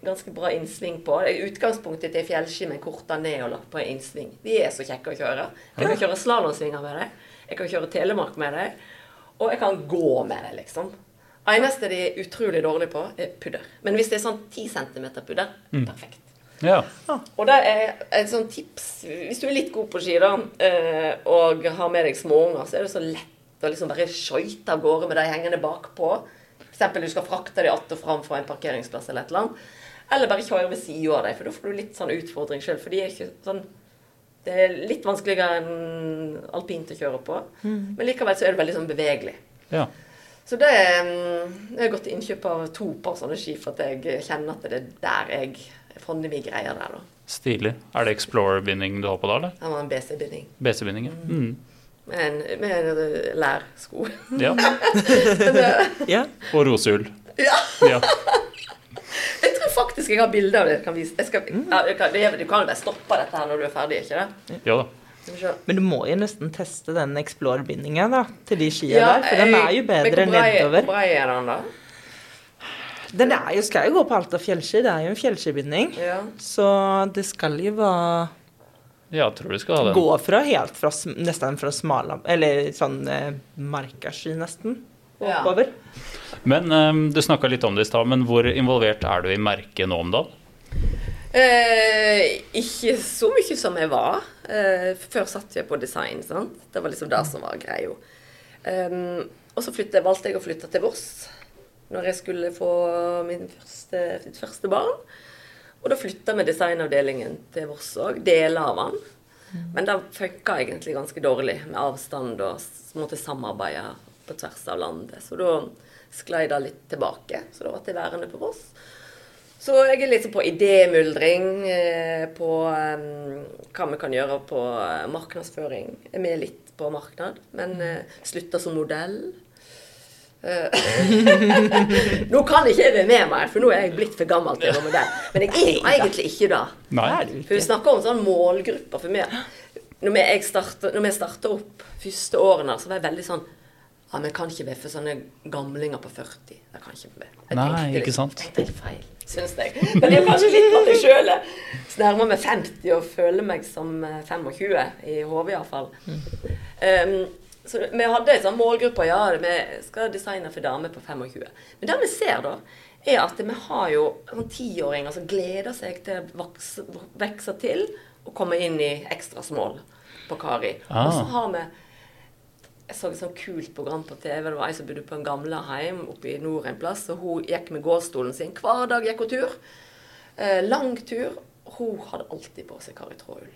ganske 0.05 0.29
bra 0.35 0.51
innsving 0.53 0.99
på. 1.05 1.17
Det 1.25 1.39
Utgangspunktet 1.47 2.13
til 2.13 2.27
fjellski 2.27 2.67
med 2.69 2.81
korta 2.83 3.17
ned 3.17 3.39
og 3.47 3.55
lagt 3.55 3.71
på 3.73 3.79
en 3.81 3.95
innsving. 3.95 4.29
De 4.43 4.59
er 4.61 4.73
så 4.73 4.85
kjekke 4.85 5.15
å 5.15 5.17
kjøre. 5.17 5.47
Jeg 5.79 5.89
kan 5.89 6.01
kjøre 6.03 6.19
slalåmsvinger 6.21 6.83
med 6.83 6.99
dem. 6.99 7.15
Jeg 7.49 7.57
kan 7.61 7.71
kjøre 7.71 7.89
telemark 7.95 8.37
med 8.41 8.53
dem. 8.53 8.77
Og 9.39 9.49
jeg 9.51 9.59
kan 9.63 9.81
gå 9.89 10.11
med 10.29 10.45
dem, 10.45 10.53
liksom. 10.59 10.91
Eneste 11.55 11.89
de 11.91 11.97
er 12.07 12.21
utrolig 12.21 12.61
dårlige 12.65 12.89
på, 12.93 13.01
er 13.21 13.33
pudder. 13.41 13.65
Men 13.85 13.97
hvis 13.97 14.07
det 14.09 14.19
er 14.19 14.23
sånn 14.23 14.39
10 14.53 14.69
cm 14.73 15.09
pudder, 15.27 15.51
perfekt. 15.85 16.21
ja. 17.09 17.19
Og 17.35 17.45
det 17.49 17.57
er 17.67 17.81
et 18.15 18.29
sånt 18.31 18.47
tips 18.55 18.85
Hvis 19.03 19.41
du 19.41 19.49
er 19.49 19.57
litt 19.57 19.73
god 19.75 19.89
på 19.91 19.99
ski 20.01 20.15
da, 20.23 20.31
eh, 20.63 21.11
og 21.29 21.65
har 21.67 21.91
med 21.93 22.07
deg 22.07 22.17
småunger, 22.17 22.63
så 22.65 22.79
er 22.79 22.87
det 22.87 22.93
så 22.93 23.03
lett 23.03 23.65
å 23.65 23.69
liksom 23.69 23.91
bare 23.91 24.07
skøyte 24.09 24.73
av 24.73 24.81
gårde 24.81 25.09
med 25.11 25.17
de 25.19 25.27
hengende 25.29 25.61
bakpå. 25.61 26.09
F.eks. 26.75 26.93
du 27.01 27.09
skal 27.09 27.25
frakte 27.25 27.63
dem 27.63 27.73
att 27.73 27.91
og 27.91 27.99
fram 27.99 28.23
fra 28.23 28.37
en 28.37 28.47
parkeringsplass 28.49 29.09
eller 29.09 29.21
et 29.21 29.31
eller 29.31 29.39
annet. 29.39 29.65
Eller 30.11 30.27
bare 30.29 30.43
kjøre 30.45 30.69
ved 30.69 30.77
sida 30.77 31.15
av 31.17 31.23
dem, 31.25 31.35
for 31.37 31.47
da 31.47 31.51
får 31.55 31.71
du 31.71 31.77
litt 31.79 31.95
sånn 31.97 32.11
utfordring 32.13 32.61
sjøl. 32.61 32.77
For 32.81 32.93
de 32.93 33.01
er 33.01 33.09
ikke 33.13 33.31
sånn 33.45 33.63
Det 34.45 34.53
er 34.53 34.73
litt 34.85 35.05
vanskeligere 35.07 35.55
enn 35.57 36.35
alpint 36.53 36.91
å 36.93 36.97
kjøre 36.99 37.17
på. 37.25 37.39
Men 37.63 38.05
likevel 38.05 38.35
så 38.37 38.45
er 38.45 38.53
det 38.53 38.59
veldig 38.61 38.75
sånn 38.75 38.89
bevegelig. 38.91 39.33
ja. 39.71 39.87
Så 40.45 40.59
det 40.61 40.67
er, 40.69 41.07
Jeg 41.71 41.79
har 41.79 41.89
gått 41.89 42.03
til 42.05 42.13
innkjøp 42.13 42.43
av 42.45 42.67
to 42.69 42.91
par 43.01 43.15
sånne 43.17 43.33
ski 43.41 43.55
for 43.57 43.73
at 43.73 43.79
jeg 44.05 44.21
kjenner 44.27 44.53
at 44.53 44.61
det 44.69 44.73
er 44.77 44.83
der 45.01 45.31
jeg 45.33 45.55
funnet 46.03 46.29
mine 46.29 46.45
greier 46.45 46.77
der, 46.77 46.99
da. 46.99 47.01
Stilig. 47.25 47.71
Er 47.95 48.05
det 48.05 48.13
Explorer-binding 48.13 48.99
du 49.01 49.07
har 49.09 49.17
på 49.17 49.25
da, 49.31 49.39
eller? 49.39 49.55
Det 49.57 49.71
var 49.73 49.79
en 49.81 49.89
BC-binding. 49.89 50.45
BC-binding, 50.61 51.07
ja. 51.09 51.15
Mm. 51.25 51.55
Med, 52.05 52.19
en, 52.21 52.35
med 52.61 52.71
en 52.71 52.97
lærsko. 53.41 54.07
ja. 54.39 54.51
Ja. 56.15 56.25
Og 56.53 56.67
roseull. 56.67 57.07
ja, 57.39 57.55
Ja. 57.81 57.97
jeg 59.41 59.55
tror 59.57 59.71
faktisk 59.73 60.09
jeg 60.13 60.19
har 60.21 60.29
bilde 60.33 60.59
av 60.59 60.67
det. 60.69 60.75
Jeg 60.77 60.83
kan 60.85 60.95
vise. 60.95 61.15
Jeg 61.17 61.25
skal, 61.31 61.47
ja, 61.49 61.79
jeg 61.89 61.97
kan, 61.97 62.13
du 62.13 62.45
kan 62.45 62.61
jo 62.61 62.67
bare 62.69 62.75
stoppe 62.77 63.17
dette 63.23 63.37
her 63.41 63.49
når 63.49 63.57
du 63.63 63.65
er 63.67 63.73
ferdig, 63.73 64.03
ikke 64.03 64.21
det? 64.21 64.59
ja 64.69 64.77
da. 64.83 64.85
Men 65.65 65.79
du 65.79 65.81
må 65.81 66.03
jo 66.05 66.13
nesten 66.21 66.51
teste 66.53 66.93
den 66.93 67.15
Explore-bindinga 67.17 68.05
da, 68.13 68.19
til 68.45 68.59
de 68.61 68.67
skia 68.69 68.99
Ja, 68.99 69.07
der, 69.17 69.23
for 69.25 69.41
den 69.41 69.55
er 69.57 69.71
jo 69.73 69.83
bedre 69.89 70.11
brei- 70.27 70.27
nedover. 70.29 70.83
Hvor 70.85 70.91
brei 70.93 71.07
er 71.17 71.31
den, 71.33 71.47
da? 71.49 71.55
Den 73.15 73.31
er 73.33 73.49
jo, 73.55 73.61
skal 73.65 73.87
jo 73.89 73.95
gå 73.97 74.03
på 74.09 74.15
Alta 74.19 74.37
fjellski, 74.37 74.83
det 74.85 74.91
er 74.91 75.07
jo 75.07 75.13
en 75.15 75.17
fjellskibinding. 75.17 75.95
Ja. 75.97 76.19
Så 76.37 76.67
det 77.15 77.23
skal 77.25 77.57
jo 77.63 77.73
være 77.79 78.27
Ja, 79.13 79.29
tror 79.31 79.53
du 79.53 79.59
skal 79.59 79.77
ha 79.77 79.83
den. 79.87 79.93
Gå 79.93 80.17
fra 80.17 80.41
helt 80.47 80.77
fra 80.77 80.89
nesten 81.15 81.59
fra 81.61 81.71
smala 81.71 82.17
Eller 82.25 82.71
sånn 82.73 83.03
eh, 83.07 83.35
markaski, 83.55 84.33
nesten. 84.39 84.79
Ja. 85.19 85.41
Oppover. 85.41 85.69
Men 86.43 86.71
um, 86.71 87.03
du 87.13 87.21
snakka 87.21 87.47
litt 87.47 87.63
om 87.63 87.77
det 87.77 87.85
i 87.85 87.89
stad, 87.89 88.07
men 88.11 88.25
hvor 88.27 88.47
involvert 88.49 89.05
er 89.07 89.23
du 89.23 89.29
i 89.31 89.39
merket 89.39 89.87
nå 89.87 90.01
om 90.03 90.11
dagen? 90.11 90.33
Eh, 91.35 92.41
ikke 92.55 92.95
så 93.03 93.29
mye 93.33 93.55
som 93.59 93.77
jeg 93.79 93.91
var. 93.91 94.23
Eh, 94.47 94.91
før 94.99 95.27
satt 95.29 95.55
jeg 95.57 95.67
på 95.67 95.79
design. 95.79 96.21
sant? 96.23 96.57
Det 96.71 96.83
var 96.83 96.91
liksom 96.91 97.11
det 97.11 97.23
som 97.27 97.43
var 97.43 97.59
greia. 97.61 97.95
Um, 98.65 99.25
og 99.55 99.63
så 99.63 99.71
flyttet, 99.75 100.03
valgte 100.03 100.31
jeg 100.31 100.39
å 100.39 100.43
flytte 100.43 100.67
til 100.73 100.81
Voss 100.81 101.05
når 101.93 102.07
jeg 102.09 102.17
skulle 102.17 102.49
få 102.49 102.69
min 103.27 103.45
første, 103.51 103.99
mitt 104.25 104.39
første 104.41 104.71
barn. 104.71 104.95
Og 105.85 105.91
da 105.93 105.97
flytta 106.01 106.33
vi 106.33 106.47
designavdelingen 106.47 107.35
til 107.53 107.67
Voss 107.69 107.91
òg. 108.01 108.23
Deler 108.25 108.71
av 108.71 108.79
den. 108.79 108.95
Men 109.75 109.85
det 109.85 109.99
funka 110.17 110.57
egentlig 110.63 110.95
ganske 110.95 111.21
dårlig 111.21 111.59
med 111.67 111.77
avstand 111.77 112.41
og 112.41 112.97
måtte 112.97 113.19
samarbeide 113.19 113.91
på 114.25 114.33
tvers 114.33 114.63
av 114.73 114.81
landet. 114.81 115.21
Så 115.21 115.37
da 115.37 115.59
sklei 116.09 116.47
det 116.49 116.59
litt 116.63 116.81
tilbake. 116.89 117.43
Så 117.53 117.67
da 117.67 117.75
ble 117.75 117.93
jeg 117.93 117.99
værende 117.99 118.31
på 118.31 118.41
Voss. 118.41 118.65
Så 119.61 119.77
jeg 119.85 120.01
er 120.01 120.09
litt 120.09 120.25
sånn 120.25 120.33
på 120.33 120.43
idémyldring, 120.49 121.45
eh, 121.69 122.25
på 122.33 122.49
eh, 122.73 123.05
hva 123.77 123.87
vi 123.93 124.01
kan 124.01 124.13
gjøre 124.13 124.41
på 124.49 124.65
eh, 124.81 125.05
markedsføring. 125.13 125.93
Jeg 126.09 126.17
er 126.17 126.25
med 126.25 126.41
litt 126.41 126.73
på 126.77 126.89
marknad, 126.93 127.37
men 127.55 127.77
eh, 127.81 128.19
slutta 128.25 128.61
som 128.61 128.73
modell. 128.77 129.19
Eh, 130.45 130.69
nå 132.33 132.41
kan 132.45 132.67
ikke 132.69 132.83
jeg 132.83 132.93
være 132.93 133.07
med 133.09 133.31
mer, 133.31 133.47
for 133.49 133.63
nå 133.63 133.71
er 133.73 133.87
jeg 133.87 133.95
blitt 133.97 134.17
for 134.17 134.29
gammel 134.29 134.59
til 134.61 134.69
å 134.69 134.75
være 134.75 134.85
modell. 134.85 135.13
Men 135.33 135.45
jeg 135.45 135.63
er 135.63 135.71
jo 135.71 135.83
egentlig 135.95 136.25
ikke 136.29 136.49
det. 136.51 136.63
Er 137.01 137.31
For 137.33 137.55
vi 137.55 137.61
snakker 137.65 137.95
om 137.95 138.03
sånn 138.05 138.21
målgrupper. 138.25 139.01
For 139.01 139.13
meg, 139.13 139.33
når 140.05 140.13
vi, 140.13 140.21
jeg 140.21 140.45
starter, 140.45 140.93
når 140.93 141.07
vi 141.07 141.13
starter 141.15 141.55
opp 141.57 141.85
første 142.03 142.41
årene, 142.41 142.77
så 142.77 142.91
var 142.91 142.99
jeg 142.99 143.07
veldig 143.07 143.25
sånn 143.25 143.45
ja, 144.11 144.19
Vi 144.21 144.29
kan 144.37 144.51
ikke 144.51 144.67
være 144.67 144.79
for 144.83 144.93
sånne 144.93 145.15
gamlinger 145.51 145.99
på 146.03 146.11
40. 146.13 146.59
Det 146.75 146.81
kan 146.83 146.93
ikke 146.93 147.23
være. 147.23 147.31
Jeg 147.49 147.57
Nei, 147.57 147.65
tenkte 147.71 148.03
ikke 148.03 148.13
sant. 148.15 148.35
Det 148.35 148.43
tenkte 148.43 148.65
helt 148.67 148.83
feil, 148.83 149.07
syns 149.25 149.55
jeg. 149.57 149.73
Men 149.95 150.05
det 150.05 150.19
er 150.19 150.27
kanskje 150.29 150.51
litt 150.53 150.67
på 150.75 150.83
meg 150.85 151.01
sjøl. 151.01 151.31
Så 151.89 152.03
nærmer 152.03 152.29
meg 152.29 152.45
50 152.45 152.93
og 152.93 153.09
føler 153.15 153.49
meg 153.49 153.65
som 153.65 153.97
eh, 154.05 154.21
25, 154.29 154.77
i 155.09 155.17
hodet 155.25 155.55
iallfall. 155.55 155.89
Um, 156.05 157.17
så 157.65 157.81
vi 157.91 158.09
hadde 158.09 158.33
en 158.33 158.43
sånn 158.43 158.59
målgruppe, 158.59 159.07
ja, 159.09 159.21
vi 159.41 159.53
skal 159.85 160.11
designe 160.13 160.51
for 160.53 160.65
damer 160.65 160.91
på 160.93 161.01
25. 161.05 161.45
Men 161.79 161.91
det 161.91 161.97
vi 162.03 162.09
ser 162.11 162.43
da, 162.45 162.57
er 163.05 163.21
at 163.21 163.39
vi 163.39 163.55
har 163.67 163.87
jo 163.93 164.03
sånn 164.29 164.51
tiåringer 164.51 165.15
som 165.15 165.25
gleder 165.29 165.73
seg 165.77 166.01
til 166.05 166.21
å 166.21 166.43
vokse, 166.43 166.85
vokse 167.17 167.57
til 167.61 167.87
og 168.25 168.33
komme 168.37 168.57
inn 168.61 168.77
i 168.81 168.93
ekstra 169.13 169.43
small 169.45 169.79
på 170.29 170.37
Kari. 170.41 170.75
Ah. 170.89 171.07
Og 171.07 171.13
så 171.13 171.25
har 171.33 171.51
vi 171.53 171.65
jeg 172.85 172.97
så 172.99 173.09
et 173.09 173.17
sånt 173.17 173.39
kult 173.39 173.71
program 173.73 174.03
på 174.05 174.17
TV. 174.21 174.43
Det 174.45 174.57
var 174.59 174.67
ei 174.67 174.75
som 174.77 174.85
bodde 174.85 175.01
på 175.09 175.17
en 175.17 175.25
gamleheim 175.25 176.03
oppe 176.05 176.35
i 176.35 176.37
nord 176.41 176.67
en 176.69 176.77
plass. 176.77 177.07
Og 177.09 177.23
hun 177.23 177.47
gikk 177.49 177.71
med 177.73 177.81
gåstolen 177.85 178.33
sin. 178.37 178.53
Hver 178.53 178.85
dag 178.91 179.05
gikk 179.07 179.23
hun 179.23 179.31
tur. 179.31 179.55
Eh, 180.37 180.61
lang 180.65 180.93
tur. 181.01 181.39
Hun 181.79 181.97
hadde 182.11 182.27
alltid 182.29 182.67
på 182.69 182.77
seg 182.85 182.97
Kari 182.97 183.17
Tråull. 183.17 183.49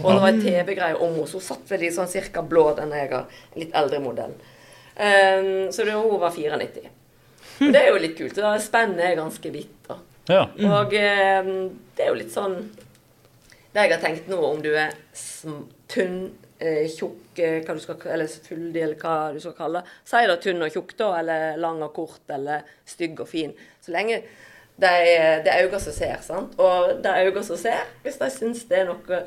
Og 0.00 0.08
det 0.08 0.20
var 0.22 0.28
en 0.30 0.40
TV-greie 0.40 0.96
om 0.96 1.12
henne. 1.12 1.28
Så 1.28 1.40
hun 1.40 1.44
satt 1.44 1.72
vel 1.72 1.84
i 1.84 1.92
sånn 1.92 2.10
cirka 2.10 2.42
blå, 2.46 2.70
den 2.78 2.94
jeg 2.96 3.10
har. 3.12 3.40
Litt 3.58 3.74
eldre 3.76 4.00
modell. 4.04 4.34
Um, 4.96 5.72
så 5.72 5.84
det, 5.84 5.96
hun 5.96 6.20
var 6.20 6.32
94. 6.36 6.86
Og 7.62 7.74
det 7.74 7.82
er 7.82 7.90
jo 7.90 8.00
litt 8.00 8.16
kult. 8.18 8.38
Da 8.38 8.54
Spennet 8.62 9.04
er 9.10 9.18
ganske 9.20 9.52
vidt. 9.52 9.76
da. 9.88 9.98
Ja. 10.30 10.46
Og 10.46 10.94
um, 10.96 11.52
det 11.96 12.04
er 12.04 12.12
jo 12.12 12.18
litt 12.20 12.30
sånn 12.30 12.60
Det 13.72 13.82
jeg 13.82 13.90
har 13.90 14.02
tenkt 14.04 14.28
nå, 14.30 14.36
om 14.44 14.60
du 14.62 14.68
er 14.76 14.92
tynn, 15.88 16.16
eh, 16.60 16.84
tjukk, 16.92 17.38
eh, 17.40 17.62
hva 17.64 17.72
du 17.72 17.80
skal, 17.80 17.96
eller 18.12 18.28
fyldig, 18.28 18.82
eller 18.82 18.98
hva 19.00 19.32
du 19.32 19.40
skal 19.40 19.54
kalle 19.56 19.80
det. 19.80 19.94
Si 20.08 20.20
da 20.28 20.36
tynn 20.40 20.60
og 20.60 20.74
tjukk, 20.74 20.92
da, 20.98 21.08
eller 21.22 21.56
lang 21.60 21.80
og 21.84 21.94
kort, 21.96 22.20
eller 22.36 22.66
stygg 22.84 23.22
og 23.24 23.30
fin. 23.30 23.54
Så 23.80 23.94
lenge 23.96 24.20
det 24.82 24.90
er, 24.90 25.40
det 25.44 25.52
er 25.52 25.64
øynene 25.64 25.80
som 25.80 25.96
ser, 25.96 26.20
sant. 26.24 26.52
Og 26.60 27.00
det 27.02 27.10
er 27.10 27.30
øynene 27.30 27.46
som 27.48 27.60
ser, 27.60 27.80
hvis 28.04 28.20
de 28.20 28.28
syns 28.34 28.66
det 28.68 28.82
er 28.82 28.90
noe, 28.90 29.22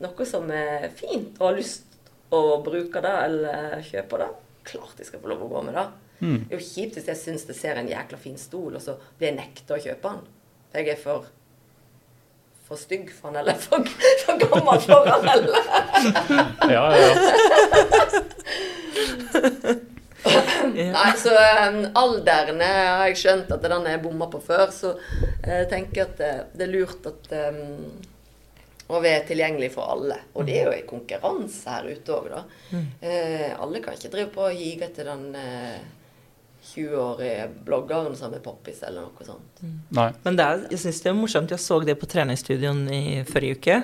noe 0.00 0.26
som 0.28 0.50
er 0.54 0.88
fint, 0.96 1.34
og 1.38 1.50
har 1.50 1.58
lyst 1.58 1.98
å 2.30 2.60
bruke 2.64 3.02
det 3.02 3.16
eller 3.24 3.82
kjøpe 3.84 4.20
det, 4.22 4.30
klart 4.70 4.96
de 4.98 5.08
skal 5.08 5.20
få 5.22 5.32
lov 5.32 5.44
å 5.46 5.50
gå 5.50 5.64
med 5.66 5.76
det. 5.76 5.88
Det 6.20 6.52
er 6.52 6.58
jo 6.58 6.66
kjipt 6.68 6.96
hvis 6.98 7.08
jeg 7.08 7.18
syns 7.18 7.46
det 7.48 7.56
ser 7.56 7.80
en 7.80 7.88
jækla 7.88 8.18
fin 8.20 8.38
stol, 8.38 8.74
og 8.76 8.82
så 8.84 8.96
blir 9.18 9.30
jeg 9.30 9.38
nekta 9.38 9.76
å 9.76 9.82
kjøpe 9.82 10.08
den. 10.08 10.24
For 10.70 10.78
jeg 10.80 10.92
er 10.94 11.00
for 11.00 11.28
for 12.70 12.78
stygg 12.78 13.08
for 13.10 13.34
den, 13.34 13.40
eller 13.40 13.56
for, 13.58 13.82
for 14.22 14.38
gammel 14.38 14.78
for 14.84 15.00
den, 15.08 15.24
eller 15.32 15.58
Ja, 16.76 16.84
ja, 16.94 17.08
ja. 17.08 17.14
Nei, 20.70 21.10
så 21.18 21.32
um, 21.34 21.80
alderen 21.98 22.60
eh, 22.62 22.84
har 22.86 23.08
jeg 23.10 23.18
skjønt 23.24 23.50
at 23.56 23.64
den 23.64 23.88
er 23.88 23.98
bomma 24.02 24.28
på 24.30 24.38
før, 24.44 24.70
så 24.74 24.92
jeg 25.42 25.66
tenker 25.72 26.04
at 26.04 26.20
det, 26.20 26.32
det 26.54 26.66
er 26.68 26.72
lurt 26.76 27.08
at 27.10 27.30
um, 27.50 27.88
å 28.96 29.00
være 29.04 29.22
tilgjengelig 29.28 29.70
for 29.74 29.90
alle. 29.94 30.16
Og 30.34 30.46
det 30.48 30.56
er 30.60 30.66
jo 30.68 30.74
en 30.76 30.88
konkurranse 30.90 31.70
her 31.76 31.88
ute 31.92 32.12
òg, 32.16 32.28
da. 32.32 32.42
Eh, 33.02 33.50
alle 33.60 33.80
kan 33.84 33.94
ikke 33.96 34.10
drive 34.12 34.30
på 34.34 34.46
og 34.48 34.56
hige 34.58 34.88
etter 34.88 35.10
den 35.12 35.28
eh, 35.38 35.78
20-årige 36.72 37.46
bloggeren 37.64 38.16
som 38.18 38.34
er 38.36 38.42
poppis, 38.44 38.82
eller 38.86 39.06
noe 39.08 39.24
sånt. 39.26 39.62
Nei. 39.96 40.10
Men 40.26 40.36
det 40.36 40.44
er, 40.46 40.66
jeg 40.74 40.82
syns 40.84 41.00
det 41.06 41.12
er 41.12 41.16
morsomt. 41.16 41.54
Jeg 41.54 41.62
så 41.64 41.80
det 41.86 41.96
på 42.02 42.08
treningsstudioen 42.10 42.82
i 42.92 43.02
forrige 43.30 43.56
uke. 43.60 43.80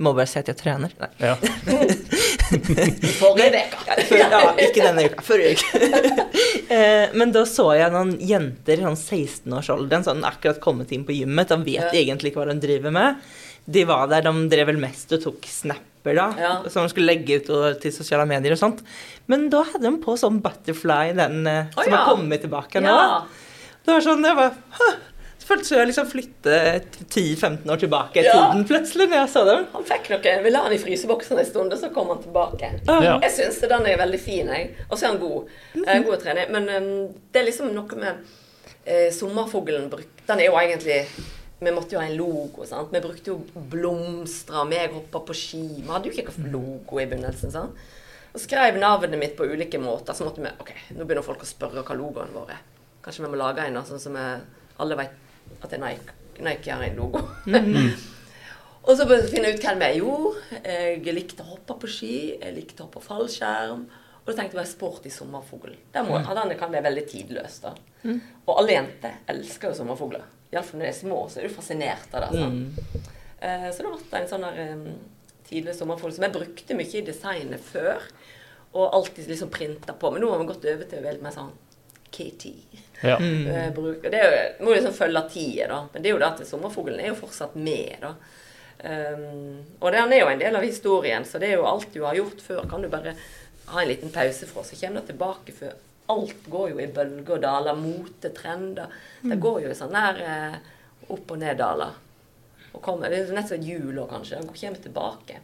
Må 0.00 0.12
bare 0.16 0.28
si 0.30 0.38
at 0.40 0.48
jeg 0.48 0.56
trener. 0.60 0.92
Nei. 0.96 1.10
Ja. 1.20 1.34
Forrige 3.20 3.62
uke. 3.66 3.96
Ja, 4.16 4.40
ikke 4.62 4.84
denne 4.84 5.06
uka. 5.10 5.24
Forrige 5.26 5.56
uke. 5.56 6.22
Eh, 6.66 7.12
Men 7.14 7.30
da 7.30 7.44
så 7.46 7.68
jeg 7.78 7.92
noen 7.94 8.16
jenter 8.26 8.80
i 8.80 8.82
sånn 8.82 8.96
16-årsalderen, 8.98 10.02
sånn 10.02 10.24
akkurat 10.26 10.58
kommet 10.60 10.90
inn 10.92 11.04
på 11.06 11.14
gymmet. 11.14 11.52
De 11.52 11.58
vet 11.62 11.92
Ja. 11.94 12.00
egentlig 12.00 12.32
ikke 12.32 12.40
hva 12.42 12.48
de 12.50 12.56
driver 12.64 12.90
med. 12.96 13.20
De 13.66 13.82
var 13.88 14.06
der, 14.10 14.26
de 14.26 14.46
drev 14.52 14.70
vel 14.70 14.80
mest 14.80 15.10
og 15.16 15.22
tok 15.24 15.48
snapper, 15.50 16.14
da. 16.14 16.26
Ja. 16.38 16.52
Som 16.70 16.86
de 16.86 16.92
skulle 16.92 17.10
legge 17.10 17.40
ut 17.40 17.50
og, 17.50 17.66
til 17.82 17.94
sosiale 17.94 18.28
medier 18.30 18.54
og 18.54 18.60
sånt. 18.62 18.84
Men 19.30 19.48
da 19.52 19.64
hadde 19.66 19.88
de 19.88 19.98
på 20.02 20.14
sånn 20.20 20.38
butterfly, 20.44 21.10
den 21.18 21.42
oh, 21.50 21.74
som 21.74 21.90
ja. 21.90 21.98
har 21.98 22.14
kommet 22.14 22.46
tilbake 22.46 22.82
nå. 22.84 22.94
Ja. 22.94 23.20
Det 23.86 23.94
var 23.94 24.06
sånn, 24.06 24.24
jeg 24.26 24.38
bare 24.38 24.80
«Hæ?» 24.80 24.94
Føltes 25.46 25.68
som 25.70 25.78
jeg 25.78 25.86
liksom 25.92 26.08
flyttet 26.10 26.96
10-15 27.04 27.70
år 27.70 27.78
tilbake 27.78 28.18
i 28.18 28.24
Ja. 28.24 28.32
tiden 28.32 28.64
plutselig 28.66 29.06
når 29.06 29.20
jeg 29.20 29.28
så 29.30 29.44
dem. 29.46 29.66
Han 29.72 29.84
fikk 29.84 30.08
noe, 30.10 30.42
Vi 30.42 30.50
la 30.50 30.62
han 30.64 30.72
i 30.72 30.78
fryseboksen 30.78 31.38
en 31.38 31.46
stund, 31.46 31.72
og 31.72 31.78
så 31.78 31.92
kom 31.94 32.08
han 32.08 32.22
tilbake. 32.22 32.72
Ja. 32.86 33.20
Jeg 33.22 33.30
syns 33.30 33.60
den 33.60 33.86
er 33.86 33.96
veldig 33.96 34.20
fin, 34.20 34.48
jeg. 34.48 34.74
Og 34.90 34.98
så 34.98 35.06
er 35.06 35.08
han 35.10 35.20
god. 35.20 35.46
Eh, 35.86 36.02
god 36.02 36.16
å 36.16 36.20
trene. 36.20 36.48
Men 36.50 36.68
um, 36.68 37.14
det 37.30 37.40
er 37.40 37.46
liksom 37.46 37.70
noe 37.74 38.00
med 38.00 38.26
uh, 38.88 39.10
sommerfuglen 39.12 39.86
Den 40.26 40.40
er 40.40 40.46
jo 40.46 40.58
egentlig 40.58 41.06
Vi 41.58 41.72
måtte 41.72 41.96
jo 41.96 42.00
ha 42.00 42.06
en 42.06 42.16
logo. 42.18 42.66
sant? 42.68 42.92
Vi 42.92 43.00
brukte 43.00 43.32
jo 43.32 43.38
blomster, 43.72 44.58
og 44.60 44.72
jeg 44.72 44.92
hoppa 44.92 45.22
på 45.24 45.36
ski. 45.36 45.62
Vi 45.80 45.88
hadde 45.88 46.10
jo 46.10 46.16
ikke 46.16 46.50
logo 46.52 47.00
i 47.00 47.06
begynnelsen. 47.06 47.52
sant? 47.54 47.86
Og 48.34 48.42
skrev 48.42 48.76
navnet 48.76 49.16
mitt 49.18 49.36
på 49.36 49.46
ulike 49.48 49.80
måter. 49.80 50.12
Så 50.12 50.26
måtte 50.26 50.42
vi 50.44 50.52
Ok, 50.60 50.74
nå 50.92 51.04
begynner 51.04 51.24
folk 51.24 51.40
å 51.40 51.48
spørre 51.48 51.82
hva 51.86 51.96
logoen 51.96 52.34
vår 52.34 52.52
er. 52.52 52.60
Kanskje 53.02 53.24
vi 53.24 53.30
må 53.32 53.40
lage 53.40 53.64
en 53.64 53.80
sånn 53.86 54.02
som 54.02 54.12
vi 54.18 54.26
alle 54.82 54.98
vet 54.98 55.16
at 55.62 55.70
det 55.70 55.78
er 55.78 55.84
Nike. 55.86 56.16
Nike 56.44 56.72
har 56.74 56.84
en 56.84 56.96
logo. 57.00 57.22
Og 58.86 58.94
så 58.94 59.06
finne 59.08 59.50
ut 59.50 59.62
hvem 59.64 59.80
jeg 59.82 60.02
gjorde. 60.02 60.60
Jeg 60.62 61.14
likte 61.16 61.42
å 61.42 61.54
hoppe 61.54 61.74
på 61.80 61.88
ski, 61.90 62.16
jeg 62.36 62.54
likte 62.54 62.84
å 62.84 62.90
hoppe 62.90 63.00
fallskjerm. 63.02 63.86
Og 64.20 64.28
da 64.28 64.36
tenkte 64.36 64.58
jeg 64.60 64.68
sport 64.70 65.06
i 65.06 65.10
sommerfugl. 65.14 65.72
Den, 65.94 66.06
må, 66.06 66.20
ja, 66.20 66.34
den 66.36 66.52
kan 66.58 66.70
være 66.74 66.90
veldig 66.90 67.04
tidløs. 67.10 67.60
da. 67.64 67.72
Og 68.44 68.52
alle 68.60 68.76
jenter 68.76 69.20
elsker 69.32 69.72
jo 69.72 69.78
sommerfugler. 69.80 70.26
Iallfall 70.52 70.80
når 70.80 70.86
de 70.86 70.92
er 70.92 70.98
små, 71.00 71.20
så 71.28 71.40
er 71.40 71.48
du 71.48 71.54
fascinert 71.54 72.14
av 72.14 72.24
det. 72.24 72.30
Altså. 72.30 72.46
Mm. 72.46 73.04
Uh, 73.42 73.68
så 73.70 73.82
det 73.82 73.90
ble 73.92 74.00
det 74.10 74.22
en 74.22 74.30
sånn 74.30 74.46
der 74.46 74.60
um, 74.72 74.88
tidlig 75.46 75.76
sommerfugl 75.76 76.14
som 76.16 76.26
jeg 76.26 76.34
brukte 76.36 76.78
mye 76.78 76.98
i 77.00 77.04
designet 77.06 77.68
før. 77.72 78.08
Og 78.76 78.96
alltid 78.98 79.30
liksom 79.30 79.52
printa 79.52 79.94
på. 79.96 80.10
Men 80.12 80.22
nå 80.22 80.32
har 80.32 80.42
vi 80.42 80.48
gått 80.50 80.66
over 80.72 80.88
til 80.88 81.00
å 81.00 81.06
litt 81.06 81.24
mer 81.24 81.34
sånn 81.34 81.52
KT. 82.12 82.50
Ja. 83.02 83.18
Uh, 83.18 83.68
bruk- 83.76 84.06
det 84.06 84.20
er 84.20 84.26
jo, 84.26 84.66
må 84.66 84.74
liksom 84.76 84.96
følge 84.96 85.22
tida, 85.32 85.70
da. 85.72 85.82
Men 85.92 86.04
det 86.04 86.10
er 86.10 86.16
jo 86.16 86.22
det 86.22 86.32
at 86.32 86.48
sommerfuglen 86.48 87.02
er 87.02 87.12
jo 87.12 87.20
fortsatt 87.22 87.56
med, 87.58 87.96
da. 88.04 88.14
Um, 88.76 89.64
og 89.80 89.88
den 89.94 90.12
er 90.12 90.20
jo 90.20 90.28
en 90.28 90.40
del 90.40 90.56
av 90.58 90.64
historien, 90.64 91.24
så 91.24 91.40
det 91.40 91.48
er 91.48 91.56
jo 91.56 91.68
alt 91.68 91.94
du 91.94 92.02
har 92.04 92.18
gjort 92.18 92.42
før, 92.44 92.66
kan 92.68 92.84
du 92.84 92.90
bare 92.92 93.14
ha 93.72 93.82
en 93.82 93.88
liten 93.88 94.12
pause 94.14 94.46
fra, 94.46 94.62
så 94.62 94.76
kommer 94.78 95.00
det 95.00 95.14
tilbake 95.14 95.54
før. 95.56 95.76
Alt 96.12 96.34
går 96.52 96.70
jo 96.70 96.80
i 96.82 96.86
bølger 96.94 97.36
og 97.38 97.42
daler. 97.42 97.78
Mote, 97.80 98.30
trender. 98.36 98.92
Det 99.26 99.38
går 99.42 99.62
jo 99.64 99.70
i 99.72 99.78
sånn 99.78 99.94
der 99.96 100.20
eh, 100.22 100.58
opp- 101.10 101.32
og 101.34 101.40
ned-daler. 101.42 101.96
Og 102.76 102.82
kommer, 102.84 103.10
det 103.10 103.24
er 103.24 103.32
nett 103.34 103.48
som 103.48 103.56
et 103.58 103.64
hjul 103.66 103.96
òg, 104.02 104.10
kanskje. 104.12 104.38
Den 104.42 104.52
kommer 104.52 104.82
tilbake. 104.84 105.40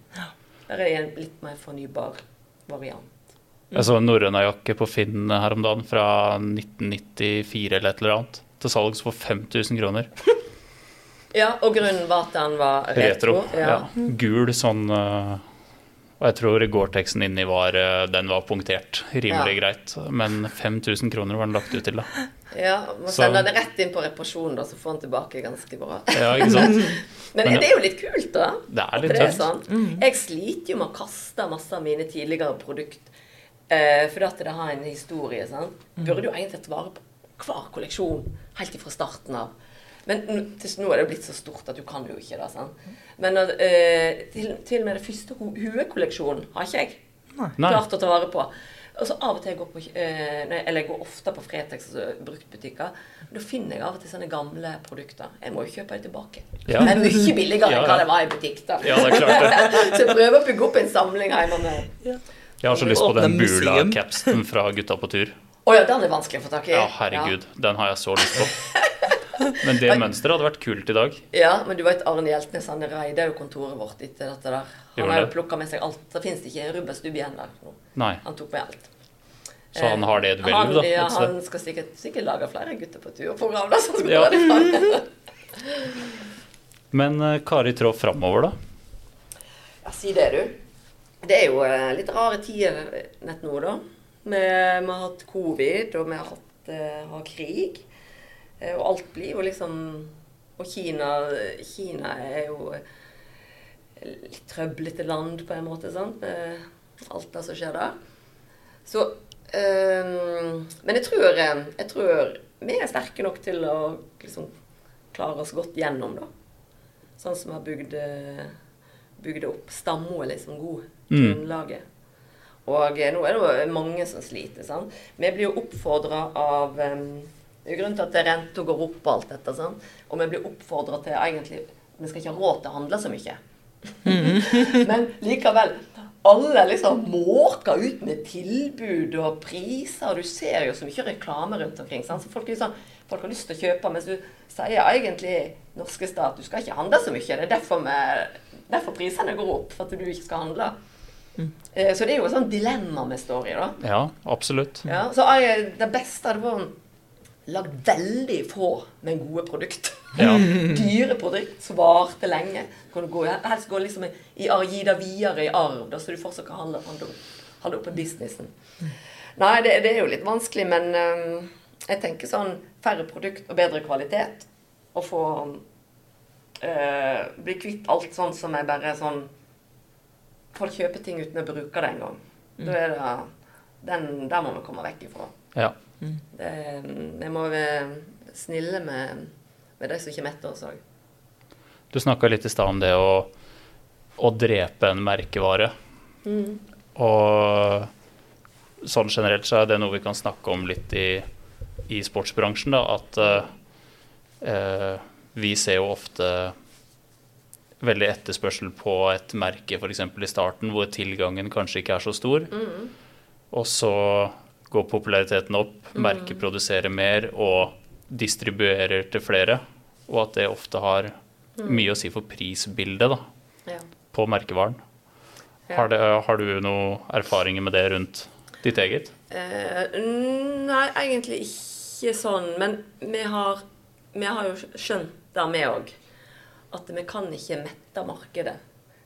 Der 0.69 0.75
er 0.77 0.85
det 0.85 0.93
en 1.01 1.11
litt 1.17 1.43
mer 1.43 1.57
fornybar 1.59 2.21
variant. 2.71 3.09
Jeg 3.73 3.87
så 3.89 3.97
en 3.97 4.05
norrønajakke 4.07 4.75
på 4.77 4.87
Finn 4.91 5.31
her 5.33 5.55
om 5.57 5.63
dagen 5.65 5.83
fra 5.89 6.05
1994 6.37 7.73
eller 7.79 7.91
et 7.95 8.03
eller 8.03 8.15
annet. 8.19 8.43
til 8.63 8.71
salgs 8.71 9.01
for 9.03 9.13
5000 9.17 9.79
kroner. 9.81 10.09
Ja, 11.33 11.55
og 11.65 11.73
grunnen 11.73 12.03
var 12.11 12.27
at 12.27 12.35
den 12.37 12.59
var 12.61 12.91
Retro. 12.93 13.39
retro. 13.41 13.57
Ja. 13.57 13.79
Gul 14.21 14.51
sånn 14.53 14.83
eh, 14.93 15.31
Og 16.23 16.29
jeg 16.29 16.37
tror 16.39 16.63
Gore-Texen 16.71 17.25
inni 17.27 17.43
var 17.49 17.75
eh, 17.75 18.05
Den 18.07 18.29
var 18.31 18.45
punktert 18.47 19.01
rimelig 19.11 19.57
Ja. 19.57 19.59
greit. 19.59 19.95
Men 20.15 20.45
5000 20.47 21.11
kroner 21.11 21.35
var 21.41 21.49
den 21.51 21.57
lagt 21.57 21.75
ut 21.75 21.83
til, 21.85 21.99
da. 21.99 22.05
Ja, 22.55 22.77
Må 23.01 23.09
Så- 23.09 23.23
sende 23.25 23.41
den 23.43 23.55
rett 23.57 23.79
inn 23.81 23.91
på 23.95 24.03
reparasjon, 24.05 24.55
da, 24.59 24.63
så 24.69 24.77
får 24.77 24.99
den 24.99 25.01
tilbake 25.07 25.41
ganske 25.43 25.79
bra. 25.81 26.03
Ja, 26.13 26.35
ikke 26.37 26.51
sant? 26.53 26.77
Men, 27.35 27.47
Men- 27.49 27.61
det 27.63 27.71
er 27.71 27.73
jo 27.73 27.81
litt 27.83 27.97
kult, 27.99 28.29
da. 28.35 28.51
Det 28.69 28.85
er 28.93 29.01
litt 29.03 29.15
det 29.15 29.21
er 29.23 29.31
tøft. 29.33 29.41
sånn. 29.41 29.87
Jeg 30.05 30.19
sliter 30.21 30.75
jo 30.75 30.77
med 30.83 30.89
å 30.91 30.95
kaste 30.99 31.47
masse 31.51 31.73
av 31.73 31.83
mine 31.83 32.05
tidligere 32.13 32.55
produkt 32.61 33.09
Uh, 33.73 34.05
fordi 34.13 34.27
at 34.27 34.37
det 34.45 34.53
har 34.53 34.69
en 34.75 34.83
historie. 34.85 35.47
sant? 35.49 35.73
Burde 35.97 36.27
jo 36.27 36.33
egentlig 36.35 36.59
tatt 36.59 36.67
vare 36.69 36.91
på 36.93 37.47
hver 37.47 37.71
kolleksjon 37.73 38.27
helt 38.59 38.75
ifra 38.77 38.91
starten 38.93 39.35
av. 39.39 39.55
Men 40.11 40.53
til, 40.59 40.77
nå 40.83 40.91
er 40.93 41.03
det 41.03 41.09
blitt 41.13 41.27
så 41.27 41.35
stort 41.37 41.69
at 41.71 41.79
du 41.79 41.85
kan 41.87 42.07
jo 42.09 42.19
ikke 42.19 42.39
det. 42.41 42.51
sant? 42.53 42.85
Men 43.23 43.39
eh, 43.39 44.27
til, 44.35 44.57
til 44.67 44.83
og 44.83 44.89
med 44.89 44.99
det 44.99 45.07
første 45.07 45.39
ho 45.39 45.51
huekolleksjonen 45.55 46.47
har 46.55 46.69
ikke 46.69 46.85
jeg 46.85 46.95
Nei. 47.39 47.51
klart 47.57 47.95
å 47.95 48.01
ta 48.01 48.09
vare 48.11 48.31
på. 48.33 48.47
Og 49.01 49.09
så 49.09 49.15
av 49.25 49.39
og 49.39 49.41
til 49.41 49.55
jeg 49.55 49.57
går 49.57 49.69
på, 49.73 49.81
eh, 49.97 50.43
eller 50.59 50.83
jeg 50.83 50.89
går 50.91 51.05
ofte 51.07 51.33
på 51.33 51.45
Fretex 51.47 51.87
altså 51.89 52.11
bruktbutikker. 52.27 52.99
Da 53.33 53.41
finner 53.41 53.79
jeg 53.79 53.85
av 53.87 53.97
og 53.97 54.03
til 54.03 54.13
sånne 54.13 54.29
gamle 54.31 54.75
produkter. 54.85 55.33
Jeg 55.41 55.55
må 55.55 55.65
jo 55.65 55.73
kjøpe 55.79 55.97
dem 55.97 56.05
tilbake. 56.11 56.45
Ja. 56.67 56.83
Det 56.83 56.93
er 56.93 57.01
mye 57.01 57.37
billigere 57.39 57.71
enn 57.71 57.79
ja. 57.79 57.87
hva 57.89 57.97
det 58.03 58.09
var 58.11 58.27
i 58.27 58.29
butikk. 58.35 58.61
da. 58.69 58.79
Ja, 58.85 58.99
det 59.01 59.15
er 59.15 59.25
klart 59.25 59.49
det. 59.49 59.87
så 59.97 60.03
jeg 60.05 60.11
prøver 60.13 60.37
å 60.37 60.45
bygge 60.51 60.69
opp 60.69 60.79
en 60.83 60.93
samling 60.93 61.35
hjemme 61.35 61.75
Ja. 62.05 62.19
Jeg 62.63 62.69
har 62.69 62.77
så 62.79 62.87
lyst 62.87 63.03
på 63.03 63.15
den. 63.17 63.41
Bula-capsen 63.41 64.45
fra 64.47 64.69
Gutta 64.77 64.99
på 65.01 65.09
tur. 65.11 65.33
Å 65.63 65.75
ja, 65.75 65.83
den 65.89 66.05
er 66.05 66.11
vanskelig 66.13 66.43
å 66.43 66.45
få 66.45 66.53
tak 66.53 66.69
i. 66.69 66.77
Ja, 66.77 66.85
herregud. 67.01 67.49
Den 67.65 67.81
har 67.81 67.91
jeg 67.95 67.99
så 68.05 68.15
lyst 68.19 68.39
på. 68.39 68.47
Men 69.67 69.79
det 69.81 69.97
mønsteret 70.01 70.37
hadde 70.37 70.47
vært 70.49 70.61
kult 70.63 70.91
i 70.93 70.97
dag. 70.97 71.19
Ja. 71.37 71.53
men 71.67 71.77
du 71.79 71.83
vet 71.87 72.03
Arne 72.09 72.31
Hjeltnes 72.31 72.69
han 72.71 72.83
reide 72.91 73.27
jo 73.29 73.35
kontoret 73.39 73.77
vårt 73.79 74.01
etter 74.05 74.31
dette 74.33 74.53
der. 74.55 74.73
Han 74.97 75.11
har 75.11 75.25
jo 75.27 75.31
plukka 75.35 75.59
med 75.61 75.71
seg 75.71 75.83
alt. 75.85 76.01
Det 76.13 76.23
fins 76.25 76.47
ikke 76.49 76.67
en 76.69 76.75
rubbestubb 76.79 77.17
igjen 77.19 77.37
der 77.39 77.53
nå. 77.63 77.75
Nei. 78.03 78.15
Han 78.25 78.37
tok 78.39 78.53
med 78.53 78.63
alt. 78.67 78.89
Så 79.73 79.87
han 79.89 80.03
har 80.05 80.21
det 80.21 80.35
du 80.37 80.43
et 80.45 80.53
han, 80.53 80.75
da. 80.77 80.83
Ja, 80.85 81.07
han 81.17 81.39
skal 81.45 81.61
sikkert, 81.63 81.95
sikkert 81.97 82.27
lage 82.29 82.49
flere 82.53 82.75
gutter 82.77 83.01
på 83.01 83.13
tur-program. 83.17 83.71
da, 83.73 83.79
som 83.81 83.97
skal 83.97 84.11
Ja. 84.13 84.29
det. 84.29 85.03
Men 86.91 87.21
eh, 87.21 87.39
Kari 87.41 87.73
Trå 87.73 87.93
framover, 87.93 88.43
da? 88.43 88.53
Ja, 89.85 89.91
si 89.97 90.13
det, 90.13 90.29
du. 90.31 90.43
Det 91.27 91.39
er 91.39 91.47
jo 91.49 91.63
eh, 91.65 91.89
litt 91.97 92.11
rare 92.13 92.39
tider 92.45 92.93
nett 93.25 93.43
nå, 93.47 93.55
da. 93.65 93.79
Vi, 94.23 94.39
vi 94.39 94.93
har 94.93 95.01
hatt 95.07 95.25
covid, 95.33 95.97
og 95.99 96.11
vi 96.11 96.19
har 96.21 96.29
hatt 96.35 96.69
eh, 96.71 97.01
har 97.09 97.25
krig. 97.27 97.81
Eh, 98.63 98.77
og 98.77 98.85
alt 98.93 99.09
blir 99.15 99.35
jo 99.35 99.43
liksom 99.45 99.75
Og 100.61 100.69
Kina, 100.69 101.09
Kina 101.67 102.15
er 102.23 102.47
jo 102.47 102.71
litt 104.03 104.45
trøblete 104.51 105.05
land 105.07 105.45
på 105.47 105.55
en 105.55 105.67
måte, 105.67 105.91
sant. 105.95 106.23
Med 106.23 107.11
alt 107.11 107.29
det 107.35 107.43
som 107.47 107.59
skjer 107.59 107.77
der. 107.77 107.93
Så 108.87 109.05
um, 109.07 110.65
Men 110.83 110.99
jeg 110.99 111.05
tror, 111.07 111.29
eh, 111.31 111.63
jeg 111.79 111.89
tror 111.91 112.33
vi 112.63 112.79
er 112.79 112.91
sterke 112.91 113.25
nok 113.27 113.41
til 113.43 113.65
å 113.67 113.77
liksom 114.23 114.47
klare 115.15 115.43
oss 115.43 115.55
godt 115.55 115.79
gjennom, 115.79 116.15
da. 116.19 116.29
Sånn 117.19 117.35
som 117.39 117.51
vi 117.51 117.57
har 117.57 117.65
bygd 117.67 117.97
bygd 119.23 119.47
opp. 119.49 119.71
Stammo 119.71 120.23
er 120.23 120.33
liksom 120.35 120.59
god. 120.61 120.87
Mm. 121.11 121.19
Grunnlaget. 121.21 121.89
Og 122.71 122.99
eh, 122.99 123.13
nå 123.15 123.23
er 123.27 123.37
det 123.37 123.67
jo 123.67 123.75
mange 123.75 124.07
som 124.07 124.25
sliter. 124.25 124.67
sant? 124.67 124.93
Vi 125.17 125.31
blir 125.31 125.49
jo 125.49 125.57
oppfordra 125.63 126.29
av 126.39 126.79
jo 126.79 127.07
grunnen 127.65 127.97
til 127.99 128.05
at 128.09 128.27
renta 128.27 128.65
går 128.67 128.85
opp 128.89 129.01
og 129.07 129.13
alt 129.15 129.33
dette. 129.37 129.55
Sånn. 129.57 129.79
Og 130.11 130.21
vi 130.21 130.29
blir 130.33 130.47
oppfordra 130.49 131.01
til 131.05 131.17
egentlig 131.19 131.63
Vi 132.03 132.09
skal 132.11 132.23
ikke 132.23 132.33
ha 132.33 132.39
råd 132.41 132.63
til 132.63 132.71
å 132.71 132.77
handle 132.79 132.99
så 132.99 133.11
mye. 133.13 133.35
Men 134.91 135.09
likevel. 135.23 135.77
Alle 136.23 136.65
liksom 136.71 137.03
måker 137.11 137.83
ut 137.83 138.03
med 138.07 138.23
tilbud 138.27 139.15
og 139.19 139.41
priser. 139.43 140.11
og 140.11 140.21
Du 140.21 140.27
ser 140.27 140.69
jo 140.69 140.75
så 140.75 140.87
mye 140.87 141.07
reklame 141.07 141.59
rundt 141.61 141.81
omkring. 141.83 142.05
Sånn. 142.07 142.23
Så 142.23 142.31
folk, 142.33 142.49
liksom, 142.51 142.75
folk 143.11 143.27
har 143.27 143.33
lyst 143.33 143.49
til 143.51 143.59
å 143.59 143.63
kjøpe, 143.63 143.93
mens 143.95 144.07
du 144.07 144.17
sier 144.53 144.83
egentlig 144.83 145.37
norske 145.79 146.07
stat 146.11 146.39
du 146.39 146.45
skal 146.47 146.63
ikke 146.63 146.79
handle 146.79 147.01
så 147.03 147.15
mye. 147.15 147.27
Det 147.27 147.47
er 147.47 147.51
derfor, 147.51 147.83
vi, 147.87 148.63
derfor 148.71 148.97
prisene 148.97 149.37
går 149.39 149.53
opp, 149.57 149.75
for 149.75 149.87
at 149.87 149.95
du 149.95 150.07
ikke 150.07 150.27
skal 150.27 150.47
handle. 150.47 150.73
Mm. 151.33 151.51
Så 151.73 152.05
det 152.05 152.13
er 152.13 152.19
jo 152.19 152.29
et 152.29 152.35
sånt 152.35 152.51
dilemma 152.53 153.07
vi 153.09 153.19
står 153.19 153.49
i, 153.49 153.57
da. 153.57 153.69
Ja, 153.89 154.01
absolutt. 154.35 154.83
Ja, 154.89 155.07
så 155.17 155.25
jeg, 155.41 155.73
det 155.81 155.89
beste 155.95 156.29
hadde 156.29 156.45
vært 156.45 156.82
lagd 157.51 157.73
veldig 157.87 158.39
få, 158.51 158.75
men 159.01 159.23
gode 159.27 159.47
produkter. 159.51 159.99
Ja. 160.19 160.35
Dyre 160.77 161.15
produkter 161.17 161.57
som 161.65 161.79
varte 161.79 162.29
lenge. 162.29 162.67
du 162.93 163.07
gå, 163.09 163.23
helst 163.25 163.69
gå 163.71 163.79
liksom 163.81 164.05
i, 164.05 164.11
gi 164.45 164.83
det 164.85 164.95
videre 164.99 165.47
i 165.47 165.49
arv, 165.49 165.87
da, 165.89 165.97
så 165.97 166.13
du 166.13 166.21
fortsatt 166.21 166.45
kan 166.45 166.59
handle, 166.61 166.83
handle, 166.85 167.09
holde 167.63 167.79
oppe 167.79 167.95
businessen. 167.97 168.51
Nei, 169.41 169.55
det, 169.65 169.79
det 169.87 169.95
er 169.95 170.03
jo 170.03 170.11
litt 170.13 170.27
vanskelig, 170.27 170.67
men 170.69 170.91
um, 170.93 171.49
jeg 171.87 172.03
tenker 172.03 172.29
sånn 172.29 172.59
færre 172.85 173.07
produkt 173.09 173.49
og 173.49 173.57
bedre 173.57 173.81
kvalitet. 173.87 174.45
Og 174.93 175.07
få 175.07 175.23
øh, 176.61 177.21
Bli 177.41 177.55
kvitt 177.57 177.89
alt 177.89 178.13
sånn 178.13 178.35
som 178.37 178.53
er 178.59 178.67
bare 178.69 178.93
sånn 178.99 179.23
Folk 180.53 180.75
kjøper 180.77 181.01
ting 181.01 181.23
uten 181.23 181.41
å 181.41 181.47
bruke 181.49 181.81
det 181.81 181.95
engang. 181.95 182.19
Da 182.61 182.75
er 182.77 182.93
det 182.93 183.15
den, 183.89 184.29
Der 184.29 184.45
må 184.45 184.53
vi 184.59 184.67
komme 184.67 184.85
vekk 184.85 185.07
ifra. 185.09 185.31
ja. 185.57 185.73
Det, 186.03 186.53
vi 187.21 187.29
må 187.31 187.47
være 187.53 188.35
snille 188.35 188.81
med, 188.83 189.27
med 189.79 189.93
de 189.93 189.99
som 190.03 190.15
kommer 190.17 190.35
etter 190.35 190.51
oss 190.51 190.65
òg. 190.67 190.79
Du 191.93 192.01
snakka 192.01 192.31
litt 192.31 192.47
i 192.49 192.53
stad 192.53 192.73
om 192.73 192.81
det 192.81 192.93
å, 192.97 193.29
å 194.17 194.31
drepe 194.33 194.91
en 194.91 195.03
merkevare. 195.05 195.69
Og 197.03 197.85
sånn 198.89 199.13
generelt 199.13 199.47
så 199.47 199.63
er 199.63 199.71
det 199.71 199.79
noe 199.81 199.95
vi 199.95 200.03
kan 200.03 200.17
snakke 200.17 200.55
om 200.55 200.65
litt 200.69 200.95
i, 200.97 201.21
i 201.93 202.01
sportsbransjen, 202.03 202.75
da. 202.75 202.83
At 202.97 203.21
eh, 204.49 204.97
vi 205.39 205.53
ser 205.57 205.79
jo 205.81 205.93
ofte 205.93 206.27
veldig 207.83 208.09
etterspørsel 208.09 208.71
på 208.79 208.95
et 209.11 209.35
merke 209.39 209.79
f.eks. 209.79 210.01
i 210.01 210.31
starten, 210.31 210.71
hvor 210.75 210.91
tilgangen 210.95 211.51
kanskje 211.53 211.83
ikke 211.83 211.99
er 211.99 212.05
så 212.05 212.15
stor. 212.17 212.47
Og 213.53 213.67
så 213.69 213.93
går 214.73 214.87
populariteten 214.91 215.57
opp, 215.59 215.91
merket 215.95 216.41
produserer 216.41 216.91
mer 216.93 217.29
og 217.35 217.75
distribuerer 218.09 219.07
til 219.13 219.23
flere. 219.25 219.59
Og 220.09 220.23
at 220.27 220.39
det 220.41 220.49
ofte 220.51 220.81
har 220.83 221.11
mye 221.63 221.93
å 221.93 221.99
si 221.99 222.11
for 222.13 222.25
prisbildet 222.29 223.13
da, 223.13 223.19
Ja. 223.71 223.79
på 224.13 224.27
merkevaren. 224.27 224.75
Ja. 225.69 225.77
Har, 225.77 225.89
det, 225.93 225.99
har 226.27 226.37
du 226.41 226.61
noen 226.61 226.99
erfaringer 227.15 227.63
med 227.63 227.73
det 227.77 227.85
rundt 227.93 228.25
ditt 228.65 228.79
eget? 228.83 229.13
Eh, 229.31 229.95
nei, 230.69 230.89
egentlig 231.05 231.43
ikke 231.47 232.13
sånn. 232.19 232.51
Men 232.61 232.79
vi 233.01 233.23
har, 233.23 233.63
vi 234.13 234.27
har 234.27 234.49
jo 234.51 234.57
skjønt 234.75 235.13
det, 235.33 235.47
vi 235.55 235.65
òg. 235.69 235.93
At 236.73 236.89
vi 236.93 237.05
kan 237.09 237.29
ikke 237.33 237.63
mette 237.63 238.05
markedet. 238.09 238.57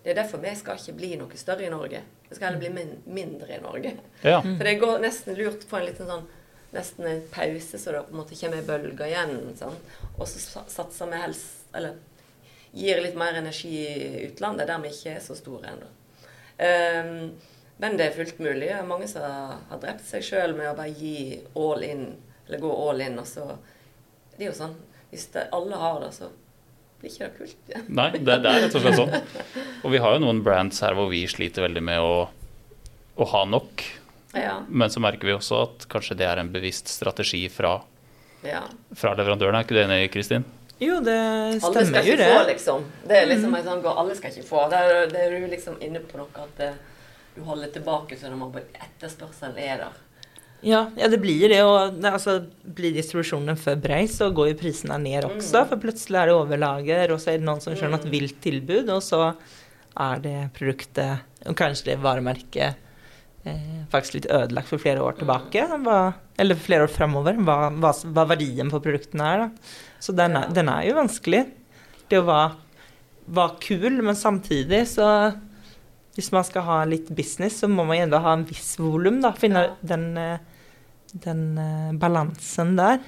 Det 0.02 0.12
er 0.14 0.20
derfor 0.22 0.38
vi 0.42 0.54
skal 0.58 0.78
ikke 0.78 0.96
bli 0.98 1.12
noe 1.18 1.38
større 1.38 1.66
i 1.66 1.70
Norge. 1.70 2.00
Vi 2.28 2.38
skal 2.38 2.56
bli 2.58 2.70
min, 2.70 2.96
mindre 3.04 3.56
i 3.56 3.60
Norge. 3.62 3.92
Ja. 4.22 4.40
For 4.58 4.64
det 4.64 4.74
går 4.82 4.98
nesten 5.04 5.38
lurt 5.38 5.68
på 5.68 5.78
en 5.78 5.88
liten 5.90 6.10
sånn 6.10 6.26
Nesten 6.74 7.06
en 7.06 7.20
pause, 7.30 7.78
så 7.78 7.92
det 7.94 8.00
på 8.08 8.10
en 8.10 8.18
måte 8.18 8.36
kommer 8.36 8.58
ei 8.58 8.66
bølge 8.66 9.06
igjen. 9.06 9.36
Sånn. 9.56 9.76
Og 10.18 10.26
så 10.28 10.64
satser 10.68 11.08
vi 11.08 11.20
helst 11.22 11.70
Eller 11.78 11.94
gir 12.76 13.00
litt 13.00 13.14
mer 13.16 13.38
energi 13.38 13.70
i 13.86 14.24
utlandet, 14.26 14.66
der 14.68 14.82
vi 14.82 14.90
ikke 14.92 15.14
er 15.16 15.22
så 15.24 15.36
store 15.38 15.70
ennå. 15.70 15.86
Um, 16.58 17.30
men 17.80 17.96
det 17.96 18.08
er 18.08 18.16
fullt 18.16 18.38
mulig. 18.42 18.66
Det 18.66 18.74
er 18.76 18.88
mange 18.88 19.08
som 19.08 19.24
har 19.24 19.80
drept 19.80 20.04
seg 20.08 20.24
sjøl 20.24 20.56
med 20.56 20.70
å 20.70 20.76
bare 20.76 20.92
gi 20.96 21.38
all 21.56 21.84
in, 21.86 22.06
eller 22.46 22.60
gå 22.60 22.72
all 22.88 23.00
in. 23.04 23.18
Og 23.22 23.28
så 23.28 23.46
Det 24.36 24.44
er 24.44 24.50
jo 24.50 24.58
sånn 24.58 24.76
Hvis 25.10 25.30
det, 25.32 25.46
alle 25.54 25.76
har 25.80 26.00
det, 26.02 26.10
så 26.12 26.28
blir 27.00 27.12
ikke 27.12 27.28
det 27.28 27.38
kult. 27.38 27.56
Ja. 27.72 27.82
Nei, 27.88 28.08
det, 28.16 28.38
det 28.44 28.50
er 28.50 28.66
rett 28.66 28.76
og 28.78 28.84
slett 28.84 28.98
sånn. 28.98 29.14
Og 29.84 29.92
vi 29.92 30.00
har 30.02 30.16
jo 30.16 30.24
noen 30.24 30.42
brands 30.46 30.82
her 30.84 30.96
hvor 30.98 31.10
vi 31.12 31.22
sliter 31.30 31.66
veldig 31.66 31.84
med 31.84 32.02
å, 32.02 32.26
å 33.16 33.28
ha 33.32 33.44
nok. 33.48 33.84
Ja. 34.36 34.58
Men 34.68 34.92
så 34.92 35.00
merker 35.04 35.28
vi 35.28 35.36
også 35.36 35.62
at 35.64 35.86
kanskje 35.92 36.18
det 36.20 36.28
er 36.28 36.42
en 36.42 36.52
bevisst 36.52 36.90
strategi 36.92 37.46
fra, 37.52 37.78
ja. 38.44 38.64
fra 38.96 39.14
leverandørene. 39.16 39.62
Er 39.62 39.68
ikke 39.68 39.78
du 39.78 39.82
enig, 39.84 40.10
Kristin? 40.14 40.46
Jo, 40.78 40.98
det 41.00 41.16
Alle 41.16 41.60
skal 41.60 41.86
stemmer 41.86 42.04
jo 42.04 42.16
det. 42.20 42.26
få, 42.32 42.40
liksom. 42.50 42.88
Det 43.08 43.16
er 43.16 43.30
liksom 43.30 43.54
en 43.56 43.64
sånn 43.64 43.80
gå, 43.84 43.92
Alle 44.02 44.16
skal 44.18 44.34
ikke 44.34 44.48
få. 44.48 44.66
Det 44.72 44.80
er, 44.82 45.06
det 45.12 45.22
er 45.22 45.36
du 45.36 45.46
liksom 45.48 45.78
inne 45.84 46.02
på 46.04 46.20
noe 46.20 46.42
at 46.42 46.60
eh, 46.66 46.76
du 47.36 47.40
holder 47.48 47.72
tilbake 47.72 48.18
så 48.20 48.28
etterspørselen 48.28 49.56
er 49.56 49.80
der. 49.86 50.02
Ja, 50.64 50.86
ja, 50.96 51.08
det 51.08 51.18
blir 51.20 51.48
det. 51.52 51.60
Og 51.66 52.00
altså, 52.06 52.38
blir 52.76 52.94
distribusjonen 52.96 53.58
for 53.60 53.78
brei, 53.80 54.04
så 54.10 54.30
går 54.34 54.52
jo 54.52 54.58
prisene 54.62 54.98
ned 55.02 55.28
også. 55.28 55.66
For 55.70 55.82
plutselig 55.82 56.20
er 56.20 56.30
det 56.30 56.38
overlager, 56.38 57.12
og 57.14 57.20
så 57.22 57.32
er 57.32 57.40
det 57.40 57.48
noen 57.48 57.62
som 57.64 57.76
skjønner 57.76 58.00
et 58.00 58.10
vilt 58.12 58.40
tilbud, 58.44 58.90
og 58.94 59.04
så 59.04 59.22
er 60.06 60.20
det 60.24 60.36
produktet, 60.56 61.24
og 61.46 61.56
kanskje 61.56 61.92
det 61.92 62.00
varemerket, 62.04 62.82
eh, 63.48 63.80
faktisk 63.92 64.18
litt 64.18 64.30
ødelagt 64.32 64.72
for 64.72 64.82
flere 64.82 65.04
år 65.04 65.18
tilbake. 65.20 65.64
Hva, 65.86 66.00
eller 66.38 66.60
flere 66.60 66.88
år 66.88 66.92
framover. 66.92 67.38
Hva, 67.46 67.58
hva, 67.72 67.94
hva 68.12 68.28
verdien 68.34 68.72
på 68.72 68.82
produktene 68.84 69.32
er. 69.32 69.44
Da. 69.44 69.74
Så 70.02 70.14
den 70.16 70.36
er, 70.36 70.52
den 70.52 70.70
er 70.72 70.84
jo 70.88 70.98
vanskelig. 70.98 71.46
Det 72.10 72.20
å 72.20 72.26
være, 72.26 72.52
være 73.38 73.60
kul, 73.64 74.02
men 74.02 74.18
samtidig 74.18 74.84
så 74.92 75.08
Hvis 76.16 76.30
man 76.32 76.44
skal 76.48 76.64
ha 76.64 76.76
litt 76.88 77.10
business, 77.12 77.58
så 77.60 77.68
må 77.68 77.84
man 77.84 77.98
gjerne 77.98 78.20
ha 78.24 78.32
en 78.32 78.46
viss 78.48 78.78
volum, 78.80 79.20
da. 79.20 79.34
Finne 79.36 79.66
Ja. 79.66 79.74
den, 79.82 80.16
eh, 80.16 80.38
den 81.12 81.42
eh, 81.58 81.92
balansen 82.00 82.76
der. 82.76 82.98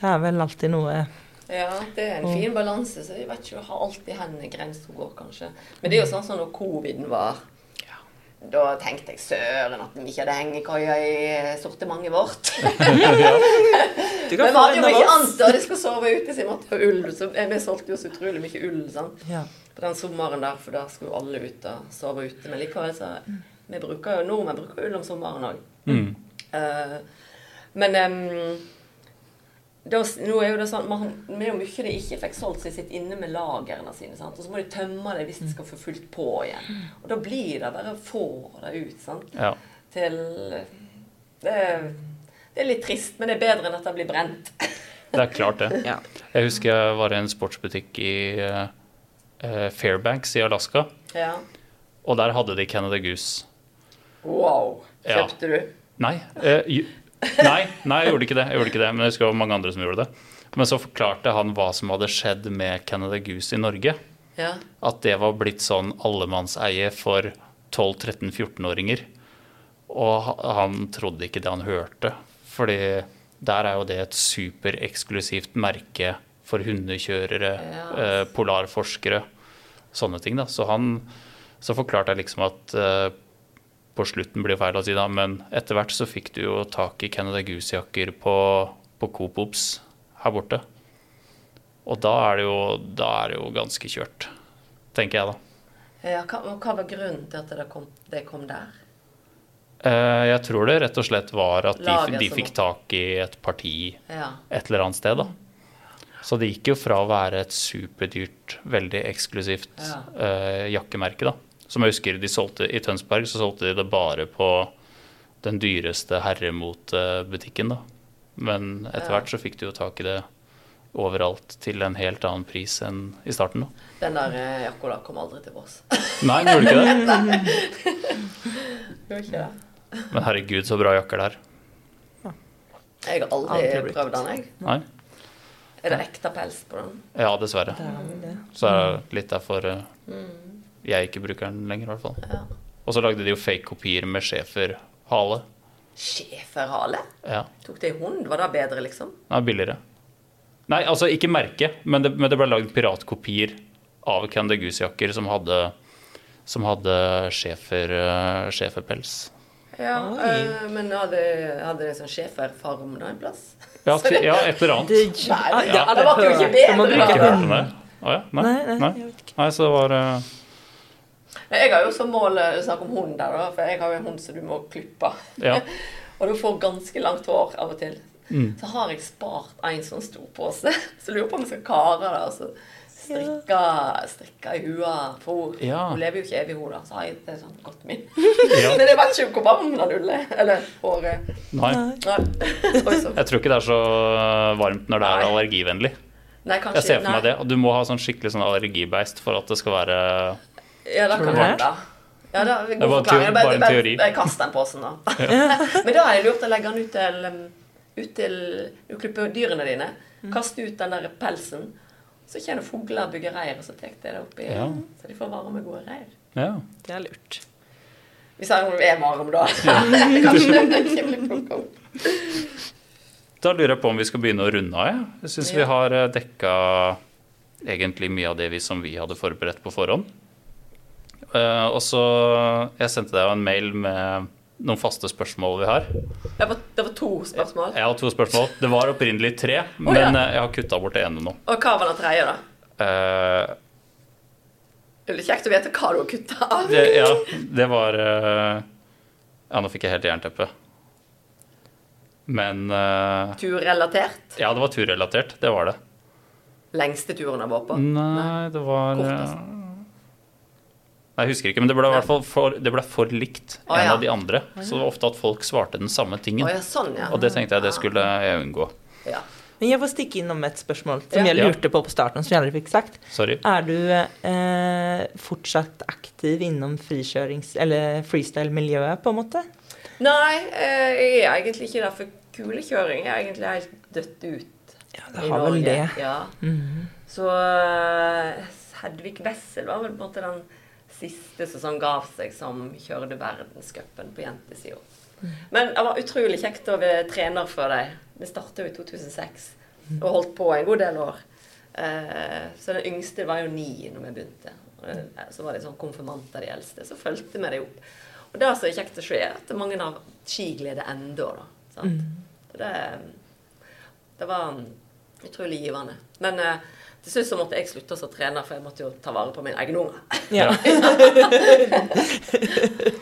Det 0.00 0.08
er 0.08 0.18
vel 0.18 0.40
alltid 0.40 0.70
noe 0.72 1.06
Ja, 1.50 1.68
det 1.96 2.04
er 2.06 2.20
en 2.22 2.32
fin 2.32 2.54
balanse, 2.54 3.02
så 3.04 3.16
jeg 3.18 3.28
vet 3.28 3.40
ikke, 3.42 3.56
jeg 3.58 3.64
har 3.66 3.84
alltid 3.84 4.16
hvor 4.16 4.50
grensa 4.50 4.92
går, 4.96 5.10
kanskje. 5.18 5.48
Men 5.82 5.90
det 5.90 5.98
er 5.98 6.06
jo 6.06 6.12
sånn 6.12 6.24
som 6.24 6.38
når 6.38 6.52
coviden 6.52 7.08
var. 7.10 7.36
Da 8.40 8.76
tenkte 8.80 9.12
jeg 9.12 9.20
søren 9.20 9.82
at 9.84 9.92
vi 9.94 10.06
ikke 10.08 10.24
hadde 10.24 10.38
hengekøyer 10.38 11.02
i 11.04 11.56
sortimentet 11.60 12.10
vårt. 12.14 12.54
Du 14.30 14.42
Men 14.42 14.52
vi 14.54 14.60
hadde 14.60 14.92
jo 14.94 15.06
annet, 15.14 15.40
og 15.46 15.52
de 15.56 15.60
skulle 15.64 15.80
sove 15.80 16.10
ute, 16.16 16.34
så 16.34 16.42
jeg 16.44 16.48
måtte 16.48 16.70
ha 16.70 16.78
ull. 16.86 17.02
Så 17.16 17.28
vi 17.34 17.60
solgte 17.60 17.92
jo 17.92 17.96
så 18.00 18.10
utrolig 18.12 18.40
mye 18.44 18.62
ull 18.68 18.82
sant? 18.94 19.24
Ja. 19.28 19.44
på 19.74 19.80
den 19.86 19.94
sommeren 19.94 20.42
der, 20.44 20.56
for 20.60 20.74
da 20.76 20.84
skulle 20.88 21.14
alle 21.16 21.40
ut 21.46 21.64
og 21.70 21.86
sove 21.94 22.26
ute. 22.28 22.48
Men 22.50 22.58
likevel 22.62 22.94
så 22.94 23.14
Vi 23.70 23.78
bruker 23.78 24.20
jo 24.20 24.26
nordmenn 24.28 24.56
bruker 24.58 24.88
ull 24.88 24.96
om 24.98 25.04
sommeren 25.06 25.44
òg. 25.52 25.60
Mm. 25.86 26.14
men 27.72 27.94
em, 27.96 28.16
da, 29.84 30.00
nå 30.26 30.40
er 30.42 30.50
jo 30.52 30.58
det 30.60 30.66
sånn 30.68 30.88
man, 30.90 31.06
Det 31.28 31.38
er 31.38 31.48
jo 31.52 31.56
mye 31.56 31.84
de 31.86 31.92
ikke 31.96 32.18
fikk 32.20 32.34
solgt, 32.36 32.60
så 32.60 32.68
de 32.68 32.74
sitter 32.76 32.98
inne 32.98 33.16
med 33.20 33.32
lagrene 33.32 33.94
sine. 33.96 34.16
Sant? 34.18 34.36
Og 34.38 34.44
så 34.44 34.50
må 34.52 34.60
de 34.60 34.66
tømme 34.72 35.14
det 35.16 35.24
hvis 35.30 35.40
de 35.44 35.48
skal 35.54 35.68
få 35.68 35.78
fylt 35.80 36.10
på 36.12 36.26
igjen. 36.44 36.82
Og 37.02 37.08
da 37.12 37.16
blir 37.22 37.62
det 37.62 37.72
bare 37.74 37.94
å 37.94 38.00
få 38.10 38.24
det 38.60 38.74
ut. 38.76 38.98
Sant? 39.02 39.30
Ja. 39.38 39.54
Til 39.94 40.18
det, 41.40 41.54
er- 41.54 41.92
det 42.60 42.66
er 42.66 42.68
litt 42.74 42.82
trist, 42.84 43.14
men 43.18 43.30
det 43.30 43.38
er 43.38 43.40
bedre 43.40 43.70
enn 43.70 43.76
at 43.78 43.86
det 43.88 43.94
blir 43.96 44.08
brent. 44.10 44.52
Det 45.10 45.18
er 45.24 45.30
klart, 45.34 45.58
det. 45.58 45.80
Ja. 45.82 45.96
Jeg 46.36 46.44
husker 46.46 46.68
jeg 46.70 46.90
var 47.00 47.10
i 47.10 47.16
en 47.18 47.26
sportsbutikk 47.32 47.96
i 47.98 48.12
eh, 48.46 49.64
Fairbanks 49.74 50.36
i 50.38 50.42
Alaska, 50.44 50.84
Ja. 51.16 51.32
og 52.06 52.16
der 52.20 52.30
hadde 52.36 52.54
de 52.54 52.66
Canada 52.70 53.00
Goose. 53.02 53.42
Wow. 54.22 54.84
Ja. 55.02 55.24
Du? 55.40 55.56
Nei, 55.98 56.12
eh, 56.38 56.62
nei, 57.42 57.64
nei, 57.82 57.98
jeg 58.04 58.12
gjorde 58.12 58.28
ikke 58.28 58.38
det. 58.38 58.46
Jeg 58.52 58.60
gjorde 58.60 58.70
ikke 58.70 58.84
det, 58.84 58.92
Men 58.94 59.02
jeg 59.02 59.10
husker 59.10 59.24
det 59.26 59.32
var 59.32 59.40
mange 59.42 59.58
andre 59.58 59.72
som 59.74 59.82
gjorde 59.82 60.04
det. 60.04 60.08
Men 60.54 60.70
så 60.70 60.78
forklarte 60.84 61.34
han 61.34 61.52
hva 61.58 61.72
som 61.74 61.90
hadde 61.90 62.06
skjedd 62.14 62.46
med 62.62 62.86
Canada 62.86 63.18
Goose 63.18 63.58
i 63.58 63.62
Norge. 63.66 63.96
Ja. 64.38 64.54
At 64.78 65.02
det 65.02 65.18
var 65.18 65.34
blitt 65.42 65.66
sånn 65.66 65.90
allemannseie 66.06 66.94
for 66.94 67.32
12-13-14-åringer. 67.74 69.02
Og 69.90 70.34
han 70.46 70.84
trodde 70.94 71.26
ikke 71.26 71.42
det 71.42 71.50
han 71.50 71.66
hørte. 71.66 72.14
Fordi 72.50 72.76
der 73.40 73.68
er 73.70 73.78
jo 73.78 73.86
det 73.88 73.98
et 74.02 74.16
supereksklusivt 74.18 75.54
merke 75.56 76.16
for 76.44 76.58
hundekjørere, 76.66 77.52
Ja. 77.62 77.84
eh, 77.96 78.24
polarforskere, 78.34 79.22
sånne 79.94 80.20
ting. 80.20 80.36
da. 80.36 80.44
Så 80.50 80.66
han 80.66 81.00
så 81.60 81.74
forklarte 81.76 82.10
jeg 82.14 82.24
liksom 82.24 82.42
at 82.46 82.74
eh, 82.74 83.10
på 83.94 84.04
slutten 84.06 84.42
blir 84.42 84.56
det 84.56 84.60
feil 84.62 84.76
å 84.78 84.82
si 84.84 84.94
da, 84.96 85.06
men 85.08 85.44
etter 85.52 85.74
hvert 85.76 85.92
så 85.92 86.06
fikk 86.08 86.32
du 86.34 86.42
jo 86.42 86.64
tak 86.64 87.02
i 87.02 87.08
Canada 87.12 87.42
Goose-jakker 87.42 88.12
på, 88.18 88.34
på 88.98 89.08
Coop 89.12 89.38
Ops 89.38 89.80
her 90.24 90.32
borte. 90.32 90.60
Og 91.86 91.98
da 92.00 92.12
er 92.30 92.36
det 92.40 92.44
jo, 92.46 92.56
da 92.96 93.08
er 93.24 93.28
det 93.32 93.38
jo 93.40 93.50
ganske 93.56 93.88
kjørt, 93.90 94.28
tenker 94.94 95.18
jeg 95.18 95.26
da. 95.32 95.36
ja 96.10 96.22
hva, 96.24 96.54
hva 96.56 96.76
var 96.80 96.86
grunnen 96.88 97.26
til 97.30 97.38
at 97.42 97.48
det 97.56 97.68
kom, 97.72 97.86
det 98.12 98.24
kom 98.28 98.46
der? 98.48 98.70
Eh, 99.84 100.24
Jeg 100.30 100.42
tror 100.44 100.66
det 100.68 100.78
rett 100.82 100.98
og 101.00 101.04
slett 101.06 101.30
var 101.32 101.66
at 101.70 101.78
de, 101.80 102.18
de 102.20 102.28
fikk 102.32 102.50
tak 102.56 102.92
i 102.96 103.04
et 103.22 103.36
parti 103.42 103.96
Ja. 104.10 104.32
et 104.50 104.68
eller 104.70 104.84
annet 104.86 104.96
sted. 104.98 105.16
da. 105.16 105.26
Så 106.22 106.36
det 106.38 106.50
gikk 106.52 106.68
jo 106.68 106.74
fra 106.76 106.98
å 107.00 107.06
være 107.08 107.40
et 107.40 107.54
superdyrt, 107.56 108.58
veldig 108.68 109.00
eksklusivt 109.08 109.70
Ja. 109.80 110.02
uh, 110.20 110.66
jakkemerke. 110.68 111.24
da. 111.30 111.32
Som 111.66 111.82
jeg 111.86 111.92
husker 111.94 112.18
de 112.20 112.28
solgte 112.28 112.66
I 112.68 112.80
Tønsberg 112.80 113.24
så 113.30 113.38
solgte 113.40 113.70
de 113.70 113.74
det 113.78 113.88
bare 113.90 114.26
på 114.26 114.68
den 115.42 115.58
dyreste 115.58 116.20
herremotebutikken. 116.20 117.68
da. 117.72 117.78
Men 118.36 118.86
etter 118.92 119.08
hvert 119.14 119.28
så 119.32 119.38
fikk 119.40 119.56
du 119.58 119.66
jo 119.66 119.72
tak 119.72 120.00
i 120.00 120.02
det 120.04 120.18
overalt 120.94 121.56
til 121.62 121.80
en 121.86 121.94
helt 121.94 122.24
annen 122.26 122.44
pris 122.44 122.80
enn 122.82 123.14
i 123.24 123.32
starten. 123.32 123.60
da. 123.64 123.68
Den 124.00 124.14
der 124.18 124.32
eh, 124.34 124.62
jakka 124.66 125.00
kom 125.06 125.16
aldri 125.22 125.40
til 125.44 125.56
oss. 125.56 125.80
Nei, 126.26 126.42
den 126.44 126.66
gjorde 126.66 126.84
ikke 126.84 127.06
det. 127.16 127.40
Gjorde 129.08 129.22
ikke 129.24 129.32
det? 129.38 129.48
Men 129.90 130.22
herregud, 130.26 130.66
så 130.68 130.78
bra 130.80 130.94
jakker 130.98 131.20
det 131.22 131.28
er. 131.30 131.38
Jeg 133.00 133.22
har 133.22 133.30
aldri 133.32 133.92
prøvd 133.94 134.12
den, 134.12 134.26
jeg. 134.28 134.48
Nei? 134.60 134.80
Er 135.80 135.94
det 135.94 136.00
ekte 136.04 136.30
pels 136.34 136.58
på 136.68 136.76
den? 136.76 136.98
Ja, 137.16 137.30
dessverre. 137.40 137.72
Er. 137.80 138.34
Så 138.52 138.68
er 138.68 138.80
det 138.98 139.16
litt 139.16 139.30
derfor 139.32 139.64
eh, 139.64 140.18
jeg 140.84 141.08
ikke 141.08 141.22
bruker 141.24 141.48
den 141.48 141.64
lenger, 141.70 141.88
i 141.88 141.90
hvert 141.94 142.04
fall. 142.04 142.18
Ja. 142.28 142.42
Og 142.84 142.96
så 142.96 143.02
lagde 143.04 143.24
de 143.24 143.32
jo 143.32 143.38
fake 143.40 143.64
kopier 143.70 144.04
med 144.08 144.24
schæferhale. 144.24 145.40
Schæferhale? 145.96 147.00
Ja, 147.24 147.46
Tok 147.64 147.80
det 147.80 147.94
i 147.94 147.98
hund? 148.00 148.28
Var 148.28 148.44
det 148.44 148.50
bedre, 148.58 148.84
liksom? 148.84 149.14
er 149.30 149.46
billigere. 149.46 149.78
Nei, 150.70 150.84
altså 150.86 151.08
ikke 151.10 151.28
merke, 151.32 151.72
men 151.84 152.04
det, 152.04 152.12
men 152.20 152.30
det 152.30 152.38
ble 152.38 152.46
lagd 152.46 152.70
piratkopier 152.76 153.56
av 154.08 154.28
Candy 154.32 154.60
Goose-jakker 154.60 155.12
som 155.16 155.26
hadde, 155.32 155.58
som 156.48 156.68
hadde 156.68 156.94
eh, 157.32 158.52
schæferpels. 158.54 159.14
Ja, 159.80 159.96
eh, 160.26 160.66
men 160.70 160.90
hadde, 160.92 161.20
hadde 161.64 161.86
det 161.86 161.94
sånn 161.96 162.10
schæferfarm 162.10 162.98
da 163.00 163.10
en 163.12 163.20
plass? 163.20 163.52
Ja, 163.86 163.94
til, 163.96 164.18
ja, 164.20 164.34
et 164.44 164.60
eller 164.60 164.74
annet. 164.74 164.90
Det, 164.92 165.28
Nei, 165.32 165.60
ja, 165.70 165.86
det 165.96 166.02
var 166.04 166.18
jo 166.20 166.32
ikke 166.34 166.50
bedre, 166.52 166.74
bruke 166.76 166.98
Ikke 167.00 167.14
hørt 167.22 167.38
om 167.38 167.54
det? 167.54 167.60
Å 168.00 168.12
ja? 168.12 168.18
Nei? 168.36 168.42
Nei, 168.44 168.74
nei, 168.82 168.90
Nei. 169.38 169.46
så 169.56 169.64
det 169.64 169.70
var 169.72 169.94
uh... 169.96 170.28
Jeg 171.48 171.72
har 171.72 171.86
jo 171.86 171.94
som 171.94 172.12
mål 172.12 172.36
å 172.42 172.60
snakk 172.66 172.84
om 172.84 172.92
hund 172.98 173.16
der, 173.16 173.38
da, 173.40 173.48
for 173.56 173.72
jeg 173.72 173.80
har 173.80 173.94
jo 173.94 173.98
en 174.02 174.06
hund 174.10 174.20
som 174.20 174.36
du 174.36 174.44
må 174.44 174.60
klippe. 174.72 175.10
Ja. 175.40 175.56
Og 176.20 176.28
du 176.28 176.36
får 176.36 176.60
ganske 176.60 177.00
langt 177.00 177.28
hår 177.32 177.56
av 177.56 177.72
og 177.72 177.80
til. 177.80 177.96
Mm. 178.28 178.52
Så 178.60 178.68
har 178.74 178.92
jeg 178.92 179.00
spart 179.02 179.64
en 179.66 179.80
sånn 179.84 180.04
stor 180.04 180.28
pose. 180.36 180.72
Så 181.02 181.16
lurer 181.16 181.30
på 181.30 181.40
om 181.40 181.46
jeg 181.46 181.54
skal 181.54 181.64
kare 181.66 182.02
det. 182.04 182.12
Altså. 182.20 182.50
Strikke, 183.10 183.60
strikka 184.12 184.54
i 184.56 184.60
hua. 184.66 184.94
For 185.24 185.34
hun, 185.34 185.56
Ja. 185.66 185.88
hun 185.90 185.98
lever 186.00 186.20
jo 186.20 186.22
ikke 186.28 186.40
evig, 186.44 186.56
hun 186.56 186.70
da. 186.70 186.80
Så 186.86 186.94
har 186.94 187.04
jeg 187.08 187.16
det 187.26 187.36
sånn 187.40 187.56
godt 187.66 187.84
min. 187.84 188.04
Ja. 188.62 188.76
Men 188.76 188.86
jeg 188.86 188.96
vet 189.00 189.18
ikke 189.24 189.40
hvor 189.40 189.46
varm 189.48 189.70
den 189.76 189.94
ulle 189.98 190.12
er. 190.20 190.26
Eller 190.38 190.62
håret. 190.82 191.32
Nei. 191.52 191.72
Nei. 192.06 192.18
Jeg 192.70 193.26
tror 193.26 193.40
ikke 193.40 193.50
det 193.52 193.58
er 193.58 193.66
så 193.66 193.80
varmt 194.60 194.88
når 194.90 195.02
det 195.04 195.10
er 195.10 195.20
Nei. 195.22 195.28
allergivennlig. 195.30 195.92
Nei, 196.44 196.56
kanskje 196.62 196.80
Jeg 196.80 196.86
ser 196.86 197.00
for 197.04 197.12
meg 197.18 197.22
det. 197.26 197.34
Og 197.42 197.48
du 197.50 197.56
må 197.60 197.72
ha 197.76 197.82
sånn 197.84 198.00
skikkelig 198.00 198.32
sånn 198.32 198.44
allergibeist 198.46 199.20
for 199.20 199.36
at 199.36 199.46
det 199.50 199.58
skal 199.60 199.72
være 199.76 199.96
Ja, 200.88 201.08
det 201.10 201.18
kan 201.20 201.34
hende. 201.36 201.70
Ja, 202.32 202.44
da, 202.46 202.64
Det 202.66 202.78
var. 202.88 203.02
Bare- 203.02 203.32
bare 203.34 203.54
en 203.58 203.60
teori. 203.66 203.96
Jeg 203.98 204.14
kaster 204.14 204.44
den 204.44 204.52
posen, 204.54 204.80
da. 204.86 204.92
Men 205.84 205.92
da 205.96 206.04
er 206.12 206.22
det 206.22 206.24
lurt 206.30 206.44
å 206.46 206.48
legge 206.48 206.70
den 206.70 206.84
ut 206.84 206.92
til, 206.94 207.24
um, 207.26 207.40
ut 207.98 208.14
til 208.14 208.36
Du 208.88 208.96
klipper 208.96 209.32
dyrene 209.34 209.66
dine. 209.66 209.88
Kaste 210.22 210.32
Kast 210.32 210.58
ut 210.62 210.76
den 210.78 210.90
der 210.94 211.08
pelsen. 211.20 211.72
Så 212.30 212.38
kommer 212.44 212.62
fugler 212.62 213.08
og 213.08 213.14
bygger 213.14 213.34
reir, 213.34 213.56
og 213.58 213.64
så 213.66 213.74
tar 213.74 213.90
de 213.90 213.96
det 214.06 214.18
oppi. 214.20 214.46
Ja. 214.46 214.68
Så 215.00 215.10
de 215.10 215.16
får 215.18 215.30
varme, 215.32 215.62
gode 215.66 215.82
reir. 215.88 216.06
Ja. 216.38 216.52
Det 216.86 216.94
er 216.94 217.02
lurt. 217.08 217.40
Hvis 218.38 218.52
han 218.54 218.70
er 218.70 219.00
varm, 219.02 219.32
da. 219.34 219.42
Opp. 221.56 221.74
Da 223.40 223.52
lurer 223.56 223.74
jeg 223.74 223.80
på 223.82 223.90
om 223.90 223.98
vi 223.98 224.06
skal 224.06 224.22
begynne 224.22 224.46
å 224.46 224.52
runde 224.52 224.76
av. 224.76 224.88
Jeg, 224.92 225.04
jeg 225.24 225.34
syns 225.34 225.52
vi 225.56 225.66
har 225.68 225.96
eh, 225.96 226.10
dekka 226.12 226.52
egentlig 227.66 228.10
mye 228.12 228.30
av 228.30 228.36
det 228.38 228.50
vi, 228.52 228.60
som 228.62 228.82
vi 228.84 228.94
hadde 229.00 229.16
forberedt 229.18 229.62
på 229.64 229.72
forhånd. 229.74 230.06
Uh, 231.30 231.68
og 231.70 231.78
så 231.84 232.00
Jeg 232.80 232.90
sendte 232.90 233.14
deg 233.14 233.28
en 233.30 233.44
mail 233.44 233.68
med 233.76 234.30
noen 234.60 234.78
faste 234.80 235.08
spørsmål 235.08 235.58
vi 235.62 235.68
har. 235.68 235.86
Det 236.36 236.46
var, 236.46 236.56
det 236.74 236.84
var 236.84 236.92
to 236.96 237.10
spørsmål. 237.28 237.72
Jeg 237.76 237.86
har 237.86 237.96
to 238.00 238.12
spørsmål. 238.12 238.46
Det 238.60 238.70
var 238.72 238.92
opprinnelig 238.92 239.32
tre, 239.40 239.58
men 239.78 239.96
ja. 239.96 240.08
eh, 240.10 240.34
jeg 240.36 240.44
har 240.44 240.52
kutta 240.54 240.80
bort 240.82 240.96
det 240.96 241.04
ene 241.06 241.24
nå. 241.24 241.34
Og 241.48 241.64
hva 241.64 241.74
var 241.80 241.92
det 241.92 241.96
tredje, 242.00 242.28
da? 242.28 242.36
Uh, 242.80 243.54
Det 245.08 245.16
blir 245.16 245.26
kjekt 245.26 245.48
å 245.48 245.52
vite 245.52 245.72
hva 245.74 245.92
du 245.92 246.00
har 246.02 246.08
kutta 246.08 246.48
av. 246.48 246.70
det, 246.70 246.86
ja, 246.96 247.12
det 247.60 247.68
var 247.72 248.00
uh, 248.00 248.64
Ja, 249.50 249.60
nå 249.60 249.70
fikk 249.72 249.86
jeg 249.88 249.96
helt 249.96 250.08
jernteppe. 250.08 250.48
Men 252.30 252.68
uh, 252.70 253.32
Turrelatert. 253.40 254.36
Ja, 254.38 254.52
det 254.54 254.62
var 254.62 254.74
turrelatert. 254.74 255.34
Det 255.40 255.50
var 255.50 255.72
det. 255.72 255.78
Lengste 256.78 257.16
turen 257.18 257.40
jeg 257.42 257.50
var 257.50 257.64
på. 257.66 257.80
Nei, 257.80 258.50
det 258.54 258.60
var 258.62 259.00
Kortest. 259.00 259.40
Jeg 261.18 261.34
husker 261.34 261.50
ikke, 261.50 261.60
men 261.60 261.68
det 261.68 261.76
ble 261.76 261.88
i 261.88 261.92
hvert 261.92 262.06
fall 262.08 262.22
for, 262.24 262.54
det 262.56 262.72
ble 262.72 262.84
for 262.86 263.10
likt 263.12 263.58
Å, 263.66 263.74
en 263.76 263.84
ja. 263.84 263.96
av 263.96 264.00
de 264.00 264.08
andre. 264.08 264.40
Så 264.60 264.76
det 264.76 264.80
var 264.80 264.88
ofte 264.88 265.10
at 265.10 265.18
folk 265.18 265.44
svarte 265.44 265.80
den 265.80 265.90
samme 265.92 266.16
tingen. 266.22 266.46
Å 266.46 266.54
ja, 266.54 266.62
sånn, 266.64 266.94
ja. 266.96 267.10
Og 267.12 267.20
det 267.20 267.32
tenkte 267.34 267.58
jeg 267.58 267.66
det 267.66 267.74
skulle 267.76 268.04
jeg 268.04 268.40
unngå. 268.46 268.70
Ja. 269.08 269.20
Men 269.60 269.74
jeg 269.74 269.80
får 269.82 269.90
stikke 269.92 270.20
innom 270.22 270.40
et 270.48 270.56
spørsmål 270.56 271.02
som 271.04 271.26
jeg 271.28 271.36
lurte 271.36 271.68
på 271.68 271.82
på 271.84 271.92
starten, 271.92 272.24
som 272.24 272.32
jeg 272.32 272.40
aldri 272.40 272.54
fikk 272.54 272.70
sagt. 272.72 272.96
Sorry. 273.12 273.36
Er 273.44 273.66
du 273.66 273.74
eh, 273.92 275.02
fortsatt 275.20 275.84
aktiv 275.90 276.40
innom 276.46 276.78
frikjørings- 276.80 277.58
eller 277.60 278.00
freestyle-miljøet, 278.08 279.02
på 279.04 279.12
en 279.12 279.18
måte? 279.18 279.42
Nei, 280.00 280.38
eh, 280.56 280.86
jeg 280.96 281.26
er 281.26 281.36
egentlig 281.42 281.68
ikke 281.68 281.84
der 281.84 281.92
for 281.98 282.14
kulekjøring. 282.38 283.04
Jeg 283.04 283.12
er 283.12 283.26
egentlig 283.26 283.52
helt 283.52 283.92
dødt 283.98 284.24
ut 284.30 284.74
Ja, 284.96 285.04
det 285.12 285.28
har 285.28 285.44
vel 285.44 285.60
det. 285.64 285.76
Ja. 286.00 286.16
-hmm. 286.40 286.88
Så 287.06 287.28
eh, 287.28 288.48
Hedvig 288.80 289.20
Wessel 289.20 289.66
var 289.66 289.82
vel 289.82 289.92
på 289.92 290.04
en 290.04 290.08
måte 290.08 290.24
den 290.24 290.40
siste 290.98 291.46
som 291.46 291.62
sånn 291.62 291.80
gav 291.82 292.08
seg 292.16 292.34
som 292.34 292.68
kjørte 292.78 293.18
verdenscupen 293.20 294.12
på 294.16 294.24
jentesida. 294.24 294.80
Mm. 295.20 295.32
Men 295.50 295.72
det 295.74 295.84
var 295.86 296.00
utrolig 296.00 296.40
kjekt 296.40 296.68
å 296.72 296.78
være 296.80 297.08
trener 297.10 297.48
for 297.50 297.72
dem. 297.72 297.96
Vi 298.20 298.28
starta 298.28 298.64
jo 298.64 298.70
i 298.70 298.76
2006 298.76 299.50
og 300.00 300.08
holdt 300.14 300.34
på 300.38 300.48
en 300.54 300.66
god 300.68 300.82
del 300.84 300.98
år. 301.02 301.22
Eh, 301.72 302.42
så 302.60 302.76
den 302.76 302.86
yngste 302.92 303.26
var 303.28 303.42
jo 303.42 303.52
ni 303.52 303.90
når 303.92 304.06
vi 304.06 304.12
begynte. 304.18 304.54
Så 305.30 305.44
var 305.44 305.54
det 305.54 305.64
sånn 305.64 305.78
konfirmanter, 305.80 306.44
de 306.44 306.52
eldste. 306.54 306.86
Så 306.88 306.98
fulgte 306.98 307.38
vi 307.38 307.52
dem 307.56 307.66
opp. 307.66 307.80
Og 308.30 308.38
det 308.40 308.50
som 308.54 308.68
er 308.68 308.76
kjekt 308.76 309.00
å 309.00 309.04
se, 309.04 309.18
er 309.18 309.34
at 309.36 309.56
mange 309.58 309.78
har 309.80 309.98
skiglede 310.28 310.86
ennå? 310.88 311.30
Og 311.80 312.58
det, 312.58 312.74
det 314.20 314.28
var 314.30 314.60
utrolig 315.26 315.60
givende. 315.64 315.96
Men 316.22 316.40
eh, 316.40 316.68
til 317.04 317.12
slutt 317.14 317.28
så 317.30 317.36
måtte 317.40 317.56
jeg 317.56 317.68
slutte 317.70 317.96
å 317.96 318.08
trene, 318.12 318.42
for 318.44 318.58
jeg 318.58 318.62
måtte 318.64 318.82
jo 318.84 318.90
ta 319.02 319.12
vare 319.16 319.32
på 319.32 319.42
mine 319.44 319.56
egne 319.62 319.78
unger. 319.86 320.00
Ja. 320.30 320.50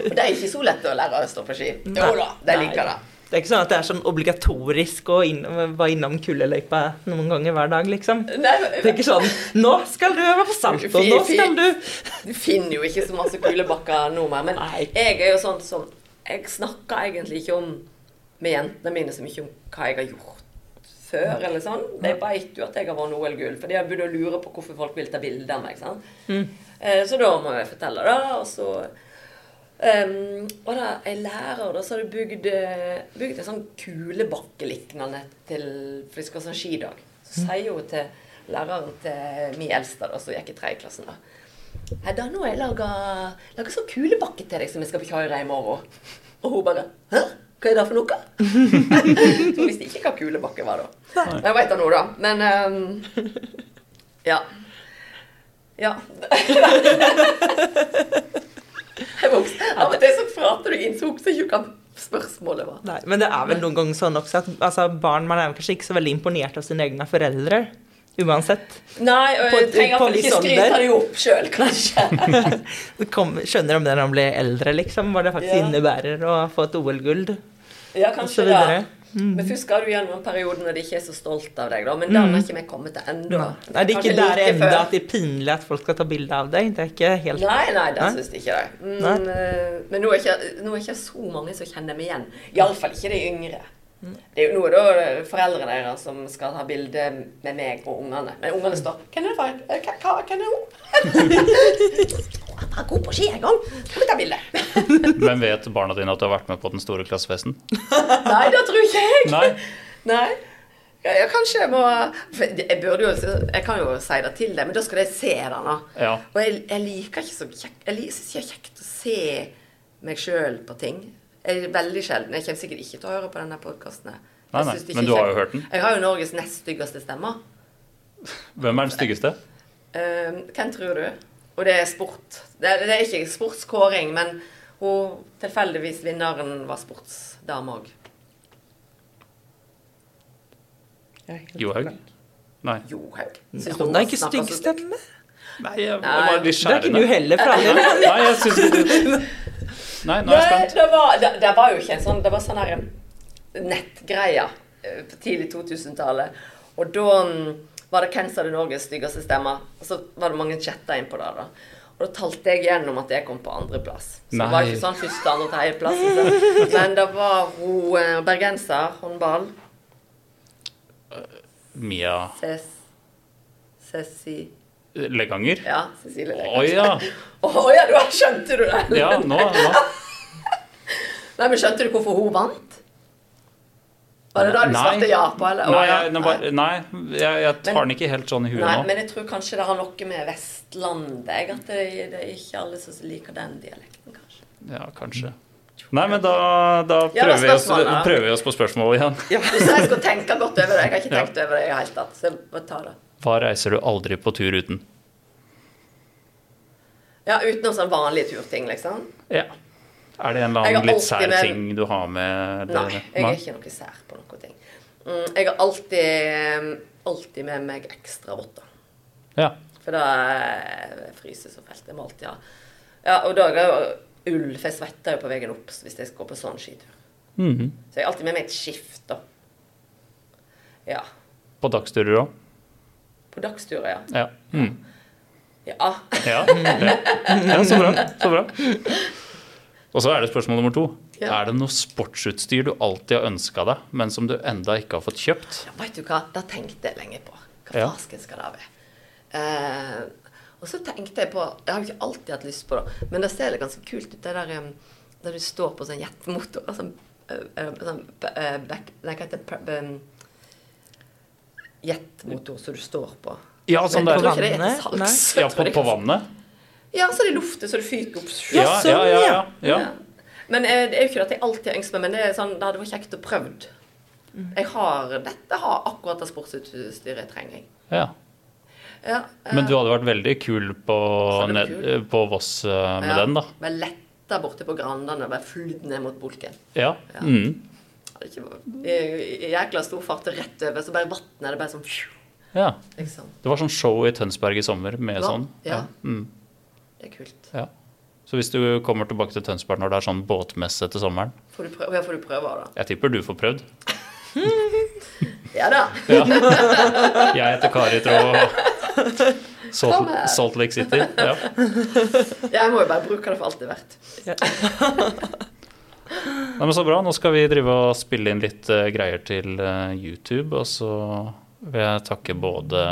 Det 0.08 0.22
er 0.22 0.30
ikke 0.32 0.50
så 0.50 0.62
lett 0.64 0.86
å 0.86 0.94
lære 0.98 1.22
å 1.22 1.30
stå 1.30 1.42
på 1.46 1.54
ski. 1.58 1.70
Jo 1.84 2.12
da, 2.18 2.28
de 2.46 2.58
liker 2.62 2.84
det. 2.86 2.98
Det 3.28 3.36
er 3.36 3.42
ikke 3.42 3.50
sånn 3.50 3.64
at 3.66 3.68
det 3.68 3.76
er 3.76 3.84
sånn 3.84 3.98
obligatorisk 4.08 5.10
å 5.12 5.18
inn, 5.26 5.42
være 5.76 5.90
innom 5.92 6.14
kuldeløypa 6.24 6.80
noen 7.10 7.28
ganger 7.28 7.52
hver 7.58 7.68
dag, 7.74 7.90
liksom. 7.92 8.22
Nei, 8.40 8.54
Det 8.78 8.86
er 8.86 8.94
ikke 8.94 9.04
sånn 9.04 9.26
'Nå 9.58 9.72
skal 9.90 10.16
du 10.16 10.22
øve 10.24 10.46
på 10.48 10.56
salto, 10.56 11.02
nå 11.04 11.18
skal 11.28 11.52
du 11.58 11.66
Du 12.24 12.32
finner 12.32 12.78
jo 12.78 12.82
ikke 12.88 13.04
så 13.04 13.18
masse 13.18 13.36
kulebakker 13.36 14.14
nå 14.16 14.24
mer. 14.32 14.42
Men 14.48 14.56
Nei. 14.56 14.88
jeg 14.94 15.20
er 15.20 15.32
jo 15.34 15.38
sånn 15.44 15.60
som 15.60 15.84
Jeg 16.28 16.48
snakker 16.48 17.04
egentlig 17.04 17.42
ikke 17.42 17.56
om 17.56 17.68
med 18.40 18.52
jentene 18.52 18.92
mine 18.92 19.12
så 19.12 19.22
mye 19.22 19.40
om 19.42 19.48
hva 19.74 19.86
jeg 19.88 19.96
har 19.96 20.04
gjort 20.04 20.47
før, 21.08 21.34
eller 21.48 21.60
sånn. 21.64 21.82
De 22.02 22.12
veit 22.20 22.56
jo 22.58 22.64
at 22.66 22.74
jeg 22.76 22.86
har 22.90 22.96
vunnet 22.98 23.18
OL-gull, 23.18 23.56
for 23.60 23.70
de 23.70 23.76
har 23.78 23.84
begynt 23.88 24.06
å 24.06 24.12
lure 24.12 24.40
på 24.44 24.52
hvorfor 24.56 24.76
folk 24.76 24.96
vil 24.98 25.10
ta 25.12 25.20
bilde 25.22 25.50
av 25.54 25.62
meg. 25.64 25.78
sant? 25.80 26.04
Eh, 26.28 27.04
Så 27.08 27.18
da 27.18 27.30
må 27.42 27.54
jeg 27.58 27.70
fortelle 27.74 28.04
det, 28.04 28.18
og 28.38 28.46
så 28.46 28.72
Um, 29.78 30.48
og 30.66 30.72
da 30.74 30.86
ei 31.06 31.12
lærer 31.22 31.68
da, 31.70 31.80
så 31.86 31.94
hadde 31.94 32.08
bygd, 32.10 32.46
eh, 32.50 33.04
bygd 33.14 33.38
en 33.38 33.46
sånn 33.46 33.60
kulebakkelignende 33.78 35.20
til 35.46 35.62
For 36.10 36.18
de 36.18 36.24
skal 36.26 36.40
ha 36.40 36.46
sånn 36.48 36.56
skidag. 36.58 36.98
Så 37.22 37.44
sier 37.44 37.70
hun 37.76 37.86
til 37.86 38.08
læreren 38.50 38.90
til 39.04 39.54
min 39.60 39.70
eldste, 39.70 40.08
da, 40.10 40.18
som 40.18 40.34
gikk 40.34 40.50
i 40.50 40.56
tredje 40.58 40.80
klassen, 40.82 41.06
da 41.06 41.14
Hedda, 42.08 42.26
nå 42.32 42.42
har 42.42 42.50
jeg 42.50 42.58
laga, 42.58 42.88
laga 43.56 43.70
sånn 43.70 43.86
kulebakke 43.92 44.48
til 44.48 44.58
deg 44.58 44.68
som 44.72 44.82
jeg 44.82 44.90
skal 44.90 45.04
kjøre 45.12 45.38
i 45.40 45.46
morgen. 45.46 45.86
Og 46.42 46.50
hun 46.56 46.64
bare 46.66 46.84
Hæ? 47.12 47.22
Hva 47.58 47.70
er 47.72 47.74
det 47.78 47.84
for 47.88 47.96
noe? 47.98 48.16
så 49.54 49.58
hun 49.58 49.66
visste 49.66 49.88
ikke 49.88 50.04
hva 50.04 50.12
kulebakke 50.18 50.66
var 50.66 50.84
da. 50.84 50.86
Men 51.16 51.48
jeg 51.48 51.56
vet 51.56 51.72
det 51.72 51.78
nå, 51.80 51.88
da. 51.90 52.02
Men 52.22 52.36
um, 52.46 53.02
ja. 54.28 54.38
Ja. 55.78 55.92
Jeg 59.18 59.30
vokste. 59.30 59.66
Av 59.78 59.92
og 59.92 59.98
til 60.02 60.14
så 60.14 60.24
prater 60.34 60.74
du 60.74 60.82
inn, 60.82 60.94
så 60.98 61.10
husker 61.10 61.30
jeg 61.34 61.46
ikke 61.46 61.58
hva 61.58 61.70
spørsmålet 61.98 62.66
var. 62.68 62.78
Nei, 62.86 62.98
men 63.10 63.22
det 63.22 63.28
er 63.34 63.48
vel 63.50 63.60
noen 63.62 63.76
ganger 63.76 63.98
sånn 63.98 64.18
også 64.18 64.40
at 64.40 64.48
altså, 64.62 64.86
barn 65.02 65.26
man 65.30 65.40
er 65.42 65.54
kanskje 65.56 65.74
ikke 65.76 65.88
så 65.88 65.96
veldig 65.98 66.14
imponert 66.16 66.58
av 66.58 66.66
sine 66.66 66.86
egne 66.86 67.06
foreldre. 67.10 67.60
Uansett. 68.18 68.80
Nei, 68.98 69.36
og 69.38 69.50
På- 69.52 69.60
jeg 69.62 69.70
trenger 69.70 69.92
iallfall 69.94 70.16
ikke 70.18 70.32
skryte 70.34 70.64
alder. 70.64 70.78
det 70.82 70.90
opp 70.90 71.14
sjøl, 71.22 71.50
kanskje. 71.54 72.06
Kom, 73.14 73.36
skjønner 73.46 73.78
om 73.78 73.84
det 73.86 73.94
når 73.94 74.04
man 74.08 74.14
blir 74.16 74.32
eldre, 74.42 74.74
liksom, 74.74 75.12
hva 75.14 75.22
det 75.22 75.32
faktisk 75.36 75.54
Ja. 75.54 75.64
innebærer 75.64 76.24
å 76.26 76.36
få 76.50 76.66
et 76.66 76.74
OL-gull. 76.80 77.26
Ja, 77.94 78.10
kanskje 78.12 78.44
det. 78.48 78.52
kanskje 78.52 78.52
videre. 78.52 78.86
Men 79.14 79.40
først 79.48 79.62
skal 79.64 79.80
du 79.86 79.86
gjennom 79.88 80.18
en 80.18 80.22
periode 80.26 80.58
når 80.60 80.74
de 80.76 80.82
ikke 80.82 80.98
er 80.98 81.00
så 81.06 81.14
stolt 81.16 81.56
av 81.62 81.70
deg, 81.72 81.86
da. 81.86 81.94
Men 81.96 82.10
den 82.12 82.34
har 82.34 82.42
ikke 82.42 82.58
vi 82.58 82.64
kommet 82.68 82.92
til 82.98 83.06
ennå. 83.14 83.38
Nei, 83.72 83.84
det 83.88 83.94
er 83.94 84.02
ikke 84.02 84.16
der 84.18 84.34
like 84.36 84.58
før. 84.60 84.74
at 84.82 84.90
det 84.92 85.00
er 85.00 85.06
pinlig 85.14 85.48
at 85.54 85.64
folk 85.64 85.80
skal 85.86 85.94
ta 86.02 86.04
bilde 86.10 86.34
av 86.42 86.50
deg. 86.52 86.74
Det 86.76 86.82
er 86.84 86.90
ikke 86.92 87.14
helt 87.24 87.40
Nei, 87.40 87.64
nei, 87.72 87.86
det 87.96 88.10
syns 88.18 88.28
de 88.34 88.42
ikke 88.42 88.58
det. 88.58 89.00
Men, 89.00 89.24
eh, 89.32 89.78
men 89.90 90.02
nå 90.04 90.12
er 90.12 90.18
ikke, 90.20 90.36
nå 90.66 90.74
er 90.76 90.82
ikke 90.84 90.98
så 91.00 91.32
mange 91.38 91.54
som 91.56 91.66
kjenner 91.72 91.96
meg 91.96 92.06
igjen. 92.10 92.26
Iallfall 92.58 92.90
ikke 92.98 93.14
de 93.14 93.22
yngre. 93.32 93.62
Det 93.98 94.38
er 94.44 94.52
jo 94.52 94.60
noe 94.60 94.68
da 94.70 94.82
foreldrene 95.26 95.66
deres 95.72 96.04
som 96.06 96.20
skal 96.30 96.52
ha 96.54 96.62
bilde 96.66 97.06
med 97.42 97.56
meg 97.58 97.86
og 97.88 98.04
ungene. 98.04 98.36
Men 98.38 98.54
ungene 98.54 98.78
står 98.78 99.00
'Hvem 99.10 99.24
er 99.24 99.28
det 99.28 99.36
for? 99.36 99.48
Eh, 99.68 99.80
hva- 99.82 99.98
er 100.22 100.44
hun?' 100.46 100.64
Jeg 102.58 102.68
var 102.76 102.84
god 102.88 103.04
på 103.04 103.12
ski 103.12 103.28
en 103.28 103.40
gang. 103.40 103.58
Skal 103.88 104.02
vi 104.02 104.06
ta 104.06 104.16
bilde? 104.18 104.38
Men 105.26 105.40
vet 105.40 105.66
barna 105.74 105.94
dine 105.94 106.12
at 106.12 106.18
du 106.18 106.26
har 106.26 106.38
vært 106.38 106.48
med 106.48 106.60
på 106.60 106.70
den 106.70 106.80
store 106.80 107.04
klassefesten? 107.04 107.56
Nei, 108.32 108.44
det 108.54 108.62
tror 108.66 108.82
ikke 108.82 109.02
jeg. 109.02 109.30
Nei. 109.34 109.48
Nei. 110.12 110.28
Ja, 111.04 111.26
kanskje 111.30 111.60
jeg 111.62 111.70
må 111.70 111.78
Jeg 112.34 112.80
jo 112.82 113.04
Jeg 113.54 113.62
kan 113.64 113.78
jo 113.78 113.92
si 114.02 114.18
det 114.22 114.34
til 114.34 114.56
deg, 114.56 114.66
men 114.66 114.74
da 114.74 114.82
skal 114.82 114.98
de 114.98 115.06
se 115.12 115.34
det, 115.34 115.60
nå. 115.64 115.76
Ja. 115.98 116.16
Og 116.34 116.42
jeg, 116.42 116.64
jeg 116.68 116.80
liker 116.82 117.22
ikke 117.22 117.38
så 117.38 117.46
kjekt 117.46 117.86
Jeg 117.86 118.10
syns 118.14 118.34
ikke 118.34 118.38
det 118.38 118.42
er 118.42 118.50
kjekt 118.52 118.82
å 118.82 118.88
se 118.88 119.18
meg 120.02 120.16
sjøl 120.22 120.58
på 120.66 120.74
ting. 120.78 120.98
Jeg 121.48 121.62
er 121.64 121.70
veldig 121.72 122.02
sjelden. 122.04 122.34
Jeg 122.36 122.44
kommer 122.44 122.60
sikkert 122.60 122.82
ikke 122.84 122.98
til 123.00 123.08
å 123.08 123.14
høre 123.14 123.30
på 123.32 123.40
denne 123.40 123.56
podkasten. 123.62 124.16
Nei, 124.52 124.62
nei, 124.64 124.74
men 124.96 125.06
du 125.08 125.14
har 125.16 125.30
jo 125.30 125.36
hørt 125.38 125.52
den. 125.54 125.64
Jeg 125.72 125.80
har 125.84 125.94
jo 125.96 126.02
Norges 126.02 126.32
nest 126.36 126.62
styggeste 126.62 127.00
stemme. 127.04 127.34
Hvem 128.58 128.80
er 128.82 128.88
den 128.88 128.94
styggeste? 128.94 129.30
Eh, 129.96 130.38
hvem 130.56 130.72
tror 130.74 130.98
du? 131.00 131.06
Og 131.58 131.64
det 131.66 131.74
er 131.80 131.88
sport. 131.90 132.42
Det, 132.60 132.68
er- 132.70 132.84
det 132.86 132.94
er 132.94 133.04
ikke 133.06 133.30
sportskåring, 133.32 134.12
men 134.14 134.40
hun 134.80 135.24
tilfeldigvis 135.42 136.02
vinneren 136.04 136.66
var 136.68 136.78
sportsdame 136.80 137.78
òg. 137.80 137.88
Johaug? 141.60 141.90
Nei. 142.64 142.78
Johaug. 142.90 143.40
Hun 143.52 143.96
er 143.96 144.06
ikke 144.06 144.16
stygg 144.20 144.48
stemme. 144.56 144.96
Nei, 145.64 145.74
jeg 145.82 146.00
Nei. 146.00 146.14
var 146.14 146.38
litt 146.38 146.44
Det 146.44 146.48
er 146.48 146.52
ikke 146.52 146.58
skjærende. 146.60 147.00
du 147.00 147.06
heller, 147.10 147.36
for 147.42 147.50
all 147.52 147.64
del. 147.68 147.74
Nei, 148.04 148.18
jeg 148.22 148.36
synes 148.44 148.56
du 148.56 149.20
Nei, 150.06 150.20
nå 150.22 150.34
er 150.34 150.44
jeg 150.44 150.52
Nei, 150.52 150.68
det 150.76 150.86
var, 150.92 151.16
det, 151.22 151.30
det 151.42 151.50
var 151.56 151.72
jo 151.72 151.80
ikke 151.82 151.96
en 151.96 152.04
sånn 152.04 152.20
Det 152.22 152.30
var 152.30 152.42
sånn 152.44 152.60
her 152.60 152.76
nettgreie 153.58 154.44
eh, 154.84 155.00
på 155.08 155.16
tidlig 155.24 155.48
2000-tallet. 155.54 156.36
Og 156.78 156.92
da 156.94 157.06
mm, 157.26 157.48
var 157.90 158.04
det 158.04 158.12
hvem 158.12 158.28
som 158.28 158.42
hadde 158.42 158.52
Norges 158.54 158.84
styggeste 158.86 159.24
stemme. 159.24 159.56
Og 159.80 159.88
så 159.88 159.98
var 160.20 160.30
det 160.30 160.38
mange 160.38 160.58
chatter 160.62 161.00
inn 161.00 161.08
på 161.10 161.18
det. 161.18 161.30
da. 161.40 161.48
Og 161.96 162.04
da 162.04 162.10
talte 162.14 162.54
jeg 162.54 162.68
gjennom 162.68 163.00
at 163.02 163.10
jeg 163.10 163.24
kom 163.26 163.40
på 163.42 163.50
andreplass. 163.50 164.10
Så 164.28 164.38
det 164.38 164.50
var 164.52 164.68
ikke 164.68 164.82
sånn 164.84 165.00
første, 165.00 165.32
andre, 165.32 165.48
tredjeplass. 165.54 166.04
plass 166.14 166.74
Men 166.76 166.94
det 167.00 167.08
var 167.16 167.50
hun 167.56 167.98
eh, 167.98 168.20
bergenser, 168.28 168.94
håndball. 169.00 169.48
Mia. 171.78 172.20
Ceci... 173.90 174.38
Leganger? 174.94 175.60
Ja, 175.66 175.82
Cecilie 176.02 176.34
Å 176.34 176.62
Lekar. 176.62 177.02
ja. 177.04 177.14
Oh, 177.46 177.68
ja, 177.70 177.84
du 177.86 177.94
skjønte 178.10 178.56
du 178.58 178.64
det? 178.66 178.98
Ja, 178.98 179.12
nå, 179.22 179.36
nå. 179.38 179.70
Nei, 181.38 181.46
men 181.46 181.58
skjønte 181.60 181.84
du 181.86 181.92
hvorfor 181.94 182.16
hun 182.18 182.32
vant? 182.34 182.78
Var 184.34 184.48
det 184.48 184.54
da 184.56 184.64
du 184.66 184.72
Nei. 184.74 184.80
svarte 184.82 185.06
ja 185.10 185.20
på, 185.38 185.46
eller? 185.46 185.70
Nei, 185.70 185.84
jeg, 185.88 186.10
nei, 186.14 186.22
bare, 186.24 186.50
nei, 186.54 186.72
jeg, 187.14 187.38
jeg 187.44 187.54
tar 187.68 187.78
den 187.86 187.94
ikke 187.94 188.08
helt 188.10 188.30
sånn 188.30 188.46
i 188.48 188.50
huet 188.52 188.62
Nei, 188.64 188.74
nå. 188.80 188.84
men 188.90 189.00
jeg 189.00 189.08
tror 189.12 189.24
kanskje 189.30 189.58
det 189.60 189.66
har 189.70 189.78
noe 189.78 190.08
med 190.10 190.26
Vestlandet 190.28 191.30
jeg, 191.32 191.48
At 191.54 191.70
det, 191.70 191.78
det 192.12 192.20
er 192.24 192.32
ikke 192.34 192.60
alle 192.64 192.80
som 192.82 192.98
liker 193.08 193.36
den 193.38 193.54
dialekten, 193.62 194.14
kanskje. 194.18 194.44
Ja, 194.74 194.84
kanskje. 194.98 195.32
Nei, 195.94 196.04
men 196.10 196.20
da, 196.26 196.34
da 196.90 196.98
prøver, 197.06 197.32
ja, 197.32 197.40
vi 197.46 197.50
oss, 197.54 197.66
prøver 197.70 198.26
vi 198.26 198.32
oss 198.34 198.42
på 198.44 198.52
spørsmålet 198.54 198.98
igjen. 198.98 199.18
Du 199.30 199.58
sa 199.62 199.78
jeg 199.78 199.86
skulle 199.88 200.02
tenke 200.04 200.36
godt 200.42 200.58
over 200.58 200.74
det. 200.74 200.82
Jeg 200.84 200.90
har 200.92 200.98
ikke 201.00 201.14
Ja. 201.16 201.22
tenkt 201.22 201.38
over 201.46 201.54
det 201.56 201.62
i 201.62 201.68
det 201.70 201.76
hele 201.78 201.94
tatt. 202.02 202.18
Så 202.18 202.26
jeg 202.28 202.40
bare 202.52 202.66
ta 202.68 202.80
det. 202.84 202.94
Hva 203.22 203.38
reiser 203.42 203.74
du 203.74 203.80
aldri 203.80 204.16
på 204.20 204.32
tur 204.36 204.54
uten? 204.54 204.80
Ja, 207.28 207.40
utenom 207.44 207.74
sånn 207.76 207.90
vanlige 207.92 208.30
turting, 208.36 208.68
liksom. 208.70 209.02
Ja. 209.28 209.44
Er 210.18 210.34
det 210.34 210.42
en 210.42 210.50
eller 210.56 210.66
annen 210.70 210.86
litt 210.88 211.02
sær 211.04 211.28
med- 211.28 211.42
ting 211.44 211.74
du 211.76 211.84
har 211.86 212.06
med? 212.08 212.68
Nei, 212.72 213.02
jeg 213.14 213.24
er 213.24 213.34
ikke 213.36 213.52
noe 213.58 213.70
sær 213.70 213.98
på 214.08 214.16
noen 214.16 214.40
ting. 214.40 214.54
Mm, 215.04 215.34
jeg 215.36 215.46
har 215.46 215.56
alltid, 215.58 216.80
alltid 217.06 217.44
med 217.44 217.62
meg 217.68 217.86
ekstra 217.92 218.34
votter. 218.36 218.64
Ja. 219.36 219.50
For 219.84 219.92
da 219.92 220.02
eh, 220.34 221.12
fryser 221.20 221.50
så 221.50 221.62
fælt. 221.62 221.86
Jeg 221.86 221.94
må 221.96 222.02
alltid 222.08 222.26
ha 222.28 222.36
Ja, 223.04 223.22
og 223.28 223.36
da 223.36 223.46
er 223.48 223.54
det 223.54 223.62
jo 224.26 224.34
ull, 224.34 224.56
for 224.58 224.68
jeg 224.68 224.76
svetter 224.78 225.12
jo 225.14 225.18
på 225.22 225.28
veien 225.30 225.50
opp 225.50 225.66
hvis 225.70 225.96
jeg 225.96 226.06
skal 226.10 226.26
på 226.26 226.36
sånn 226.36 226.58
skitur. 226.58 226.90
Mhm. 227.38 227.70
Så 227.92 227.94
jeg 228.00 228.04
har 228.04 228.12
alltid 228.12 228.24
med 228.24 228.34
meg 228.34 228.44
et 228.44 228.50
skift, 228.52 229.06
da. 229.06 229.20
Ja. 230.86 231.02
På 231.62 231.70
dagsturer 231.70 232.18
òg? 232.24 232.28
På 233.38 233.42
dagsturer, 233.46 233.88
ja. 233.94 234.00
Ja. 234.24 234.28
Mm. 234.52 234.76
Ja. 235.68 235.94
Ja. 236.26 236.42
ja. 236.48 237.64
Så 237.64 237.78
bra. 237.78 237.92
Så 238.18 238.30
bra. 238.32 238.42
Og 239.94 240.02
så 240.04 240.10
er 240.12 240.20
det 240.24 240.30
spørsmål 240.32 240.58
nummer 240.60 240.72
to. 240.74 240.84
Ja. 241.20 241.32
Er 241.40 241.48
det 241.48 241.54
noe 241.58 241.70
sportsutstyr 241.72 242.66
du 242.68 242.72
alltid 242.84 243.16
har 243.18 243.26
ønska 243.30 243.64
deg, 243.66 243.80
men 243.98 244.10
som 244.14 244.28
du 244.30 244.36
enda 244.46 244.76
ikke 244.78 244.98
har 245.00 245.04
fått 245.06 245.18
kjøpt? 245.22 245.62
Ja, 245.66 245.72
vet 245.80 245.96
du 245.98 246.02
hva, 246.06 246.20
det 246.34 246.44
tenkte 246.52 246.90
jeg 246.92 246.98
lenge 247.00 247.18
på. 247.26 247.34
Hva 247.70 247.82
Ja. 247.82 247.88
fasken 247.94 248.20
skal 248.22 248.38
det 248.42 248.50
være? 248.58 248.68
Eh, 249.38 249.98
og 250.62 250.68
så 250.70 250.78
tenkte 250.86 251.20
jeg 251.20 251.30
på 251.34 251.42
Jeg 251.66 251.74
har 251.74 251.82
jo 251.82 251.88
ikke 251.90 252.04
alltid 252.06 252.30
hatt 252.36 252.46
lyst 252.48 252.64
på 252.70 252.78
det, 252.78 253.08
men 253.12 253.20
det 253.24 253.28
ser 253.34 253.50
litt 253.52 253.60
ganske 253.64 253.82
kult 253.88 254.08
ut, 254.14 254.22
det 254.24 254.34
der 254.38 254.54
der 255.24 255.34
du 255.34 255.40
står 255.42 255.74
på 255.76 255.84
sånn 255.88 256.00
jetmotor. 256.00 256.62
Altså, 256.70 256.88
eh, 257.28 257.42
eh, 257.58 257.72
sånn 257.82 258.04
ba- 258.22 258.32
eh, 258.36 258.56
back, 258.70 258.92
Nei, 259.02 259.14
hva 259.18 259.26
heter 259.26 259.36
det? 259.42 259.46
Pre- 259.50 259.78
em, 259.78 260.00
Jetmotor 261.86 262.58
som 262.58 262.74
du 262.74 262.80
står 262.82 263.14
på. 263.22 263.36
Ja, 263.68 263.84
sånn 263.90 264.08
der. 264.08 264.18
er 264.24 264.36
Vannet? 264.40 264.82
salgs. 264.82 265.22
Ja, 265.36 265.48
på, 265.52 265.66
på 265.74 265.84
vannet? 265.84 266.28
Ja, 266.96 267.10
så 267.12 267.22
er 267.22 267.30
det 267.30 267.36
luftet, 267.36 267.68
så 267.70 267.80
det 267.80 267.86
fyker 267.86 268.22
opp. 268.22 268.30
Ja, 268.56 268.78
sånn, 268.80 268.94
ja, 268.94 269.02
ja. 269.06 269.18
ja, 269.20 269.40
ja. 269.60 269.80
Ja. 269.80 269.80
Men 270.48 270.64
eh, 270.64 270.86
det 270.88 270.96
er 270.96 271.04
jo 271.04 271.10
ikke 271.10 271.18
det 271.20 271.26
at 271.26 271.34
jeg 271.36 271.42
alltid 271.44 271.68
har 271.70 271.76
ønsket 271.82 271.98
meg, 271.98 272.04
men 272.06 272.16
det 272.16 272.22
er 272.24 272.32
sånn, 272.36 272.54
det 272.56 272.64
hadde 272.64 272.80
vært 272.80 272.94
kjekt 272.94 273.18
å 273.18 273.20
prøvd. 273.24 273.68
Jeg 274.38 274.68
har, 274.72 275.12
dette 275.26 275.58
har 275.60 275.84
akkurat 275.90 276.22
det 276.22 276.30
sportsutstyret 276.30 277.22
jeg 277.26 277.30
trenger. 277.34 277.68
ja. 277.92 278.08
Ja, 279.06 279.20
uh, 279.46 279.52
Men 279.54 279.68
du 279.68 279.76
hadde 279.76 279.92
vært 279.92 280.06
veldig 280.08 280.32
kul 280.42 280.72
på, 280.86 280.94
ned, 281.54 281.70
kul. 281.70 282.00
på 282.10 282.22
Voss 282.32 282.48
uh, 282.66 282.98
med 282.98 283.12
ja, 283.12 283.18
den, 283.20 283.36
da. 283.36 283.44
Med 283.62 283.76
letta 283.78 284.40
borte 284.42 284.66
på 284.66 284.74
Grandane 284.74 285.28
og 285.28 285.30
bare 285.30 285.46
flydd 285.46 285.84
ned 285.86 286.02
mot 286.02 286.16
bulken. 286.18 286.56
Ja. 286.74 286.96
Ja. 287.14 287.22
Mm. 288.18 288.26
Hadde 288.26 288.30
ikke 288.30 288.88
I 288.90 289.46
i 289.46 289.50
jækla 289.52 289.82
stor 289.86 290.02
fart 290.02 290.26
rett 290.34 290.62
over, 290.68 290.82
så 290.82 290.94
bare 290.94 291.08
vannet 291.10 291.44
er 291.46 291.54
det 291.54 291.60
bare 291.60 291.72
sånn 291.72 291.84
fju, 291.86 292.08
ja. 292.56 292.72
liksom. 292.98 293.28
Det 293.44 293.50
var 293.52 293.60
sånn 293.60 293.70
show 293.72 294.02
i 294.08 294.12
Tønsberg 294.16 294.58
i 294.58 294.64
sommer 294.66 294.96
med 294.98 295.20
Hva? 295.22 295.28
sånn. 295.32 295.48
ja. 295.68 295.84
Mm. 296.04 296.24
Det 296.98 297.06
er 297.12 297.12
kult. 297.14 297.52
ja. 297.54 297.68
Så 298.28 298.36
hvis 298.36 298.50
du 298.52 298.58
kommer 298.84 299.06
tilbake 299.08 299.32
til 299.32 299.40
Tønsberg 299.46 299.80
når 299.80 299.88
det 299.94 299.96
er 300.02 300.04
sånn 300.04 300.18
båtmesse 300.28 300.84
til 300.92 301.00
sommeren 301.00 301.30
Får 301.54 301.64
du 301.64 301.70
prøve, 301.78 301.94
ja, 301.96 302.02
får 302.04 302.18
du 302.18 302.26
prøve 302.26 302.50
da. 302.58 302.66
Jeg 302.82 302.90
tipper 302.90 303.08
du 303.14 303.22
får 303.24 303.38
prøvd. 303.40 303.62
Ja 305.56 305.70
da. 305.72 305.86
Ja. 306.12 306.26
Jeg 307.34 307.54
heter 307.54 307.70
Kari 307.72 308.02
Trå 308.04 308.18
Salt, 309.72 310.10
Salt 310.34 310.56
Lake 310.60 310.76
City. 310.76 311.00
Ja. 311.16 311.32
Jeg 312.52 312.70
må 312.72 312.82
jo 312.82 312.86
bare 312.90 313.00
bruke 313.06 313.32
det 313.32 313.38
for 313.40 313.48
alt 313.48 313.58
det 313.60 313.68
er 313.68 313.72
verdt. 313.72 315.48
Nei, 316.08 316.64
men 316.66 316.74
Så 316.74 316.84
bra. 316.86 317.00
Nå 317.04 317.12
skal 317.16 317.34
vi 317.36 317.44
drive 317.50 317.74
og 317.74 317.96
spille 317.98 318.32
inn 318.32 318.42
litt 318.42 318.68
uh, 318.72 318.88
greier 318.94 319.22
til 319.26 319.58
uh, 319.60 319.92
YouTube. 319.94 320.56
Og 320.56 320.66
så 320.68 320.90
vil 321.60 321.84
jeg 321.84 322.06
takke 322.08 322.36
både 322.38 322.82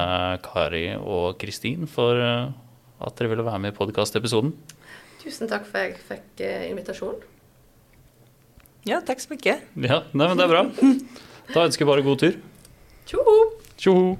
Kari 0.45 0.89
og 0.99 1.39
Kristin 1.41 1.89
for 1.91 2.21
uh, 2.21 2.53
at 3.03 3.19
dere 3.19 3.33
ville 3.35 3.47
være 3.47 3.62
med 3.64 3.75
i 3.75 3.79
podkastepisoden. 3.79 4.55
Tusen 5.23 5.51
takk 5.51 5.67
for 5.69 5.83
at 5.83 5.91
jeg 5.91 6.05
fikk 6.07 6.45
invitasjon. 6.71 7.19
Ja, 8.87 9.01
takk 9.03 9.19
så 9.19 9.35
mye. 9.35 9.57
Ja, 9.83 10.05
nei, 10.14 10.29
men 10.29 10.39
det 10.39 10.47
er 10.47 10.53
bra. 10.53 10.67
Da 11.47 11.62
ønsker 11.62 11.85
jeg 11.85 11.91
bare 11.93 12.03
god 12.03 12.19
tur. 12.19 12.39
Tjoho! 13.07 13.35
Tjoho! 13.79 14.17